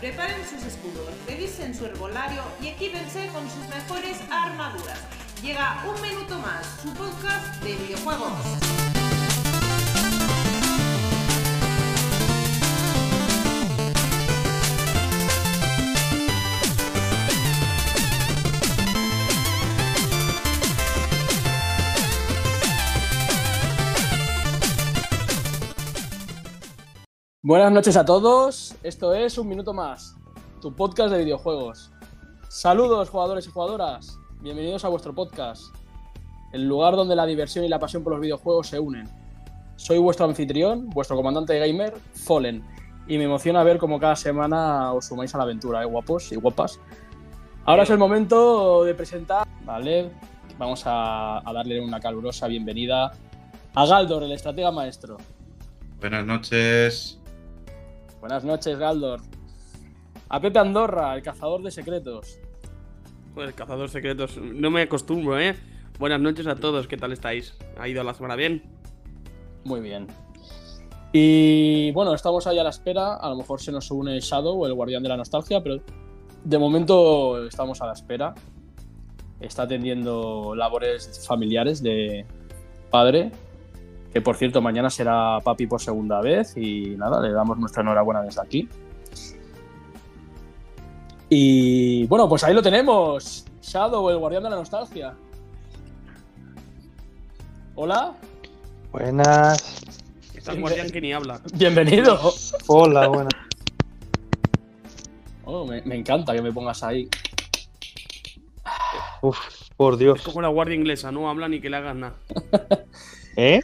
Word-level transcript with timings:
Preparen 0.00 0.44
sus 0.48 0.64
escudos, 0.64 1.08
revisen 1.28 1.74
su 1.74 1.86
herbolario 1.86 2.42
y 2.60 2.68
equípense 2.68 3.28
con 3.28 3.48
sus 3.48 3.68
mejores 3.68 4.18
armaduras. 4.30 4.98
Llega 5.40 5.84
un 5.86 6.02
minuto 6.02 6.38
más, 6.38 6.66
su 6.82 6.92
podcast 6.92 7.62
de 7.62 7.76
videojuegos. 7.76 8.91
Buenas 27.44 27.72
noches 27.72 27.96
a 27.96 28.04
todos, 28.04 28.76
esto 28.84 29.12
es 29.14 29.36
Un 29.36 29.48
Minuto 29.48 29.72
Más, 29.72 30.14
tu 30.60 30.76
podcast 30.76 31.10
de 31.10 31.24
videojuegos. 31.24 31.90
Saludos 32.48 33.10
jugadores 33.10 33.48
y 33.48 33.50
jugadoras, 33.50 34.16
bienvenidos 34.40 34.84
a 34.84 34.88
vuestro 34.88 35.12
podcast, 35.12 35.74
el 36.52 36.68
lugar 36.68 36.94
donde 36.94 37.16
la 37.16 37.26
diversión 37.26 37.64
y 37.64 37.68
la 37.68 37.80
pasión 37.80 38.04
por 38.04 38.12
los 38.12 38.22
videojuegos 38.22 38.68
se 38.68 38.78
unen. 38.78 39.08
Soy 39.74 39.98
vuestro 39.98 40.24
anfitrión, 40.26 40.88
vuestro 40.90 41.16
comandante 41.16 41.58
gamer, 41.58 41.94
Fallen, 42.12 42.64
y 43.08 43.18
me 43.18 43.24
emociona 43.24 43.64
ver 43.64 43.78
cómo 43.78 43.98
cada 43.98 44.14
semana 44.14 44.92
os 44.92 45.06
sumáis 45.06 45.34
a 45.34 45.38
la 45.38 45.42
aventura, 45.42 45.82
¿eh, 45.82 45.86
guapos 45.86 46.30
y 46.30 46.36
guapas. 46.36 46.78
Ahora 47.64 47.82
es 47.82 47.90
el 47.90 47.98
momento 47.98 48.84
de 48.84 48.94
presentar, 48.94 49.48
¿vale? 49.64 50.12
Vamos 50.58 50.84
a, 50.86 51.38
a 51.38 51.52
darle 51.52 51.80
una 51.80 51.98
calurosa 51.98 52.46
bienvenida 52.46 53.10
a 53.74 53.84
Galdor, 53.84 54.22
el 54.22 54.30
estratega 54.30 54.70
maestro. 54.70 55.16
Buenas 55.98 56.24
noches. 56.24 57.18
Buenas 58.22 58.44
noches, 58.44 58.78
Galdor. 58.78 59.20
A 60.28 60.40
Pepe 60.40 60.60
Andorra, 60.60 61.12
el 61.16 61.22
cazador 61.22 61.60
de 61.60 61.72
secretos. 61.72 62.38
Pues 63.34 63.48
el 63.48 63.54
cazador 63.54 63.88
de 63.88 63.92
secretos. 63.92 64.36
No 64.36 64.70
me 64.70 64.82
acostumbro, 64.82 65.40
¿eh? 65.40 65.56
Buenas 65.98 66.20
noches 66.20 66.46
a 66.46 66.54
todos, 66.54 66.86
¿qué 66.86 66.96
tal 66.96 67.10
estáis? 67.10 67.58
¿Ha 67.76 67.88
ido 67.88 68.04
la 68.04 68.14
semana 68.14 68.36
bien? 68.36 68.62
Muy 69.64 69.80
bien. 69.80 70.06
Y 71.12 71.90
bueno, 71.90 72.14
estamos 72.14 72.46
ahí 72.46 72.60
a 72.60 72.62
la 72.62 72.70
espera. 72.70 73.16
A 73.16 73.28
lo 73.28 73.34
mejor 73.38 73.60
se 73.60 73.72
nos 73.72 73.90
une 73.90 74.20
Shadow, 74.20 74.66
el 74.66 74.74
guardián 74.74 75.02
de 75.02 75.08
la 75.08 75.16
nostalgia, 75.16 75.60
pero 75.60 75.82
de 76.44 76.58
momento 76.58 77.44
estamos 77.44 77.82
a 77.82 77.86
la 77.86 77.92
espera. 77.92 78.34
Está 79.40 79.64
atendiendo 79.64 80.54
labores 80.54 81.26
familiares 81.26 81.82
de 81.82 82.24
padre. 82.88 83.32
Que 84.12 84.20
por 84.20 84.36
cierto, 84.36 84.60
mañana 84.60 84.90
será 84.90 85.38
papi 85.42 85.66
por 85.66 85.80
segunda 85.80 86.20
vez. 86.20 86.56
Y 86.56 86.96
nada, 86.96 87.20
le 87.20 87.32
damos 87.32 87.58
nuestra 87.58 87.82
enhorabuena 87.82 88.22
desde 88.22 88.42
aquí. 88.42 88.68
Y 91.30 92.06
bueno, 92.08 92.28
pues 92.28 92.44
ahí 92.44 92.52
lo 92.52 92.62
tenemos. 92.62 93.46
Shadow, 93.62 94.10
el 94.10 94.18
guardián 94.18 94.42
de 94.42 94.50
la 94.50 94.56
nostalgia. 94.56 95.14
Hola. 97.74 98.12
Buenas. 98.90 99.82
Está 100.34 100.52
el 100.52 100.60
guardián 100.60 100.90
que 100.90 101.00
ni 101.00 101.14
habla. 101.14 101.40
Bienvenido. 101.54 102.18
Hola, 102.66 103.08
buenas. 103.08 103.32
Oh, 105.44 105.64
me, 105.64 105.80
me 105.82 105.96
encanta 105.96 106.34
que 106.34 106.42
me 106.42 106.52
pongas 106.52 106.82
ahí. 106.82 107.08
Uf, 109.22 109.38
por 109.76 109.96
Dios. 109.96 110.18
Es 110.18 110.24
como 110.24 110.42
la 110.42 110.48
guardia 110.48 110.74
inglesa, 110.74 111.10
no 111.12 111.30
habla 111.30 111.48
ni 111.48 111.60
que 111.60 111.70
le 111.70 111.76
hagas 111.76 111.96
nada. 111.96 112.14
¿Eh? 113.36 113.62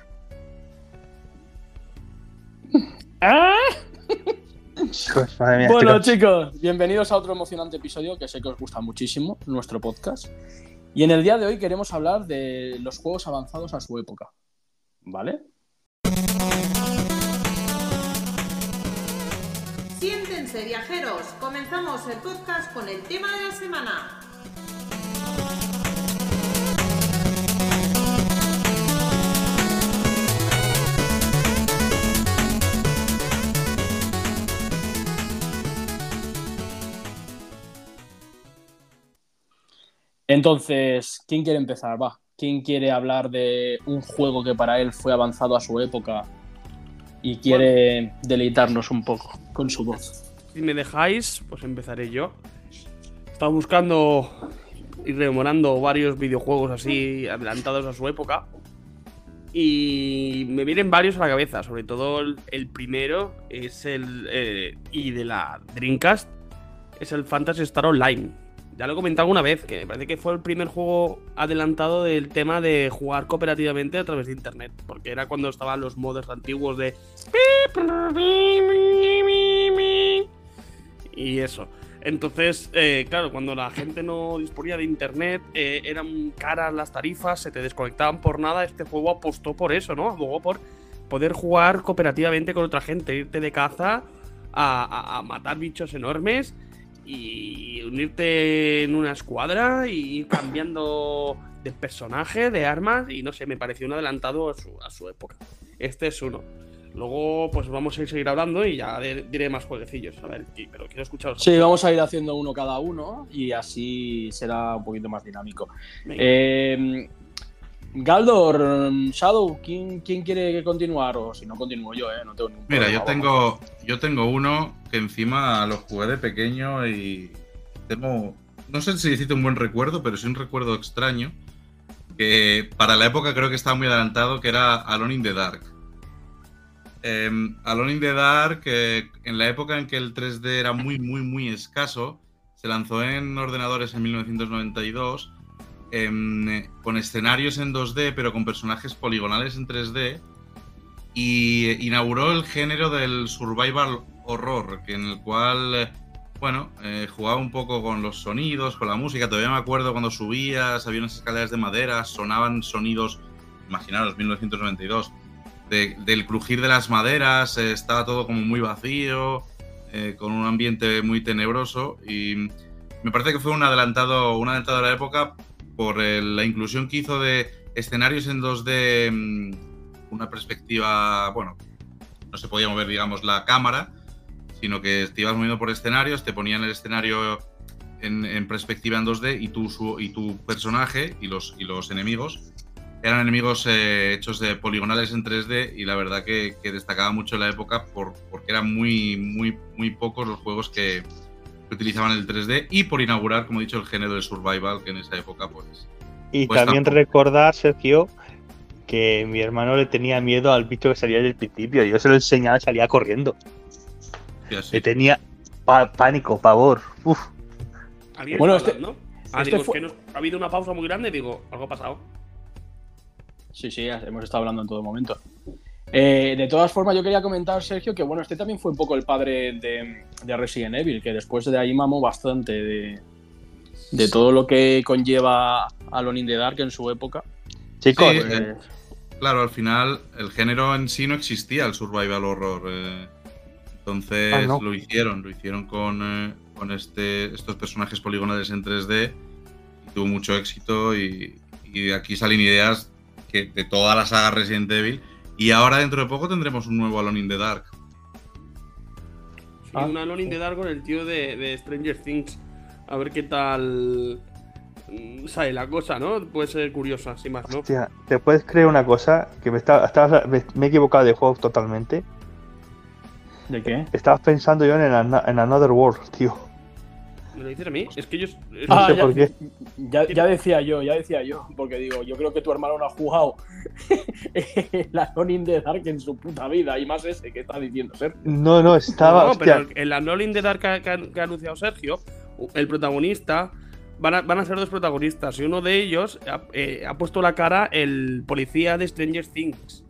Pues, 4.79 5.41
madre 5.41 5.59
mía, 5.59 5.69
Bueno, 5.73 6.01
chicos, 6.01 6.61
bienvenidos 6.61 7.11
a 7.11 7.17
otro 7.17 7.33
emocionante 7.33 7.79
episodio 7.79 8.17
que 8.17 8.29
sé 8.29 8.41
que 8.41 8.49
os 8.49 8.59
gusta 8.59 8.81
muchísimo, 8.81 9.37
nuestro 9.47 9.81
podcast. 9.81 10.27
Y 10.95 11.03
en 11.03 11.11
el 11.11 11.25
día 11.25 11.37
de 11.37 11.47
hoy 11.47 11.59
queremos 11.59 11.93
hablar 11.93 12.27
de 12.27 12.79
los 12.81 12.99
juegos 12.99 13.27
avanzados 13.27 13.75
a 13.75 13.81
su 13.81 13.99
época. 13.99 14.31
¿Vale? 15.01 15.43
Siéntense 19.99 20.65
viajeros, 20.65 21.23
comenzamos 21.41 22.09
el 22.09 22.19
podcast 22.19 22.73
con 22.73 22.89
el 22.89 23.03
tema 23.03 23.37
de 23.37 23.49
la 23.49 23.53
semana. 23.53 24.28
Entonces, 40.29 41.23
¿quién 41.27 41.43
quiere 41.43 41.59
empezar? 41.59 42.01
Va. 42.01 42.21
¿Quién 42.37 42.61
quiere 42.61 42.93
hablar 42.93 43.31
de 43.31 43.79
un 43.87 44.03
juego 44.03 44.45
que 44.45 44.55
para 44.55 44.79
él 44.81 44.93
fue 44.93 45.13
avanzado 45.13 45.57
a 45.57 45.61
su 45.61 45.81
época 45.81 46.23
y 47.23 47.37
quiere 47.39 48.13
deleitarnos 48.23 48.93
un 48.93 49.05
poco 49.05 49.41
con 49.53 49.69
su 49.69 49.85
voz? 49.85 50.33
Si 50.53 50.61
me 50.61 50.75
dejáis, 50.75 51.43
pues 51.49 51.65
empezaré 51.65 52.11
yo. 52.11 52.33
Estaba 53.33 53.51
buscando 53.51 54.31
y 55.05 55.13
rememorando 55.13 55.81
varios 55.81 56.19
videojuegos 56.19 56.71
así 56.71 57.27
adelantados 57.27 57.87
a 57.87 57.93
su 57.93 58.07
época. 58.07 58.47
Y 59.53 60.45
me 60.49 60.65
vienen 60.65 60.91
varios 60.91 61.17
a 61.17 61.21
la 61.21 61.29
cabeza, 61.29 61.63
sobre 61.63 61.85
todo 61.85 62.21
el, 62.21 62.69
primero 62.69 63.35
es 63.49 63.87
el. 63.87 64.29
eh, 64.31 64.77
y 64.93 65.11
de 65.11 65.25
la 65.25 65.61
Dreamcast, 65.75 66.29
es 67.01 67.13
el 67.13 67.25
Fantasy 67.25 67.63
Star 67.63 67.87
Online. 67.87 68.48
Ya 68.79 68.87
lo 68.87 68.93
he 68.93 68.97
comentado 68.97 69.25
alguna 69.25 69.43
vez, 69.43 69.65
que 69.65 69.81
me 69.81 69.87
parece 69.89 70.07
que 70.07 70.17
fue 70.17 70.33
el 70.33 70.39
primer 70.39 70.69
juego 70.69 71.19
adelantado 71.35 72.05
del 72.05 72.29
tema 72.29 72.61
de 72.61 72.91
jugar 72.93 73.27
cooperativamente 73.27 73.99
a 73.99 74.05
través 74.05 74.29
de 74.29 74.33
internet. 74.35 74.71
Porque 74.87 75.11
era 75.11 75.27
cuando 75.27 75.49
estaban 75.49 75.81
los 75.81 75.97
modos 75.97 76.31
antiguos 76.31 76.79
de. 76.79 76.95
Y 81.13 81.39
eso. 81.41 81.67
Entonces, 82.03 82.71
eh, 82.73 83.05
claro, 83.11 83.33
cuando 83.33 83.57
la 83.57 83.69
gente 83.71 84.05
no 84.05 84.39
disponía 84.39 84.77
de 84.77 84.85
internet, 84.85 85.43
eh, 85.55 85.81
eran 85.85 86.31
caras 86.31 86.73
las 86.73 86.93
tarifas, 86.93 87.41
se 87.41 87.51
te 87.51 87.61
desconectaban 87.61 88.21
por 88.21 88.39
nada. 88.39 88.63
Este 88.63 88.85
juego 88.85 89.11
apostó 89.11 89.55
por 89.55 89.73
eso, 89.73 89.97
¿no? 89.97 90.17
Luego 90.17 90.39
por 90.39 90.61
poder 91.09 91.33
jugar 91.33 91.83
cooperativamente 91.83 92.55
con 92.55 92.63
otra 92.63 92.81
gente, 92.81 93.17
irte 93.17 93.41
de 93.41 93.51
caza 93.51 94.05
a 94.53 95.23
matar 95.25 95.59
bichos 95.59 95.95
enormes 95.95 96.55
y 97.09 97.83
unirte 97.83 98.83
en 98.85 98.95
una 98.95 99.13
escuadra 99.13 99.89
y 99.89 100.19
ir 100.19 100.27
cambiando 100.29 101.37
de 101.65 101.73
personaje, 101.73 102.51
de 102.51 102.67
armas, 102.67 103.11
y 103.11 103.23
no 103.23 103.33
sé, 103.33 103.47
me 103.47 103.57
pareció 103.57 103.87
un 103.87 103.95
adelantado 103.95 104.51
a 104.51 104.55
su, 104.55 104.71
a 104.85 104.91
su 104.91 105.09
época. 105.09 105.37
Este 105.79 106.09
es 106.09 106.21
uno. 106.23 106.43
Luego, 106.95 107.51
pues 107.53 107.69
vamos 107.69 107.97
a 107.99 108.03
ir 108.03 108.09
seguir 108.09 108.29
hablando 108.29 108.65
y 108.67 108.77
ya 108.77 108.99
de- 108.99 109.23
diré 109.31 109.49
más 109.49 109.65
jueguecillos. 109.67 110.19
A 110.23 110.27
ver, 110.27 110.45
pero 110.73 110.87
quiero 110.87 111.03
escucharos. 111.03 111.43
Sí, 111.43 111.57
vamos 111.57 111.85
a 111.85 111.93
ir 111.93 112.01
haciendo 112.01 112.35
uno 112.35 112.53
cada 112.53 112.79
uno 112.81 113.29
y 113.31 113.53
así 113.53 114.31
será 114.33 114.75
un 114.77 114.85
poquito 114.85 115.09
más 115.09 115.23
dinámico. 115.23 115.69
Venga. 116.05 116.17
Eh, 116.25 117.09
Galdor, 117.95 118.93
Shadow, 119.13 119.61
¿quién, 119.63 120.01
quién 120.01 120.23
quiere 120.23 120.63
continuar? 120.63 121.17
O 121.17 121.35
si 121.35 121.47
no, 121.47 121.57
continúo 121.57 121.95
yo, 121.95 122.11
¿eh? 122.11 122.25
No 122.25 122.35
tengo 122.35 122.51
ningún 122.51 122.67
Mira, 122.69 122.83
problema, 122.83 123.01
yo 123.01 123.05
tengo, 123.05 123.61
yo 123.85 123.99
tengo 123.99 124.27
uno 124.27 124.77
que 124.91 124.99
encima 124.99 125.67
lo 125.67 125.79
jugué 125.79 126.07
de 126.07 126.19
pequeño 126.19 126.87
y 126.87 127.31
tengo, 127.89 128.35
no 128.69 128.81
sé 128.81 128.97
si 128.99 129.11
decirte 129.11 129.35
un 129.35 129.43
buen 129.43 129.57
recuerdo, 129.57 130.03
pero 130.03 130.17
sí 130.17 130.27
un 130.27 130.35
recuerdo 130.35 130.75
extraño, 130.75 131.33
que 132.17 132.69
para 132.77 132.97
la 132.97 133.07
época 133.07 133.35
creo 133.35 133.49
que 133.49 133.57
estaba 133.57 133.77
muy 133.77 133.87
adelantado, 133.87 134.41
que 134.41 134.49
era 134.49 134.75
Alone 134.75 135.15
in 135.15 135.23
the 135.23 135.33
Dark. 135.33 135.63
Em, 137.03 137.57
Alone 137.65 137.93
in 137.93 138.01
the 138.01 138.13
Dark, 138.13 138.63
eh, 138.65 139.09
en 139.25 139.39
la 139.39 139.49
época 139.49 139.79
en 139.79 139.87
que 139.87 139.97
el 139.97 140.15
3D 140.15 140.59
era 140.59 140.73
muy, 140.73 140.99
muy, 140.99 141.23
muy 141.23 141.49
escaso, 141.49 142.21
se 142.57 142.69
lanzó 142.69 143.03
en 143.03 143.39
ordenadores 143.39 143.95
en 143.95 144.03
1992, 144.03 145.31
em, 145.31 145.38
eh, 145.93 146.69
con 146.83 146.97
escenarios 146.97 147.59
en 147.59 147.73
2D, 147.73 148.13
pero 148.15 148.33
con 148.33 148.45
personajes 148.45 148.95
poligonales 148.95 149.57
en 149.57 149.67
3D, 149.67 150.21
y 151.15 151.71
inauguró 151.87 152.33
el 152.33 152.45
género 152.45 152.91
del 152.91 153.29
survival 153.29 154.01
horror, 154.25 154.83
que 154.87 154.95
en 154.95 155.05
el 155.07 155.21
cual, 155.21 155.91
bueno, 156.39 156.71
eh, 156.83 157.09
jugaba 157.11 157.37
un 157.37 157.51
poco 157.51 157.83
con 157.83 158.03
los 158.03 158.19
sonidos, 158.21 158.77
con 158.77 158.89
la 158.89 158.95
música. 158.97 159.29
Todavía 159.29 159.51
me 159.51 159.57
acuerdo 159.57 159.93
cuando 159.93 160.11
subías, 160.11 160.87
había 160.87 161.01
unas 161.01 161.17
escaleras 161.17 161.51
de 161.51 161.57
madera, 161.57 162.05
sonaban 162.05 162.63
sonidos, 162.63 163.19
imaginaros, 163.69 164.17
1992, 164.17 165.11
de- 165.71 165.97
del 166.05 166.25
crujir 166.27 166.61
de 166.61 166.69
las 166.69 166.89
maderas, 166.91 167.59
eh, 167.59 167.73
estaba 167.73 168.05
todo 168.05 168.27
como 168.27 168.41
muy 168.43 168.61
vacío, 168.61 169.43
eh, 169.93 170.17
con 170.19 170.33
un 170.33 170.47
ambiente 170.47 171.03
muy 171.03 171.23
tenebroso 171.23 171.99
y 172.07 172.49
me 173.03 173.11
parece 173.11 173.33
que 173.33 173.41
fue 173.41 173.53
un 173.53 173.63
adelantado, 173.63 174.37
un 174.37 174.49
adelantado 174.49 174.79
de 174.83 174.89
la 174.89 174.93
época 174.95 175.35
por 175.79 176.01
el- 176.03 176.35
la 176.35 176.45
inclusión 176.45 176.89
que 176.89 176.97
hizo 176.97 177.21
de 177.21 177.53
escenarios 177.77 178.27
en 178.27 178.41
2D, 178.41 179.11
mm, 179.13 179.53
una 180.11 180.29
perspectiva, 180.29 181.31
bueno, 181.31 181.57
no 182.33 182.37
se 182.37 182.49
podía 182.49 182.69
mover, 182.69 182.89
digamos, 182.89 183.23
la 183.23 183.45
cámara, 183.45 183.93
sino 184.61 184.81
que 184.83 185.09
te 185.15 185.21
ibas 185.21 185.35
moviendo 185.35 185.57
por 185.57 185.71
escenarios, 185.71 186.25
te 186.25 186.33
ponían 186.33 186.65
el 186.65 186.71
escenario 186.71 187.39
en, 188.01 188.25
en 188.25 188.49
perspectiva 188.49 188.99
en 188.99 189.05
2D 189.05 189.41
y 189.41 189.49
tu, 189.49 189.71
su- 189.71 190.01
y 190.01 190.09
tu 190.09 190.37
personaje 190.47 191.15
y 191.21 191.29
los, 191.29 191.55
y 191.59 191.65
los 191.65 191.93
enemigos 191.93 192.41
eran 193.05 193.21
enemigos 193.21 193.65
eh, 193.69 194.15
hechos 194.15 194.41
de 194.41 194.57
poligonales 194.57 195.13
en 195.13 195.23
3D 195.23 195.75
y 195.77 195.85
la 195.85 195.95
verdad 195.95 196.25
que, 196.25 196.57
que 196.61 196.73
destacaba 196.73 197.13
mucho 197.13 197.37
en 197.37 197.43
la 197.43 197.49
época 197.51 197.85
por, 197.95 198.15
porque 198.33 198.51
eran 198.51 198.75
muy, 198.75 199.17
muy, 199.17 199.57
muy 199.77 199.91
pocos 199.91 200.27
los 200.27 200.41
juegos 200.41 200.69
que 200.71 201.05
utilizaban 201.75 202.13
el 202.13 202.27
3D 202.27 202.67
y 202.71 202.85
por 202.85 203.01
inaugurar, 203.01 203.47
como 203.47 203.61
he 203.61 203.65
dicho, 203.65 203.79
el 203.79 203.87
género 203.87 204.15
del 204.15 204.23
survival 204.23 204.83
que 204.85 204.91
en 204.91 204.99
esa 204.99 205.17
época 205.17 205.49
pues... 205.49 205.87
Y 206.33 206.47
Pues 206.47 206.59
también 206.61 206.85
tampoco. 206.85 206.95
recordar, 207.05 207.55
Sergio, 207.55 208.09
que 208.87 209.27
mi 209.29 209.41
hermano 209.41 209.77
le 209.77 209.87
tenía 209.87 210.21
miedo 210.21 210.53
al 210.53 210.65
bicho 210.65 210.89
que 210.91 210.95
salía 210.97 211.19
desde 211.19 211.29
el 211.31 211.37
principio. 211.37 211.85
Yo 211.85 211.99
se 211.99 212.09
lo 212.09 212.15
enseñaba 212.15 212.59
y 212.59 212.61
salía 212.61 212.87
corriendo. 212.89 213.37
y 214.51 214.55
así. 214.57 214.77
Le 214.77 214.81
tenía 214.81 215.21
pa- 215.65 215.93
pánico, 215.93 216.39
pavor. 216.41 216.81
Uf. 217.05 217.19
¿Alguien 218.17 218.39
Bueno, 218.39 218.57
este- 218.57 218.71
hablando? 218.73 218.97
Ah, 219.33 219.43
este 219.43 219.51
digo, 219.51 219.61
es 219.61 219.67
fue- 219.67 219.75
que 219.75 219.81
no- 219.87 219.93
ha 220.15 220.19
habido 220.19 220.39
una 220.39 220.49
pausa 220.49 220.73
muy 220.73 220.87
grande 220.89 221.09
y 221.09 221.13
digo, 221.13 221.43
algo 221.51 221.65
ha 221.65 221.69
pasado. 221.69 221.99
Sí, 223.53 223.71
sí, 223.71 223.87
hemos 223.89 224.25
estado 224.25 224.39
hablando 224.43 224.63
en 224.63 224.69
todo 224.69 224.83
momento. 224.83 225.19
Eh, 225.93 226.35
de 226.37 226.47
todas 226.49 226.71
formas, 226.73 226.95
yo 226.95 227.03
quería 227.03 227.23
comentar, 227.23 227.63
Sergio, 227.63 227.95
que 227.95 228.03
bueno, 228.03 228.23
este 228.23 228.37
también 228.37 228.59
fue 228.59 228.71
un 228.73 228.77
poco 228.77 228.95
el 228.95 229.05
padre 229.05 229.53
de, 229.55 230.05
de 230.25 230.37
Resident 230.37 230.75
Evil, 230.75 231.03
que 231.03 231.13
después 231.13 231.45
de 231.47 231.57
ahí 231.59 231.73
mamó 231.75 232.01
bastante 232.01 232.53
de, 232.53 233.01
de 233.93 234.09
todo 234.09 234.31
lo 234.33 234.47
que 234.47 234.83
conlleva 234.85 235.67
Alone 235.91 236.21
in 236.21 236.27
the 236.27 236.35
Dark 236.35 236.61
en 236.61 236.71
su 236.71 236.91
época. 236.91 237.23
Chicos, 237.79 238.11
Sí, 238.13 238.19
eh, 238.31 238.55
Claro, 239.19 239.43
al 239.43 239.51
final 239.51 240.01
el 240.19 240.31
género 240.31 240.75
en 240.77 240.89
sí 240.89 241.07
no 241.07 241.15
existía, 241.15 241.65
el 241.67 241.75
survival 241.75 242.25
horror. 242.25 242.63
eh. 242.69 243.07
Entonces 243.79 244.35
Ah, 244.35 244.43
¿no? 244.47 244.61
lo 244.61 244.75
hicieron, 244.75 245.23
lo 245.23 245.31
hicieron 245.31 245.67
con, 245.67 246.01
eh, 246.03 246.33
con 246.55 246.71
este, 246.71 247.35
estos 247.35 247.57
personajes 247.57 247.99
poligonales 248.01 248.51
en 248.51 248.63
3D 248.63 249.11
y 249.87 249.91
tuvo 249.95 250.07
mucho 250.07 250.37
éxito 250.37 250.95
y, 250.95 251.41
y 251.65 251.87
de 251.87 251.95
aquí 251.95 252.15
salen 252.15 252.41
ideas 252.41 252.91
que 253.33 253.47
de 253.47 253.65
toda 253.65 253.97
la 253.97 254.05
saga 254.07 254.31
Resident 254.31 254.71
Evil 254.71 255.01
y 255.39 255.51
ahora 255.53 255.79
dentro 255.79 256.03
de 256.03 256.09
poco 256.09 256.29
tendremos 256.29 256.67
un 256.67 256.77
nuevo 256.77 256.99
Alone 257.01 257.21
in 257.21 257.29
the 257.29 257.39
Dark. 257.39 257.65
Sí, 259.65 259.71
Ah, 259.75 259.87
una 259.87 260.03
Alone 260.03 260.23
in 260.25 260.31
the 260.31 260.39
Dark 260.39 260.57
con 260.57 260.69
el 260.69 260.83
tío 260.83 261.05
de, 261.05 261.37
de 261.37 261.57
Stranger 261.59 261.97
Things. 262.03 262.39
A 262.89 262.97
ver 262.97 263.11
qué 263.11 263.23
tal 263.23 264.21
mm, 264.89 265.27
sale 265.27 265.53
la 265.53 265.69
cosa, 265.69 265.99
¿no? 265.99 266.25
Puede 266.27 266.49
ser 266.49 266.73
curiosa, 266.73 267.17
sin 267.19 267.33
más, 267.33 267.49
¿no? 267.51 267.59
hostia, 267.61 267.91
¿te 268.07 268.19
puedes 268.19 268.45
creer 268.45 268.67
una 268.67 268.85
cosa? 268.85 269.29
Que 269.43 269.51
me, 269.51 269.59
estaba, 269.59 269.85
estaba- 269.87 270.23
me, 270.27 270.43
me 270.55 270.67
he 270.67 270.69
equivocado 270.71 271.05
de 271.05 271.13
juego 271.13 271.35
totalmente. 271.37 272.03
¿De 273.49 273.63
qué? 273.63 273.87
Estabas 273.93 274.21
pensando 274.21 274.65
yo 274.67 274.75
en 274.77 274.93
Another 275.39 275.71
World, 275.71 276.11
tío. 276.11 276.48
¿Me 277.39 277.45
lo 277.45 277.49
dices 277.51 277.67
a 277.67 277.71
mí? 277.71 277.87
Es 277.97 278.07
que 278.07 278.19
yo. 278.19 278.27
sé 278.27 278.37
ya, 278.69 278.97
por 279.03 279.15
qué. 279.15 279.31
Ya, 279.77 280.07
ya 280.09 280.27
decía 280.27 280.61
yo, 280.61 280.83
ya 280.83 280.95
decía 280.95 281.23
yo, 281.23 281.47
porque 281.57 281.77
digo, 281.77 282.03
yo 282.03 282.17
creo 282.17 282.33
que 282.35 282.43
tu 282.43 282.53
hermano 282.53 282.77
no 282.79 282.85
ha 282.85 282.91
jugado 282.91 283.37
la 284.93 285.05
Alone 285.05 285.33
in 285.33 285.45
the 285.45 285.61
Dark 285.61 285.83
en 285.87 286.01
su 286.01 286.17
puta 286.17 286.49
vida, 286.49 286.79
y 286.79 286.87
más 286.87 287.05
ese 287.05 287.33
que 287.33 287.41
está 287.41 287.59
diciendo 287.59 287.95
Sergio. 287.95 288.21
No, 288.25 288.63
no, 288.63 288.77
estaba. 288.77 289.25
No, 289.25 289.31
hostia, 289.31 289.65
pero 289.67 289.69
en 289.81 289.89
la 289.89 289.97
Alone 289.97 290.25
in 290.25 290.33
the 290.33 290.43
Dark 290.43 290.61
que, 290.61 290.67
ha- 290.69 290.83
que 290.83 291.11
que 291.13 291.21
ha 291.21 291.25
anunciado 291.25 291.57
Sergio, 291.57 292.01
el 292.55 292.69
protagonista. 292.69 293.51
Van 294.01 294.15
a, 294.15 294.21
van 294.21 294.39
a 294.39 294.45
ser 294.45 294.55
dos 294.55 294.69
protagonistas 294.69 295.41
y 295.41 295.43
uno 295.43 295.61
de 295.61 295.75
ellos 295.83 296.21
ha, 296.29 296.43
eh, 296.53 296.85
ha 296.87 296.97
puesto 296.97 297.21
la 297.21 297.35
cara 297.35 297.69
el 297.73 298.23
policía 298.25 298.79
de 298.79 298.87
Stranger 298.87 299.27
Things. 299.27 299.85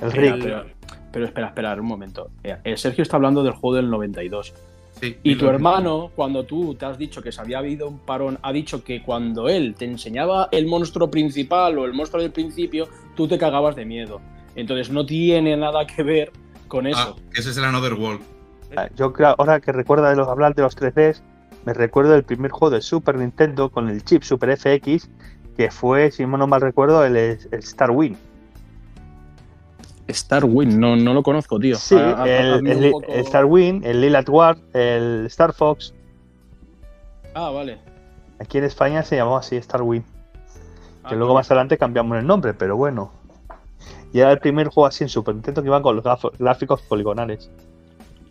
el 0.00 0.10
Rick. 0.12 0.36
pero, 0.42 0.64
pero 1.12 1.24
espera, 1.26 1.48
espera, 1.48 1.74
un 1.74 1.84
momento. 1.86 2.30
Eh, 2.42 2.56
eh, 2.64 2.76
Sergio 2.78 3.02
está 3.02 3.16
hablando 3.16 3.42
del 3.42 3.52
juego 3.52 3.76
del 3.76 3.90
92. 3.90 4.54
Sí, 5.00 5.16
Y 5.22 5.36
tu 5.36 5.46
hermano, 5.48 6.10
cuando 6.14 6.44
tú 6.44 6.74
te 6.74 6.84
has 6.84 6.98
dicho 6.98 7.22
que 7.22 7.32
se 7.32 7.40
había 7.40 7.58
habido 7.58 7.88
un 7.88 7.98
parón, 8.00 8.38
ha 8.42 8.52
dicho 8.52 8.84
que 8.84 9.02
cuando 9.02 9.48
él 9.48 9.74
te 9.78 9.86
enseñaba 9.86 10.48
el 10.52 10.66
monstruo 10.66 11.10
principal 11.10 11.78
o 11.78 11.84
el 11.86 11.94
monstruo 11.94 12.22
del 12.22 12.32
principio, 12.32 12.86
tú 13.16 13.26
te 13.26 13.38
cagabas 13.38 13.76
de 13.76 13.84
miedo. 13.86 14.20
Entonces 14.56 14.90
no 14.90 15.06
tiene 15.06 15.56
nada 15.56 15.86
que 15.86 16.02
ver 16.02 16.32
con 16.68 16.86
Ah, 16.86 16.90
eso. 16.90 17.16
ese 17.34 17.50
es 17.50 17.56
el 17.56 17.64
Another 17.64 17.94
World. 17.94 18.20
Ah, 18.76 18.88
Yo 18.94 19.12
creo, 19.12 19.34
ahora 19.38 19.60
que 19.60 19.72
recuerda 19.72 20.10
de 20.10 20.16
los 20.16 20.28
hablar 20.28 20.54
de 20.54 20.62
los 20.62 20.76
3Ds, 20.76 21.22
me 21.64 21.72
recuerdo 21.72 22.12
del 22.12 22.22
primer 22.24 22.50
juego 22.50 22.70
de 22.74 22.82
Super 22.82 23.16
Nintendo 23.16 23.70
con 23.70 23.88
el 23.88 24.04
chip 24.04 24.22
Super 24.22 24.56
FX, 24.56 25.08
que 25.56 25.70
fue, 25.70 26.10
si 26.10 26.24
no 26.26 26.46
mal 26.46 26.60
recuerdo, 26.60 27.04
el, 27.04 27.16
el 27.16 27.38
Star 27.52 27.90
Wing. 27.90 28.16
Star 30.10 30.44
Wing, 30.44 30.78
no, 30.78 30.96
no 30.96 31.14
lo 31.14 31.22
conozco, 31.22 31.58
tío. 31.58 31.76
Sí, 31.76 31.96
el, 31.96 32.66
el- 32.66 32.90
poco- 32.90 33.06
el 33.12 33.20
Star 33.20 33.44
Wing, 33.44 33.82
el 33.84 34.00
Lilat 34.00 34.28
el 34.74 35.26
Star 35.26 35.52
Fox. 35.52 35.94
Ah, 37.34 37.50
vale. 37.50 37.78
Aquí 38.38 38.58
en 38.58 38.64
España 38.64 39.02
se 39.02 39.16
llamaba 39.16 39.38
así 39.40 39.56
Star 39.56 39.82
Wing. 39.82 40.02
Que 40.02 41.14
Ah, 41.14 41.14
luego 41.14 41.34
más 41.34 41.50
adelante 41.50 41.78
cambiamos 41.78 42.18
el 42.18 42.26
nombre, 42.26 42.54
pero 42.54 42.76
bueno. 42.76 43.10
Y 44.12 44.18
era 44.20 44.32
el 44.32 44.38
primer 44.38 44.68
juego 44.68 44.86
así 44.86 45.04
en 45.04 45.08
Super 45.08 45.34
Nintendo 45.34 45.62
que 45.62 45.68
iba 45.68 45.80
con 45.82 45.96
los 45.96 46.04
gráficos 46.38 46.82
poligonales. 46.82 47.50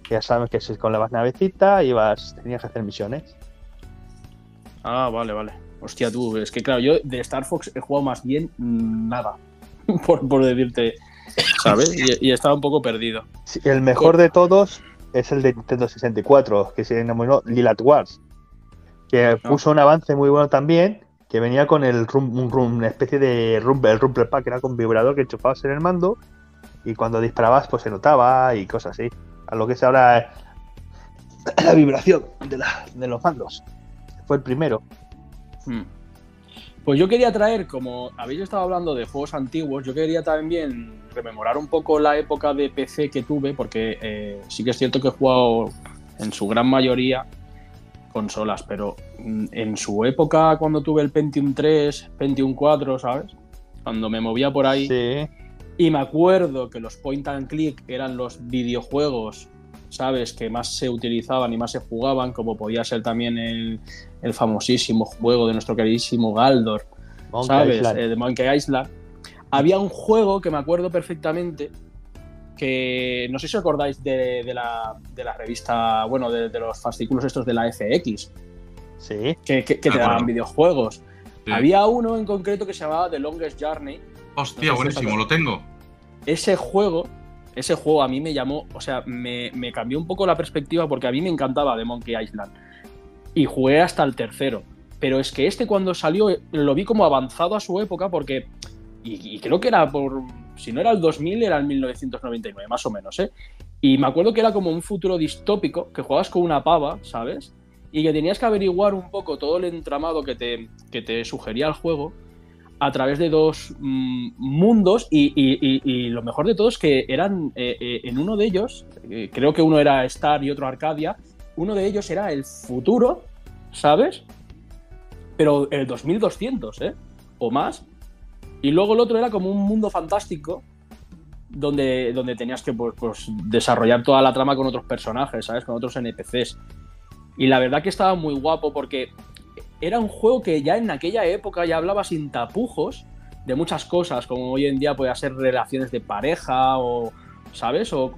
Ya 0.10 0.22
sabes 0.22 0.50
que 0.50 0.58
es 0.58 0.78
con 0.78 0.92
la 0.92 1.08
navecita 1.10 1.84
ibas, 1.84 2.36
tenías 2.42 2.62
que 2.62 2.68
hacer 2.68 2.84
misiones. 2.84 3.36
Ah, 4.84 5.10
vale, 5.12 5.34
vale. 5.34 5.54
Hostia, 5.82 6.12
tú, 6.12 6.36
es 6.38 6.52
que 6.52 6.62
claro, 6.62 6.80
yo 6.82 6.94
de 7.04 7.20
Star 7.22 7.46
Fox 7.46 7.72
he 7.74 7.80
jugado 7.80 8.04
más 8.06 8.24
bien 8.24 8.50
nada. 8.58 9.36
por, 10.06 10.28
por 10.28 10.44
decirte, 10.44 10.96
¿sabes? 11.64 11.94
Y, 11.96 12.28
y 12.28 12.32
estaba 12.32 12.54
un 12.56 12.62
poco 12.62 12.82
perdido. 12.82 13.24
Sí, 13.46 13.60
el 13.64 13.82
mejor 13.82 14.18
de 14.18 14.30
todos 14.30 14.82
es 15.14 15.32
el 15.32 15.42
de 15.42 15.54
Nintendo 15.54 15.88
64, 15.88 16.74
que 16.76 16.84
se 16.86 16.96
denominó 16.96 17.42
Lilat 17.46 17.82
Wars. 17.82 18.22
Que 19.10 19.38
puso 19.38 19.72
un 19.72 19.80
avance 19.80 20.16
muy 20.16 20.30
bueno 20.30 20.50
también, 20.50 21.04
que 21.30 21.40
venía 21.40 21.66
con 21.68 21.84
el 21.84 22.06
rum, 22.08 22.38
un 22.38 22.52
rum- 22.52 22.76
una 22.78 22.88
especie 22.88 23.18
de 23.20 23.60
rumble, 23.60 23.92
el 23.92 24.00
rumble 24.00 24.26
pack, 24.26 24.44
que 24.44 24.50
era 24.52 24.60
con 24.60 24.78
vibrador 24.78 25.16
que 25.16 25.22
enchufabas 25.22 25.64
en 25.66 25.72
el 25.72 25.82
mando 25.82 26.18
y 26.86 26.94
cuando 26.96 27.20
disparabas 27.22 27.68
pues 27.68 27.84
se 27.84 27.90
notaba 27.90 28.54
y 28.56 28.66
cosas 28.68 28.92
así. 29.00 29.10
A 29.48 29.56
lo 29.56 29.66
que 29.66 29.74
es 29.74 29.84
ahora 29.84 30.32
la 31.64 31.74
vibración 31.74 32.24
de, 32.48 32.58
la- 32.58 32.86
de 32.94 33.08
los 33.08 33.24
mandos. 33.24 33.64
Fue 34.28 34.38
el 34.38 34.44
primero. 34.44 34.84
Hmm. 35.66 35.82
Pues 36.90 37.00
yo 37.00 37.08
quería 37.08 37.32
traer, 37.32 37.68
como 37.68 38.10
habéis 38.18 38.42
estado 38.42 38.64
hablando 38.64 38.96
de 38.96 39.06
juegos 39.06 39.36
antiguos, 39.36 39.86
yo 39.86 39.94
quería 39.94 40.24
también 40.24 40.92
rememorar 41.14 41.56
un 41.56 41.68
poco 41.68 42.00
la 42.00 42.18
época 42.18 42.52
de 42.56 42.72
PC 42.72 43.12
que 43.12 43.22
tuve, 43.22 43.54
porque 43.54 44.00
eh, 44.02 44.42
sí 44.48 44.64
que 44.64 44.72
es 44.72 44.78
cierto 44.80 45.00
que 45.00 45.10
he 45.10 45.12
jugado 45.12 45.70
en 46.18 46.34
su 46.34 46.48
gran 46.48 46.66
mayoría 46.66 47.28
consolas, 48.12 48.64
pero 48.64 48.96
mm, 49.20 49.46
en 49.52 49.78
su 49.78 50.04
época 50.04 50.58
cuando 50.58 50.82
tuve 50.82 51.04
el 51.04 51.12
Pentium 51.12 51.54
3, 51.54 52.10
Pentium 52.18 52.56
4, 52.56 52.98
¿sabes? 52.98 53.34
Cuando 53.84 54.10
me 54.10 54.20
movía 54.20 54.52
por 54.52 54.66
ahí, 54.66 54.88
Sí. 54.88 55.30
y 55.78 55.92
me 55.92 56.00
acuerdo 56.00 56.72
que 56.72 56.80
los 56.80 56.98
point 56.98 57.28
and 57.28 57.48
click 57.48 57.84
eran 57.88 58.18
los 58.18 58.48
videojuegos, 58.48 59.48
¿sabes? 59.90 60.34
Que 60.34 60.50
más 60.50 60.76
se 60.78 60.90
utilizaban 60.90 61.52
y 61.54 61.58
más 61.58 61.72
se 61.72 61.80
jugaban, 61.80 62.32
como 62.34 62.56
podía 62.56 62.84
ser 62.84 63.02
también 63.04 63.38
el, 63.38 63.80
el 64.22 64.34
famosísimo 64.34 65.06
juego 65.06 65.48
de 65.48 65.54
nuestro 65.54 65.76
queridísimo 65.76 66.34
Galdor, 66.34 66.86
Monkey 67.32 67.48
¿sabes? 67.48 67.76
Island. 67.78 68.00
Eh, 68.00 68.08
de 68.08 68.16
Monkey 68.16 68.56
Island. 68.56 68.90
Había 69.52 69.80
un 69.80 69.90
juego 69.90 70.42
que 70.42 70.52
me 70.52 70.58
acuerdo 70.58 70.90
perfectamente, 70.92 71.72
que 72.58 73.28
no 73.32 73.40
sé 73.40 73.48
si 73.48 73.58
os 73.58 73.62
acordáis 73.62 74.04
de, 74.04 74.44
de 74.44 74.54
la, 74.54 74.96
de 75.16 75.24
la 75.24 75.34
revista, 75.34 76.06
bueno, 76.06 76.30
de, 76.30 76.50
de 76.50 76.60
los 76.60 76.80
fascículos 76.82 77.24
estos 77.26 77.46
de 77.46 77.54
la 77.54 77.72
FX, 77.72 78.32
Sí. 78.98 79.16
que, 79.46 79.64
que- 79.64 79.64
que 79.64 79.76
te 79.76 79.90
Me 79.90 79.96
acuerdo. 79.96 80.10
daban 80.10 80.26
videojuegos. 80.26 81.02
Sí. 81.46 81.52
Había 81.52 81.86
uno 81.88 82.18
en 82.18 82.26
concreto 82.26 82.66
que 82.66 82.74
se 82.74 82.82
llamaba 82.82 83.10
The 83.10 83.18
Longest 83.20 83.60
Journey, 83.64 84.00
Hostia, 84.36 84.72
no 84.72 84.78
sé 84.78 84.92
si 84.92 84.94
buenísimo, 85.06 85.18
lo 85.18 85.26
tengo. 85.28 85.62
ese 86.26 86.56
juego, 86.58 87.08
ese 87.56 87.76
juego 87.76 88.04
a 88.04 88.08
mí 88.08 88.22
me 88.22 88.34
llamó, 88.34 88.66
o 88.74 88.82
sea, 88.82 89.04
me, 89.06 89.52
cambió 89.74 89.98
un 89.98 90.08
poco 90.08 90.26
la 90.26 90.36
perspectiva 90.36 90.88
porque 90.88 91.08
a 91.08 91.12
mí 91.12 91.22
me 91.22 91.30
encantaba 91.30 91.76
de 91.78 91.86
Monkey 91.86 92.16
Island. 92.22 92.52
Y 93.34 93.46
jugué 93.46 93.82
hasta 93.82 94.04
el 94.04 94.16
tercero. 94.16 94.64
Pero 95.00 95.20
es 95.20 95.32
que 95.32 95.48
este 95.48 95.66
cuando 95.66 95.94
salió 95.94 96.28
lo 96.52 96.76
vi 96.76 96.84
como 96.84 97.06
avanzado 97.06 97.56
a 97.56 97.60
su 97.60 97.80
época 97.80 98.10
porque... 98.10 98.48
Y, 99.04 99.36
y 99.36 99.40
creo 99.40 99.60
que 99.60 99.70
era 99.70 99.90
por... 99.90 100.22
Si 100.58 100.74
no 100.74 100.82
era 100.82 100.92
el 100.92 101.00
2000, 101.00 101.44
era 101.44 101.58
el 101.58 101.66
1999, 101.66 102.68
más 102.68 102.86
o 102.86 102.92
menos, 102.92 103.18
¿eh? 103.20 103.32
Y 103.80 103.98
me 103.98 104.08
acuerdo 104.08 104.34
que 104.34 104.42
era 104.42 104.52
como 104.52 104.72
un 104.72 104.82
futuro 104.82 105.18
distópico, 105.18 105.92
que 105.94 106.02
jugabas 106.02 106.30
con 106.30 106.42
una 106.42 106.64
pava, 106.64 107.00
¿sabes? 107.02 107.54
Y 107.94 108.04
que 108.04 108.12
tenías 108.12 108.38
que 108.38 108.46
averiguar 108.46 108.94
un 108.94 109.10
poco 109.10 109.38
todo 109.38 109.58
el 109.58 109.64
entramado 109.64 110.22
que 110.22 110.36
te, 110.36 110.68
que 110.92 111.02
te 111.02 111.24
sugería 111.24 111.68
el 111.68 111.74
juego 111.74 112.12
a 112.80 112.92
través 112.92 113.20
de 113.20 113.30
dos 113.30 113.74
mm, 113.80 114.30
mundos 114.38 115.08
y, 115.12 115.34
y- 115.36 115.82
y- 115.84 116.10
lo 116.10 116.22
mejor 116.24 116.48
de 116.48 116.56
todo 116.56 116.70
es 116.70 116.78
que 116.78 117.06
eran 117.10 117.52
eh, 117.56 117.76
eh, 117.80 118.02
en 118.06 118.18
uno 118.18 118.38
de 118.38 118.46
ellos, 118.46 118.86
eh, 119.10 119.30
creo 119.34 119.54
que 119.54 119.62
uno 119.62 119.80
era 119.80 120.06
Star 120.06 120.44
y 120.44 120.50
otro 120.52 120.66
Arcadia, 120.68 121.18
uno 121.58 121.76
de 121.76 121.86
ellos 121.86 122.10
era 122.10 122.32
el 122.32 122.46
futuro, 122.46 123.24
¿sabes? 123.72 124.24
Pero 125.36 125.70
el 125.72 125.86
2200, 125.88 126.82
¿eh? 126.82 126.94
O 127.38 127.52
más. 127.52 127.86
Y 128.62 128.72
luego 128.72 128.94
el 128.94 129.00
otro 129.02 129.18
era 129.18 129.30
como 129.30 129.52
un 129.52 129.58
mundo 129.66 129.90
fantástico 129.90 130.64
donde, 131.50 132.14
donde 132.14 132.36
tenías 132.36 132.62
que 132.62 132.74
pues, 132.74 132.94
pues, 132.98 133.28
desarrollar 133.46 134.04
toda 134.04 134.22
la 134.22 134.34
trama 134.34 134.56
con 134.56 134.68
otros 134.68 134.86
personajes, 134.86 135.46
¿sabes? 135.46 135.66
Con 135.66 135.76
otros 135.76 135.96
NPCs. 135.96 136.58
Y 137.38 137.48
la 137.48 137.60
verdad 137.60 137.82
que 137.82 137.90
estaba 137.90 138.16
muy 138.16 138.36
guapo 138.36 138.72
porque 138.74 139.10
era 139.82 140.00
un 140.00 140.08
juego 140.08 140.42
que 140.42 140.62
ya 140.62 140.78
en 140.78 140.92
aquella 140.92 141.26
época 141.26 141.66
ya 141.66 141.78
hablaba 141.78 142.04
sin 142.04 142.30
tapujos 142.30 143.06
de 143.46 143.56
muchas 143.56 143.86
cosas, 143.86 144.28
como 144.28 144.52
hoy 144.52 144.66
en 144.66 144.78
día 144.78 144.96
puede 144.96 145.14
ser 145.16 145.34
relaciones 145.36 145.92
de 145.92 146.02
pareja 146.02 146.78
o, 146.78 147.12
¿sabes? 147.54 147.92
O, 147.94 148.14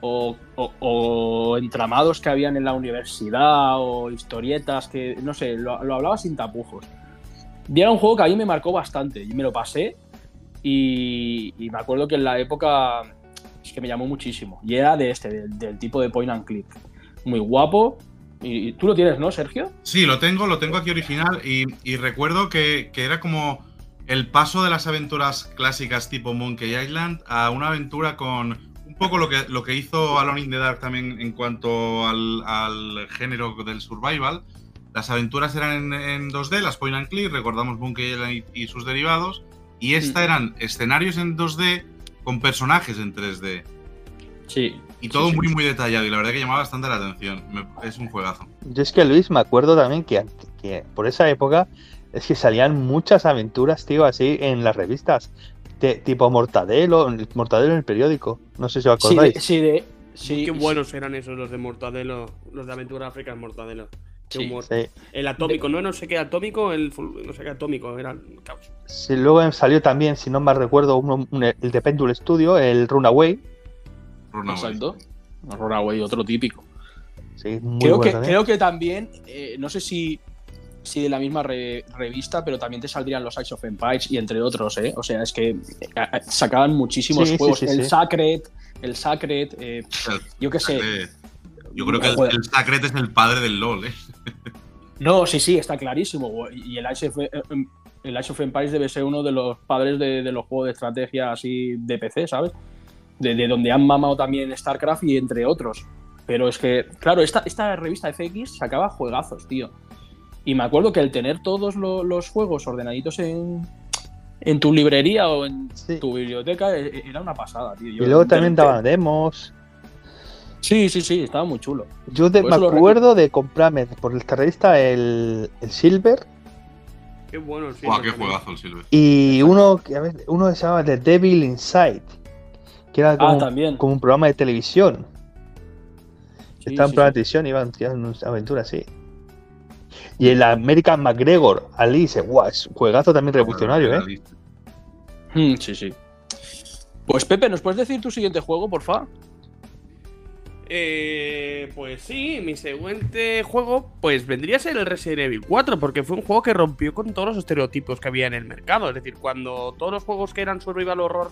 o, 0.00 0.36
o, 0.80 1.58
entramados 1.58 2.20
que 2.20 2.28
habían 2.28 2.56
en 2.56 2.64
la 2.64 2.72
universidad 2.72 3.80
o 3.80 4.10
historietas 4.10 4.88
que, 4.88 5.16
no 5.22 5.34
sé, 5.34 5.56
lo, 5.56 5.74
hablaba 5.74 6.16
sin 6.16 6.36
tapujos. 6.36 6.84
Y 7.72 7.80
era 7.80 7.90
un 7.90 7.98
juego 7.98 8.16
que 8.16 8.22
a 8.22 8.26
mí 8.26 8.36
me 8.36 8.46
marcó 8.46 8.72
bastante. 8.72 9.22
Y 9.22 9.28
me 9.34 9.42
lo 9.42 9.52
pasé 9.52 9.96
y, 10.62 11.54
me 11.58 11.78
acuerdo 11.78 12.08
que 12.08 12.14
en 12.14 12.24
la 12.24 12.38
época 12.38 13.02
es 13.62 13.72
que 13.72 13.80
me 13.80 13.88
llamó 13.88 14.06
muchísimo. 14.06 14.60
Y 14.64 14.76
era 14.76 14.96
de 14.96 15.10
este, 15.10 15.48
del, 15.48 15.78
tipo 15.78 16.00
de 16.00 16.10
point 16.10 16.30
and 16.30 16.44
click. 16.44 16.66
Muy 17.24 17.40
guapo. 17.40 17.98
Y, 18.42 18.72
tú 18.72 18.86
lo 18.86 18.94
tienes, 18.94 19.18
¿no, 19.18 19.30
Sergio? 19.30 19.72
Sí, 19.82 20.06
lo 20.06 20.18
tengo, 20.18 20.46
lo 20.46 20.58
tengo 20.58 20.76
aquí 20.76 20.90
original. 20.90 21.40
Y, 21.44 21.96
recuerdo 21.96 22.48
que, 22.48 22.90
era 22.94 23.20
como 23.20 23.64
el 24.06 24.28
paso 24.28 24.62
de 24.62 24.70
las 24.70 24.86
aventuras 24.86 25.52
clásicas 25.56 26.08
tipo 26.08 26.34
Monkey 26.34 26.76
Island 26.76 27.20
a 27.26 27.50
una 27.50 27.68
aventura 27.68 28.16
con 28.16 28.56
un 28.86 28.94
poco 28.94 29.18
lo 29.18 29.28
que, 29.28 29.44
lo 29.48 29.62
que 29.62 29.74
hizo 29.74 30.18
Alone 30.18 30.40
in 30.40 30.50
the 30.50 30.56
Dark 30.56 30.80
también 30.80 31.20
en 31.20 31.32
cuanto 31.32 32.06
al, 32.06 33.06
género 33.10 33.54
del 33.64 33.80
survival. 33.80 34.44
Las 34.94 35.10
aventuras 35.10 35.54
eran 35.54 35.92
en, 35.92 36.30
2D, 36.30 36.60
las 36.60 36.76
point 36.76 36.96
and 36.96 37.08
click, 37.08 37.30
recordamos 37.30 37.78
Monkey 37.78 38.12
Island 38.12 38.44
y 38.54 38.66
sus 38.66 38.84
derivados. 38.84 39.44
Y 39.80 39.94
esta 39.94 40.24
eran 40.24 40.54
escenarios 40.58 41.18
en 41.18 41.36
2D 41.36 41.84
con 42.24 42.40
personajes 42.40 42.98
en 42.98 43.14
3D. 43.14 43.62
Sí. 44.48 44.74
Y 45.00 45.08
todo 45.08 45.32
muy, 45.32 45.48
muy 45.48 45.64
detallado. 45.64 46.04
Y 46.04 46.10
la 46.10 46.16
verdad 46.16 46.32
que 46.32 46.40
llamaba 46.40 46.60
bastante 46.60 46.88
la 46.88 46.96
atención. 46.96 47.42
es 47.82 47.98
un 47.98 48.08
juegazo. 48.08 48.46
Yo 48.62 48.82
es 48.82 48.92
que, 48.92 49.04
Luis, 49.04 49.30
me 49.30 49.40
acuerdo 49.40 49.76
también 49.76 50.04
que, 50.04 50.24
que 50.60 50.84
por 50.94 51.06
esa 51.06 51.28
época 51.28 51.68
es 52.12 52.26
que 52.26 52.34
salían 52.34 52.86
muchas 52.86 53.26
aventuras, 53.26 53.86
tío, 53.86 54.04
así 54.04 54.38
en 54.40 54.64
las 54.64 54.76
revistas. 54.76 55.30
tipo 56.04 56.30
Mortadelo, 56.30 57.14
Mortadelo 57.34 57.72
en 57.72 57.78
el 57.78 57.84
periódico. 57.84 58.40
No 58.58 58.68
sé 58.68 58.82
si 58.82 58.88
os 58.88 58.94
acordáis. 58.96 59.42
Sí, 59.42 59.60
de, 59.60 59.84
sí, 60.14 60.44
Qué 60.44 60.50
buenos 60.50 60.92
eran 60.94 61.14
esos 61.14 61.36
los 61.36 61.50
de 61.50 61.58
Mortadelo, 61.58 62.26
los 62.52 62.66
de 62.66 62.72
Aventura 62.72 63.06
África 63.06 63.32
en 63.32 63.38
Mortadelo. 63.38 63.88
Sí, 64.30 64.50
El 65.12 65.26
atómico, 65.26 65.68
no, 65.70 65.80
no 65.80 65.92
sé 65.92 66.06
qué 66.06 66.18
atómico, 66.18 66.72
el 66.72 66.92
no 66.98 67.32
sé 67.32 67.42
qué 67.42 67.50
atómico, 67.50 67.98
era 67.98 68.14
caos. 68.44 68.70
Sí, 68.84 69.16
luego 69.16 69.50
salió 69.52 69.80
también, 69.80 70.16
si 70.16 70.28
no 70.28 70.38
me 70.38 70.52
recuerdo, 70.52 70.98
uno, 70.98 71.26
el 71.32 71.70
de 71.70 71.80
Pendule 71.80 72.14
Studio, 72.14 72.58
el 72.58 72.88
Runaway. 72.88 73.38
Runaway. 74.38 74.72
Exacto. 74.72 74.96
Runaway, 75.42 76.00
otro 76.00 76.24
típico. 76.24 76.64
Sí, 77.36 77.58
muy 77.60 77.78
creo, 77.78 78.00
que, 78.00 78.12
creo 78.12 78.44
que 78.44 78.58
también, 78.58 79.10
eh, 79.26 79.56
no 79.58 79.68
sé 79.68 79.80
si, 79.80 80.18
si 80.82 81.02
de 81.02 81.08
la 81.08 81.20
misma 81.20 81.42
revista, 81.42 82.44
pero 82.44 82.58
también 82.58 82.82
te 82.82 82.88
saldrían 82.88 83.22
los 83.22 83.38
Ice 83.40 83.54
of 83.54 83.64
Empires 83.64 84.10
y 84.10 84.18
entre 84.18 84.42
otros, 84.42 84.76
¿eh? 84.78 84.92
O 84.96 85.02
sea, 85.02 85.22
es 85.22 85.32
que 85.32 85.50
eh, 85.50 85.56
eh, 85.94 86.20
sacaban 86.26 86.74
muchísimos 86.74 87.30
juegos. 87.36 87.62
el 87.62 87.84
Sacred, 87.86 88.42
el 88.82 88.96
Sacred, 88.96 89.84
yo 90.40 90.50
qué 90.50 90.60
sé. 90.60 90.80
Yo 91.74 91.86
creo 91.86 92.00
que 92.00 92.08
el, 92.08 92.44
Sacred 92.44 92.84
es 92.84 92.94
el 92.94 93.12
padre 93.12 93.40
del 93.40 93.60
LOL, 93.60 93.84
¿eh? 93.86 93.92
No, 94.98 95.26
sí, 95.26 95.38
sí, 95.38 95.56
está 95.56 95.76
clarísimo. 95.76 96.48
Y 96.50 96.76
el 96.76 96.86
Age 96.86 97.08
of, 97.08 97.18
el 98.02 98.16
of 98.16 98.40
Empires 98.40 98.72
debe 98.72 98.88
ser 98.88 99.04
uno 99.04 99.22
de 99.22 99.32
los 99.32 99.58
padres 99.58 99.98
de, 99.98 100.22
los 100.32 100.46
juegos 100.46 100.66
de 100.66 100.72
estrategia 100.72 101.32
así 101.32 101.76
de 101.78 101.98
PC, 101.98 102.26
¿sabes? 102.26 102.52
De, 103.18 103.48
donde 103.48 103.72
han 103.72 103.86
mamado 103.86 104.16
también 104.16 104.56
StarCraft 104.56 105.04
y 105.04 105.16
entre 105.16 105.44
otros. 105.44 105.84
Pero 106.26 106.48
es 106.48 106.58
que, 106.58 106.86
claro, 106.98 107.22
esta, 107.22 107.42
esta 107.46 107.74
revista 107.76 108.12
FX 108.12 108.58
sacaba 108.58 108.90
juegazos, 108.90 109.48
tío. 109.48 109.70
Y 110.44 110.54
me 110.54 110.64
acuerdo 110.64 110.92
que 110.92 111.00
el 111.00 111.10
tener 111.10 111.42
todos 111.42 111.76
los 111.76 112.28
juegos 112.28 112.66
ordenaditos 112.66 113.18
en, 113.18 113.66
en 114.40 114.60
tu 114.60 114.72
librería 114.72 115.28
o 115.28 115.46
en 115.46 115.68
tu 116.00 116.14
biblioteca 116.14 116.76
e, 116.76 116.86
e, 116.86 117.08
era 117.08 117.20
una 117.20 117.34
pasada, 117.34 117.74
tío. 117.74 117.88
y 117.88 118.06
luego 118.06 118.26
también 118.26 118.54
daban 118.54 118.84
demos. 118.84 119.52
Sí, 120.60 120.88
sí, 120.88 121.00
sí, 121.00 121.22
estaba 121.22 121.44
muy 121.44 121.58
chulo. 121.60 121.86
Yo 122.12 122.30
me 122.30 122.54
acuerdo 122.54 123.14
de 123.14 123.30
comprarme 123.30 123.86
por 123.86 124.16
esta 124.16 124.36
revista 124.36 124.78
el, 124.80 125.50
el 125.60 125.70
Silver. 125.70 126.26
Qué 127.30 127.38
bueno 127.38 127.68
el 127.68 127.74
Silver. 127.74 128.02
qué 128.02 128.10
juegazo 128.10 128.50
el 128.50 128.58
Silver. 128.58 128.84
Y 128.90 129.42
uno, 129.42 129.80
a 129.96 130.00
ver, 130.00 130.16
uno 130.26 130.54
se 130.54 130.66
llama 130.66 130.84
The 130.84 130.96
Devil 130.96 131.44
Inside. 131.44 132.02
Que 132.98 133.02
era 133.02 133.16
como, 133.16 133.30
ah, 133.30 133.38
también. 133.38 133.76
como 133.76 133.92
un 133.92 134.00
programa 134.00 134.26
de 134.26 134.34
televisión. 134.34 135.06
Estaba 136.58 136.88
en 136.88 136.94
programa 136.94 137.04
de 137.04 137.12
televisión 137.12 137.46
y 137.46 137.50
iban 137.50 137.70
tirando 137.70 138.08
una 138.08 138.18
aventura 138.28 138.62
así. 138.62 138.84
Y 140.18 140.30
el 140.30 140.42
American 140.42 141.04
McGregor, 141.04 141.70
Alice, 141.76 142.20
guau, 142.20 142.48
es 142.48 142.66
un 142.66 142.74
juegazo 142.74 143.12
también 143.14 143.34
revolucionario, 143.34 143.94
¿eh? 143.94 144.20
Hmm, 145.32 145.54
sí, 145.60 145.76
sí. 145.76 145.94
Pues 147.06 147.24
Pepe, 147.24 147.48
¿nos 147.48 147.60
puedes 147.60 147.76
decir 147.76 148.00
tu 148.00 148.10
siguiente 148.10 148.40
juego, 148.40 148.68
por 148.68 148.82
favor? 148.82 149.06
Eh, 150.70 151.72
pues 151.74 152.02
sí, 152.02 152.40
mi 152.44 152.54
siguiente 152.54 153.42
juego 153.42 153.90
pues 154.02 154.26
vendría 154.26 154.56
a 154.56 154.58
ser 154.58 154.76
el 154.76 154.84
Resident 154.84 155.20
Evil 155.20 155.40
4 155.40 155.80
porque 155.80 156.02
fue 156.02 156.16
un 156.18 156.22
juego 156.22 156.42
que 156.42 156.52
rompió 156.52 156.92
con 156.92 157.14
todos 157.14 157.28
los 157.28 157.38
estereotipos 157.38 158.00
que 158.00 158.08
había 158.08 158.26
en 158.26 158.34
el 158.34 158.44
mercado. 158.44 158.88
Es 158.88 158.94
decir, 158.94 159.14
cuando 159.14 159.74
todos 159.78 159.92
los 159.92 160.04
juegos 160.04 160.34
que 160.34 160.42
eran 160.42 160.60
survival 160.60 161.00
horror 161.00 161.30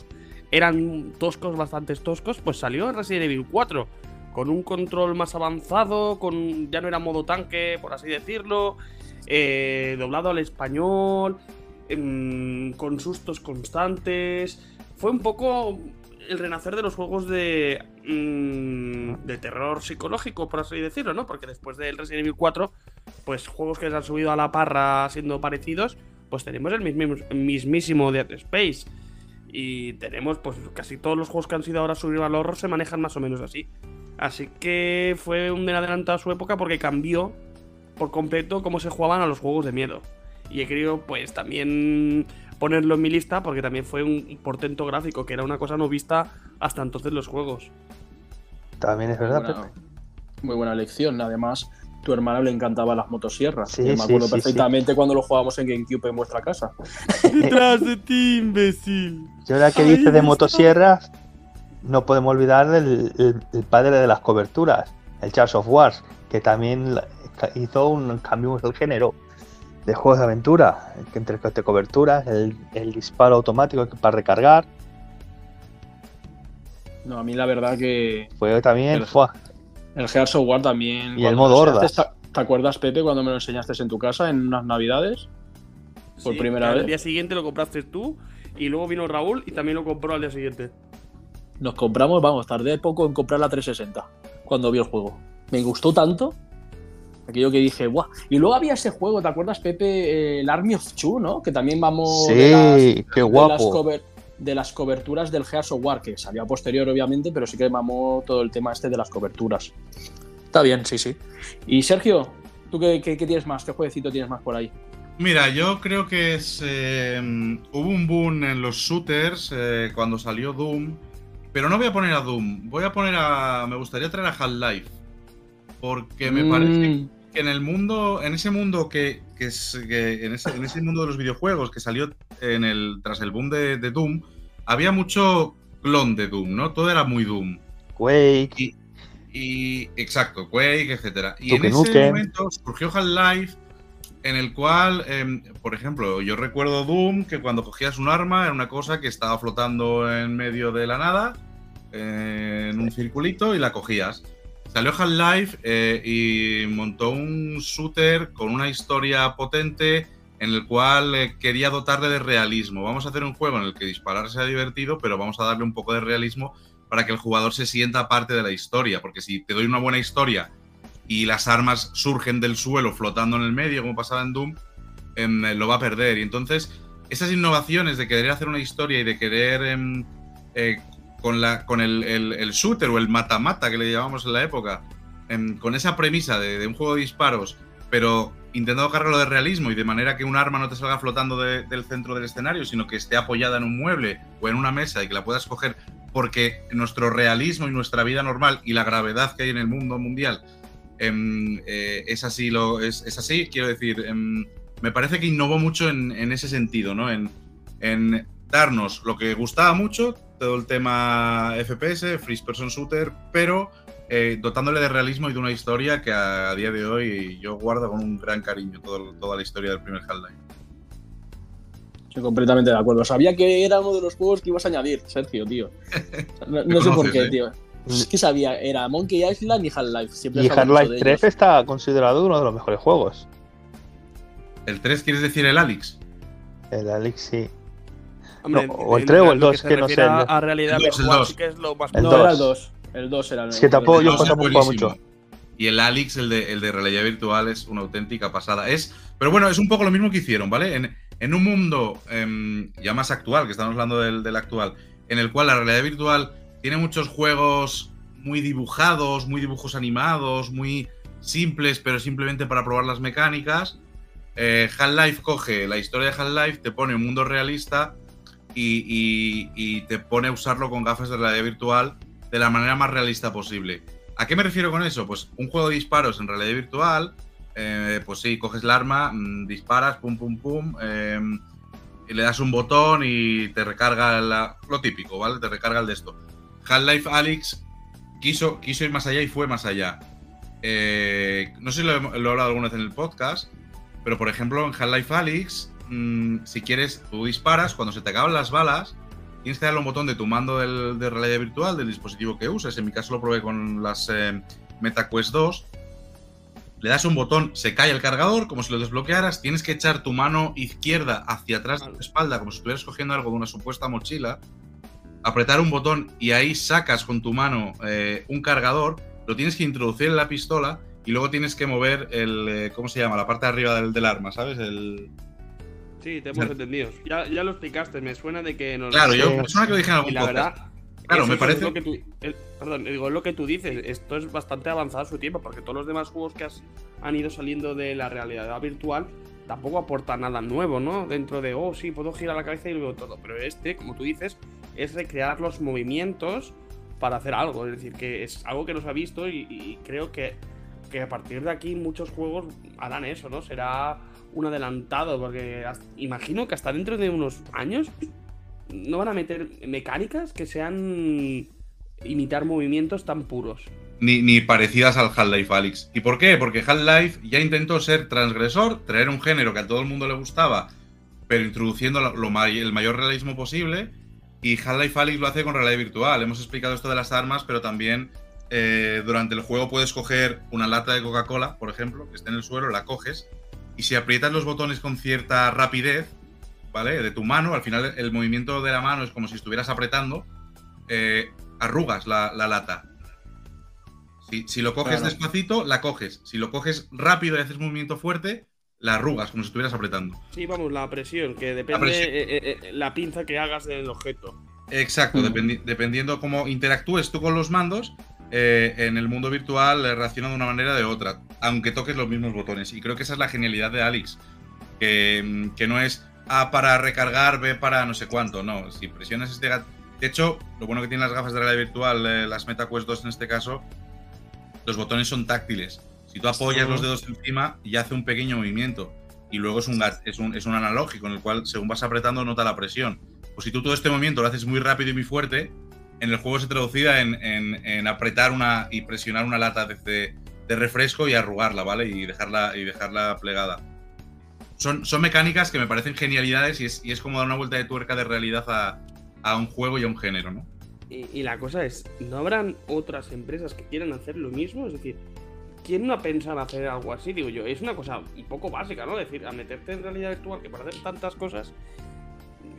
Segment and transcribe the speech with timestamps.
[0.51, 3.87] eran toscos, bastante toscos, pues salió Resident Evil 4
[4.33, 8.77] con un control más avanzado, con ya no era modo tanque, por así decirlo,
[9.27, 11.39] eh, doblado al español,
[11.89, 14.63] em, con sustos constantes.
[14.97, 15.79] Fue un poco
[16.29, 21.27] el renacer de los juegos de, mm, de terror psicológico, por así decirlo, ¿no?
[21.27, 22.73] Porque después del Resident Evil 4,
[23.25, 25.97] pues juegos que se han subido a la parra siendo parecidos,
[26.29, 28.87] pues tenemos el mismísimo Dead Space.
[29.49, 32.69] Y tenemos, pues casi todos los juegos que han sido ahora subir al horror se
[32.69, 33.69] manejan más o menos así.
[34.19, 37.33] Así que fue un adelantado a su época porque cambió
[37.97, 40.03] por completo cómo se jugaban a los juegos de miedo.
[40.51, 42.27] Y he querido, pues, también
[42.59, 45.89] ponerlo en mi lista porque también fue un portento gráfico, que era una cosa no
[45.89, 47.71] vista hasta entonces los juegos.
[48.79, 49.71] También es verdad,
[50.43, 51.21] Muy buena elección.
[51.21, 51.71] Además,
[52.03, 53.71] tu hermano le encantaban las motosierras.
[53.71, 56.73] Sí, me acuerdo perfectamente cuando lo jugábamos en GameCube en vuestra casa.
[57.23, 59.27] Detrás de ti, imbécil.
[59.47, 61.11] Y ahora que dices de motosierras,
[61.83, 66.97] no podemos olvidar el, padre de las coberturas, el Charles of Wars, que también
[67.55, 69.15] hizo un cambio del género
[69.87, 74.67] de juegos de aventura, entre coberturas, el, el disparo automático para recargar.
[77.05, 78.29] No, a mí la verdad que.
[78.37, 78.95] Fue también.
[78.95, 79.29] El, fue.
[79.95, 81.17] el Gears of War también.
[81.19, 81.87] Y el modo horda.
[81.87, 85.29] ¿Te acuerdas, Pepe, cuando me lo enseñaste en tu casa en unas navidades?
[86.23, 86.81] Por primera vez.
[86.81, 88.17] El día siguiente lo compraste tú
[88.59, 90.71] y luego vino Raúl y también lo compró al día siguiente.
[91.61, 94.05] Nos compramos, vamos, tardé poco en comprar la 360
[94.45, 95.19] cuando vi el juego.
[95.51, 96.35] Me gustó tanto
[97.29, 98.07] Aquello que dije, ¡guau!
[98.29, 100.41] Y luego había ese juego, ¿te acuerdas, Pepe?
[100.41, 101.43] El Army of Two, ¿no?
[101.43, 102.27] Que también vamos.
[102.27, 104.01] Sí, de qué guapo.
[104.39, 107.71] De las, coberturas del Gears of War, que salió a posterior, obviamente, pero sí que
[107.71, 109.73] mamó todo el tema este de las coberturas.
[110.45, 111.17] Está bien, sí, sí.
[111.67, 112.29] Y Sergio,
[112.71, 113.65] ¿tú qué, tienes más?
[113.65, 114.71] ¿Qué jueguecito tienes más por ahí?
[115.19, 117.19] Mira, yo creo que es, eh,
[117.73, 120.95] hubo un boom en los shooters eh, cuando salió Doom
[121.57, 123.67] pero no voy a poner a Doom, voy a poner a.
[123.67, 124.91] Me gustaría traer a Half-Life.
[125.81, 130.25] Porque me parece Mm, que en el mundo, en ese mundo que, que es- que
[130.25, 133.51] en, ese, en ese mundo de los videojuegos que salió en el, tras el boom
[133.51, 134.23] de, de Doom,
[134.65, 136.73] había mucho clon de Doom, ¿no?
[136.73, 137.59] Todo era muy Doom.
[137.95, 138.55] Quake.
[138.57, 138.75] Y,
[139.35, 141.37] y- exacto, Quake, etcétera.
[141.39, 141.77] Y Duke en ese
[142.07, 143.55] momento surgió Half-Life,
[144.23, 148.53] en el cual, em, por ejemplo, yo recuerdo Doom, que cuando cogías un arma era
[148.53, 151.35] una cosa que estaba flotando en medio de la nada,
[151.93, 154.23] eh, en un circulito, y la cogías.
[154.77, 160.07] Salió Half-Life eh, y montó un shooter con una historia potente
[160.39, 162.83] en el cual eh, quería dotarle de realismo.
[162.83, 165.65] Vamos a hacer un juego en el que disparar sea divertido, pero vamos a darle
[165.65, 166.55] un poco de realismo
[166.91, 169.01] para que el jugador se sienta parte de la historia.
[169.01, 170.51] Porque si te doy una buena historia
[171.09, 174.57] y las armas surgen del suelo flotando en el medio, como pasaba en Doom,
[175.17, 176.19] em, eh, lo va a perder.
[176.19, 176.71] Y entonces,
[177.09, 180.05] esas innovaciones de querer hacer una historia y de querer em,
[180.55, 180.77] eh,
[181.67, 184.83] con, el, shooter o el mata-mata que le llamamos en la época,
[185.59, 187.57] con esa premisa de, un juego de disparos,
[187.91, 191.39] pero intentando cargarlo de realismo y de manera que un arma no te salga flotando
[191.39, 194.73] de- del centro del escenario, sino que esté apoyada en un mueble o en una
[194.73, 195.77] mesa y que la puedas coger
[196.13, 199.99] porque nuestro realismo y nuestra vida normal y la gravedad que hay en el mundo
[199.99, 200.43] mundial
[200.99, 204.47] em, eh, es así, lo, es, así, quiero decir, em,
[204.81, 207.11] me parece que innovó mucho en, ese sentido, ¿no?
[207.11, 213.71] En darnos lo que gustaba mucho, todo el tema FPS, Free Person Shooter, pero
[214.09, 217.91] eh, dotándole de realismo y de una historia que a, día de hoy yo guardo
[217.91, 220.35] con un gran cariño todo- toda la historia del primer Half-Life.
[222.09, 223.05] Estoy completamente de acuerdo.
[223.05, 225.71] Sabía que era uno de los juegos que ibas a añadir, Sergio, tío.
[226.47, 227.29] No, no sé por qué, eh?
[227.31, 227.51] tío.
[227.87, 230.29] Es que sabía, era Monkey Island y Half-Life.
[230.41, 231.25] Y Half-Life de 3 ellos.
[231.25, 233.29] está considerado uno de los mejores juegos.
[234.67, 235.99] ¿El 3 quieres decir el Alex?
[236.71, 237.49] El Alex sí.
[238.47, 240.03] Hombre, No, o el en- tres o en el lo dos, se que no sé,
[240.03, 241.29] a- el- A realidad el dos, el virtual dos.
[241.29, 242.21] sí que es lo más El no, dos.
[242.21, 242.71] era el 2.
[242.95, 244.97] El 2 era el Es que tampoco yo tampoco mucho.
[245.59, 248.69] Y el Alex, el de, el de realidad virtual, es una auténtica pasada.
[248.71, 250.75] Es, pero bueno, es un poco lo mismo que hicieron, ¿vale?
[250.75, 254.75] En, en un mundo em, ya más actual, que estamos hablando del, del actual,
[255.09, 260.89] en el cual la realidad virtual tiene muchos juegos muy dibujados, muy dibujos animados, muy
[261.21, 263.79] simples, pero simplemente para probar las mecánicas.
[264.37, 267.95] eh, Half-Life coge la historia de Half-Life, te pone un mundo realista
[268.57, 271.97] y, te pone a usarlo con gafas de realidad virtual
[272.31, 273.83] de la manera más realista posible.
[274.17, 275.07] ¿A qué me refiero con eso?
[275.07, 277.15] Pues un juego de disparos en realidad virtual,
[277.55, 281.21] eh, pues sí, coges el arma, mm, disparas, pum, pum, pum, eh,
[282.09, 285.39] y le das un botón y te recarga la- lo típico, ¿vale?
[285.39, 286.17] Te recarga el de esto.
[286.69, 287.63] Half-Life Alyx
[288.21, 289.99] quiso, quiso ir más allá y fue más allá.
[290.63, 293.53] Eh, no sé si lo, lo he hablado alguna vez en el podcast,
[294.03, 298.33] pero por ejemplo en Half-Life Alyx, mm, si quieres, tú disparas, cuando se te acaban
[298.35, 298.95] las balas,
[299.43, 302.49] tienes que darle un botón de tu mando del- de realidad virtual, del dispositivo que
[302.49, 302.77] uses.
[302.79, 304.43] En mi caso lo probé con las eh,
[304.81, 305.67] MetaQuest 2.
[306.81, 309.41] Le das un botón, se cae el cargador, como si lo desbloquearas.
[309.41, 313.15] Tienes que echar tu mano izquierda hacia atrás de tu espalda, como si estuvieras cogiendo
[313.15, 314.39] algo de una supuesta mochila.
[315.23, 318.97] Apretar un botón y ahí sacas con tu mano eh, un cargador.
[319.27, 322.47] Lo tienes que introducir en la pistola y luego tienes que mover el.
[322.49, 323.17] eh, ¿Cómo se llama?
[323.17, 324.59] La parte de arriba del, del arma, ¿sabes?
[324.59, 325.11] El,
[326.07, 326.91] Sí, te hemos entendido.
[327.05, 328.95] Ya, ya lo explicaste, me suena de que nos.
[328.95, 330.57] Claro, yo me suena que lo dije en Y algún la podcast.
[330.57, 330.71] verdad.
[331.09, 331.61] Claro, me es parece.
[331.63, 333.83] lo que tú- el- perdón, digo, es lo que tú dices.
[333.85, 336.63] Esto es bastante avanzado a su tiempo, porque todos los demás juegos que has-
[337.03, 339.09] han ido saliendo de la realidad virtual
[339.49, 341.07] tampoco aportan nada nuevo, ¿no?
[341.09, 343.19] Dentro de, oh, sí, puedo girar la cabeza y luego todo.
[343.21, 344.37] Pero este, como tú dices,
[344.77, 346.55] es recrear los movimientos
[347.01, 347.67] para hacer algo.
[347.67, 350.35] Es decir, que es algo que no se ha visto y, y creo que,
[350.91, 352.47] que a partir de aquí muchos juegos
[352.79, 353.43] harán eso, ¿no?
[353.43, 353.99] Será
[354.37, 355.65] un adelantado, porque
[355.97, 357.89] imagino que hasta dentro de unos años
[358.73, 361.49] no van a meter mecánicas que sean
[362.05, 363.63] imitar movimientos tan puros.
[363.99, 365.91] ni, ni parecidas al Half-Life Alyx.
[365.95, 366.37] ¿Y por qué?
[366.37, 370.15] Porque Half-Life ya intentó ser transgresor, traer un género que a todo el mundo le
[370.15, 370.69] gustaba,
[371.29, 373.91] pero introduciendo el mayor realismo posible.
[374.43, 376.23] Y Half-Life Alyx lo hace con realidad virtual.
[376.23, 378.11] Hemos explicado esto de las armas, pero también
[378.51, 382.37] eh, durante el juego puedes coger una lata de Coca-Cola, por ejemplo, que esté en
[382.37, 383.27] el suelo, la coges,
[383.77, 386.09] y si aprietas los botones con cierta rapidez,
[386.73, 387.03] ¿vale?
[387.03, 390.25] De tu mano, al final el movimiento de la mano es como si estuvieras apretando,
[390.89, 392.85] eh, arrugas la, la lata.
[394.31, 395.15] Si, si lo coges Claro.
[395.15, 396.21] despacito, la coges.
[396.25, 398.47] Si lo coges rápido y haces movimiento fuerte,
[398.79, 400.21] la arrugas, como si estuvieras apretando.
[400.33, 402.09] Sí, vamos, la presión, que depende presión.
[402.13, 404.43] eh, eh, eh, la pinza que hagas del objeto.
[404.71, 405.25] Exacto, Mm.
[405.27, 407.95] dependi- dependiendo cómo interactúes tú con los mandos,
[408.31, 411.97] eh, en el mundo virtual eh, reacciona de una manera o de otra, aunque toques
[411.97, 412.73] los mismos botones.
[412.73, 414.19] Y creo que esa es la genialidad de Alex,
[414.81, 418.71] que, mm, que no es A para recargar, B para no sé cuánto, no.
[418.73, 419.65] Si presionas este gat-
[420.01, 423.05] De hecho, lo bueno que tienen las gafas de realidad virtual, eh, las MetaQuest 2
[423.05, 423.63] en este caso,
[424.67, 425.81] los botones son táctiles.
[426.07, 428.93] Si tú apoyas los dedos encima, ya hace un pequeño movimiento.
[429.31, 432.25] Y luego es un, es un, es un analógico en el cual, según vas apretando,
[432.25, 433.01] nota la presión.
[433.35, 435.51] Pues si tú todo este movimiento lo haces muy rápido y muy fuerte,
[436.01, 439.77] en el juego se traducirá en, en- en apretar una y presionar una lata de,
[440.47, 441.87] de- refresco y arrugarla, ¿vale?
[441.89, 443.61] Y dejarla, y dejarla plegada.
[444.57, 447.57] Son, son mecánicas que me parecen genialidades y es, y es como dar una vuelta
[447.57, 448.81] de tuerca de realidad a,
[449.23, 450.47] a un juego y a un género, ¿no?
[450.89, 454.67] Y, y la cosa es, ¿no habrán otras empresas que quieran hacer lo mismo?
[454.67, 454.97] Es decir,
[455.65, 457.13] ¿quién no ha pensado en hacer algo así?
[457.13, 458.99] Digo yo, es una cosa poco básica, ¿no?
[458.99, 461.53] Es decir, a meterte en realidad virtual que para hacer tantas cosas,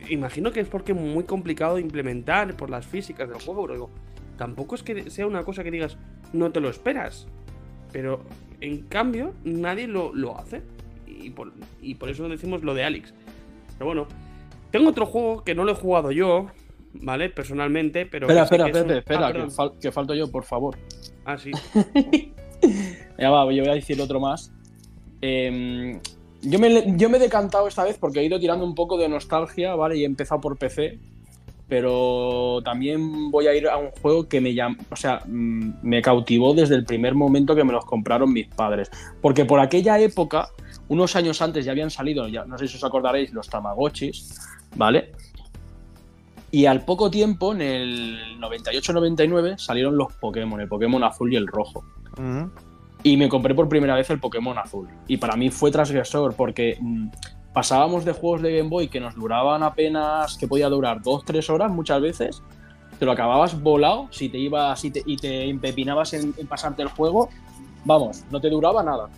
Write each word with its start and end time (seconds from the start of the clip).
imagino 0.08 0.50
que 0.52 0.60
es 0.60 0.68
porque 0.68 0.92
es 0.92 0.98
muy 0.98 1.24
complicado 1.24 1.76
de 1.76 1.82
implementar 1.82 2.54
por 2.56 2.70
las 2.70 2.86
físicas 2.86 3.28
del 3.28 3.40
juego, 3.40 3.62
pero 3.62 3.74
digo, 3.74 3.90
tampoco 4.36 4.74
es 4.74 4.82
que 4.82 5.10
sea 5.10 5.26
una 5.26 5.42
cosa 5.44 5.62
que 5.64 5.70
digas, 5.70 5.96
no 6.32 6.50
te 6.52 6.60
lo 6.60 6.68
esperas. 6.70 7.26
Pero 7.92 8.22
en 8.60 8.82
cambio, 8.82 9.34
nadie 9.44 9.86
lo, 9.86 10.12
lo 10.14 10.38
hace. 10.38 10.62
Y 11.06 11.30
por, 11.30 11.52
y 11.80 11.94
por 11.96 12.10
eso 12.10 12.28
decimos 12.28 12.62
lo 12.62 12.74
de 12.74 12.84
Alex. 12.84 13.14
Pero 13.78 13.86
bueno, 13.86 14.06
tengo 14.70 14.90
otro 14.90 15.06
juego 15.06 15.42
que 15.44 15.54
no 15.54 15.64
lo 15.64 15.72
he 15.72 15.74
jugado 15.74 16.10
yo, 16.12 16.46
¿vale? 16.94 17.30
Personalmente, 17.30 18.06
pero. 18.06 18.26
Espera, 18.26 18.44
espera, 18.44 18.64
que 18.66 18.70
es 18.78 18.84
un- 18.84 18.90
espera, 18.92 19.26
Ah, 19.28 19.32
que, 19.32 19.38
fal- 19.46 19.78
que 19.80 19.90
falto 19.92 20.14
yo, 20.14 20.30
por 20.30 20.44
favor. 20.44 20.76
Ah, 21.24 21.38
sí. 21.38 21.50
Ya 23.18 23.30
va, 23.30 23.44
yo 23.52 23.62
voy 23.62 23.70
a 23.70 23.74
decir 23.74 24.00
otro 24.00 24.20
más. 24.20 24.52
Eh, 25.22 26.00
yo, 26.42 26.58
me, 26.58 26.68
he 26.68 27.18
decantado 27.18 27.68
esta 27.68 27.84
vez 27.84 27.98
porque 27.98 28.20
he 28.20 28.24
ido 28.24 28.38
tirando 28.38 28.64
un 28.64 28.74
poco 28.74 28.96
de 28.96 29.08
nostalgia, 29.08 29.74
¿vale? 29.74 29.96
Y 29.96 30.02
he 30.02 30.06
empezado 30.06 30.40
por 30.40 30.56
PC. 30.56 30.98
Pero 31.68 32.62
también 32.64 33.30
voy 33.30 33.46
a 33.46 33.54
ir 33.54 33.68
a 33.68 33.76
un 33.76 33.90
juego 33.90 34.26
que 34.26 34.40
me 34.40 34.52
llam- 34.52 34.78
o 34.90 34.96
sea, 34.96 35.20
mm, 35.26 35.74
me 35.82 36.00
cautivó 36.00 36.54
desde 36.54 36.74
el 36.74 36.84
primer 36.86 37.14
momento 37.14 37.54
que 37.54 37.62
me 37.62 37.72
los 37.74 37.84
compraron 37.84 38.32
mis 38.32 38.48
padres. 38.48 38.90
Porque 39.20 39.44
por 39.44 39.60
aquella 39.60 39.98
época, 40.00 40.48
unos 40.88 41.14
años 41.14 41.42
antes 41.42 41.66
ya 41.66 41.72
habían 41.72 41.90
salido, 41.90 42.26
ya, 42.26 42.46
no 42.46 42.56
sé 42.56 42.68
si 42.68 42.76
os 42.78 42.84
acordaréis, 42.84 43.34
los 43.34 43.50
Tamagotchis, 43.50 44.38
¿vale? 44.76 45.12
Y 46.50 46.64
al 46.64 46.86
poco 46.86 47.10
tiempo, 47.10 47.52
en 47.52 47.60
el 47.60 48.40
98-99, 48.40 49.58
salieron 49.58 49.98
los 49.98 50.10
Pokémon, 50.14 50.58
el 50.62 50.68
Pokémon 50.68 51.04
azul 51.04 51.30
y 51.30 51.36
el 51.36 51.46
rojo. 51.46 51.84
Mm. 52.16 52.44
Y 53.08 53.16
me 53.16 53.30
compré 53.30 53.54
por 53.54 53.70
primera 53.70 53.94
vez 53.94 54.10
el 54.10 54.20
Pokémon 54.20 54.58
azul. 54.58 54.86
Y 55.06 55.16
para 55.16 55.34
mí 55.34 55.48
fue 55.48 55.70
transgresor 55.70 56.34
porque 56.34 56.76
mm, 56.78 57.08
pasábamos 57.54 58.04
de 58.04 58.12
juegos 58.12 58.42
de 58.42 58.58
Game 58.58 58.68
Boy 58.68 58.88
que 58.88 59.00
nos 59.00 59.14
duraban 59.14 59.62
apenas, 59.62 60.36
que 60.36 60.46
podía 60.46 60.68
durar 60.68 61.00
2-3 61.00 61.48
horas 61.48 61.72
muchas 61.72 62.02
veces. 62.02 62.42
Te 62.98 63.06
lo 63.06 63.12
acababas 63.12 63.58
volado 63.62 64.08
si 64.10 64.28
te 64.28 64.36
ibas 64.36 64.84
y 64.84 64.90
te, 64.90 65.48
empepinabas 65.48 66.12
en, 66.12 66.34
pasarte 66.46 66.82
el 66.82 66.88
juego. 66.88 67.30
Vamos, 67.86 68.24
no 68.30 68.42
te 68.42 68.50
duraba 68.50 68.82
nada. 68.82 69.08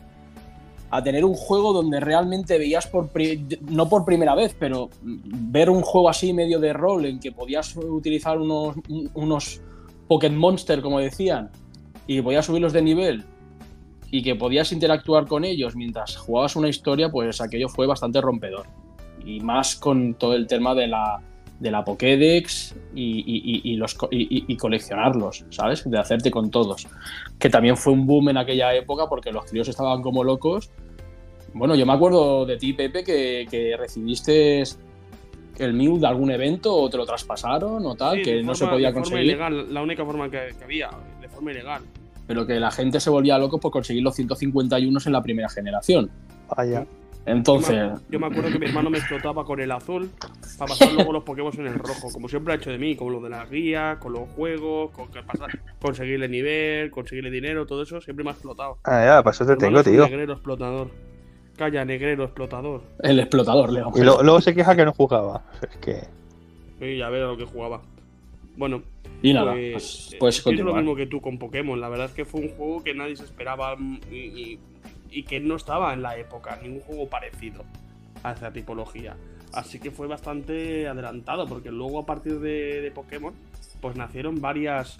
A 0.92 1.02
tener 1.02 1.24
un 1.24 1.34
juego 1.34 1.72
donde 1.72 1.98
realmente 1.98 2.58
veías 2.58 2.86
por 2.86 3.10
no 3.62 3.88
por 3.88 4.04
primera 4.04 4.36
vez, 4.36 4.54
pero 4.56 4.88
mm, 5.02 5.50
ver 5.50 5.68
un 5.68 5.82
juego 5.82 6.08
así 6.08 6.32
medio 6.32 6.60
de 6.60 6.72
rol 6.72 7.06
en 7.06 7.18
que 7.18 7.32
podías 7.32 7.74
utilizar 7.76 8.38
unos, 8.38 8.76
un- 8.88 9.10
unos 9.14 9.60
Pokémon 10.06 10.38
Monster, 10.38 10.80
como 10.80 11.00
decían, 11.00 11.50
y 12.06 12.22
podías 12.22 12.46
subirlos 12.46 12.72
de 12.72 12.82
nivel 12.82 13.24
y 14.10 14.22
que 14.22 14.34
podías 14.34 14.72
interactuar 14.72 15.26
con 15.26 15.44
ellos 15.44 15.76
mientras 15.76 16.16
jugabas 16.16 16.56
una 16.56 16.68
historia, 16.68 17.10
pues 17.10 17.40
aquello 17.40 17.68
fue 17.68 17.86
bastante 17.86 18.20
rompedor. 18.20 18.66
Y 19.24 19.40
más 19.40 19.76
con 19.76 20.14
todo 20.14 20.34
el 20.34 20.46
tema 20.46 20.74
de 20.74 20.88
la, 20.88 21.20
de 21.60 21.70
la 21.70 21.84
Pokédex 21.84 22.74
y, 22.94 23.20
y- 23.20 23.60
y- 23.72 23.76
los, 23.76 23.96
y, 24.10 24.56
coleccionarlos, 24.56 25.44
¿sabes? 25.50 25.88
De 25.88 25.98
hacerte 25.98 26.30
con 26.30 26.50
todos. 26.50 26.86
Que 27.38 27.50
también 27.50 27.76
fue 27.76 27.92
un 27.92 28.06
boom 28.06 28.30
en 28.30 28.38
aquella 28.38 28.74
época 28.74 29.06
porque 29.08 29.30
los 29.30 29.44
críos 29.44 29.68
estaban 29.68 30.02
como 30.02 30.24
locos. 30.24 30.70
Bueno, 31.52 31.74
yo 31.74 31.84
me 31.84 31.92
acuerdo 31.92 32.46
de 32.46 32.56
ti, 32.56 32.72
Pepe, 32.72 33.04
que, 33.04 33.46
que 33.50 33.76
recibiste 33.76 34.62
el 35.58 35.74
Mew 35.74 35.98
de 35.98 36.06
algún 36.06 36.30
evento 36.30 36.74
o 36.74 36.88
te 36.88 36.96
lo 36.96 37.04
traspasaron 37.04 37.84
o 37.84 37.94
tal, 37.94 38.16
Sí, 38.16 38.22
que 38.22 38.42
no 38.42 38.54
se 38.54 38.60
forma- 38.60 38.72
podía 38.74 38.86
de 38.88 38.92
forma 38.94 39.04
conseguir. 39.04 39.26
ilegal, 39.26 39.74
la 39.74 39.82
única 39.82 40.04
forma 40.06 40.30
que, 40.30 40.48
que 40.56 40.64
había, 40.64 40.88
de 41.20 41.28
forma 41.28 41.50
ilegal. 41.50 41.82
Pero 42.30 42.46
que 42.46 42.60
la 42.60 42.70
gente 42.70 43.00
se 43.00 43.10
volvía 43.10 43.36
loco 43.38 43.58
por 43.58 43.72
conseguir 43.72 44.04
los 44.04 44.14
151 44.14 45.00
en 45.04 45.12
la 45.12 45.20
primera 45.20 45.48
generación. 45.48 46.08
Vaya. 46.56 46.86
Entonces, 47.26 47.76
Yo 47.76 47.90
me, 47.94 48.00
yo 48.08 48.20
me 48.20 48.26
acuerdo 48.28 48.50
que 48.52 48.58
mi 48.60 48.66
hermano 48.66 48.88
me 48.88 48.98
explotaba 48.98 49.44
con 49.44 49.58
el 49.60 49.72
azul 49.72 50.08
para 50.56 50.68
pasar 50.68 50.92
luego 50.92 51.12
los 51.12 51.24
Pokémon 51.24 51.52
en 51.58 51.66
el 51.66 51.74
rojo, 51.74 52.08
como 52.12 52.28
siempre 52.28 52.52
ha 52.52 52.56
hecho 52.56 52.70
de 52.70 52.78
mí, 52.78 52.94
con 52.94 53.12
lo 53.12 53.20
de 53.20 53.30
la 53.30 53.44
guía, 53.46 53.96
con 53.98 54.12
los 54.12 54.28
juegos, 54.30 54.92
con 54.92 55.10
que 55.10 55.20
pasar- 55.24 55.58
conseguirle 55.82 56.28
nivel, 56.28 56.92
conseguirle 56.92 57.32
dinero, 57.32 57.66
todo 57.66 57.82
eso, 57.82 58.00
siempre 58.00 58.22
me 58.22 58.30
ha 58.30 58.34
explotado. 58.34 58.78
Ah, 58.84 59.04
ya, 59.04 59.22
para 59.24 59.34
eso 59.34 59.44
te 59.44 59.54
Mi 59.54 59.58
tengo, 59.58 59.82
tío. 59.82 60.04
Negrero 60.04 60.34
explotador. 60.34 60.90
Calla, 61.56 61.84
negrero 61.84 62.22
explotador. 62.24 62.82
el 63.00 63.18
explotador, 63.18 63.72
le 63.72 63.80
Y 63.96 64.02
lo- 64.04 64.22
luego 64.22 64.40
se 64.40 64.54
queja 64.54 64.76
que 64.76 64.84
no 64.84 64.92
jugaba. 64.92 65.42
Es 65.60 65.76
que. 65.78 66.04
Y 66.80 66.96
ya 66.96 67.08
veo 67.10 67.32
lo 67.32 67.36
que 67.36 67.44
jugaba. 67.44 67.82
Bueno, 68.56 68.82
Y 69.22 69.32
nada, 69.34 69.52
pues, 69.52 69.72
pues 69.72 70.16
puedes 70.18 70.40
pienso 70.42 70.64
lo 70.64 70.74
mismo 70.74 70.96
que 70.96 71.06
tú 71.06 71.20
con 71.20 71.38
Pokémon. 71.38 71.80
La 71.80 71.88
verdad 71.88 72.06
es 72.06 72.12
que 72.12 72.24
fue 72.24 72.40
un 72.40 72.48
juego 72.50 72.82
que 72.82 72.94
nadie 72.94 73.16
se 73.16 73.24
esperaba 73.24 73.76
y, 74.10 74.14
y- 74.16 74.58
y 75.12 75.24
que 75.24 75.40
no 75.40 75.56
estaba 75.56 75.92
en 75.92 76.02
la 76.02 76.16
época, 76.16 76.58
ningún 76.62 76.80
juego 76.80 77.08
parecido 77.08 77.64
a 78.22 78.32
esa 78.32 78.52
tipología. 78.52 79.16
Así 79.52 79.80
que 79.80 79.90
fue 79.90 80.06
bastante 80.06 80.86
adelantado, 80.86 81.46
porque 81.48 81.70
luego 81.72 81.98
a 81.98 82.06
partir 82.06 82.38
de, 82.38 82.80
de 82.80 82.90
Pokémon, 82.92 83.34
pues 83.80 83.96
nacieron 83.96 84.40
varias 84.40 84.98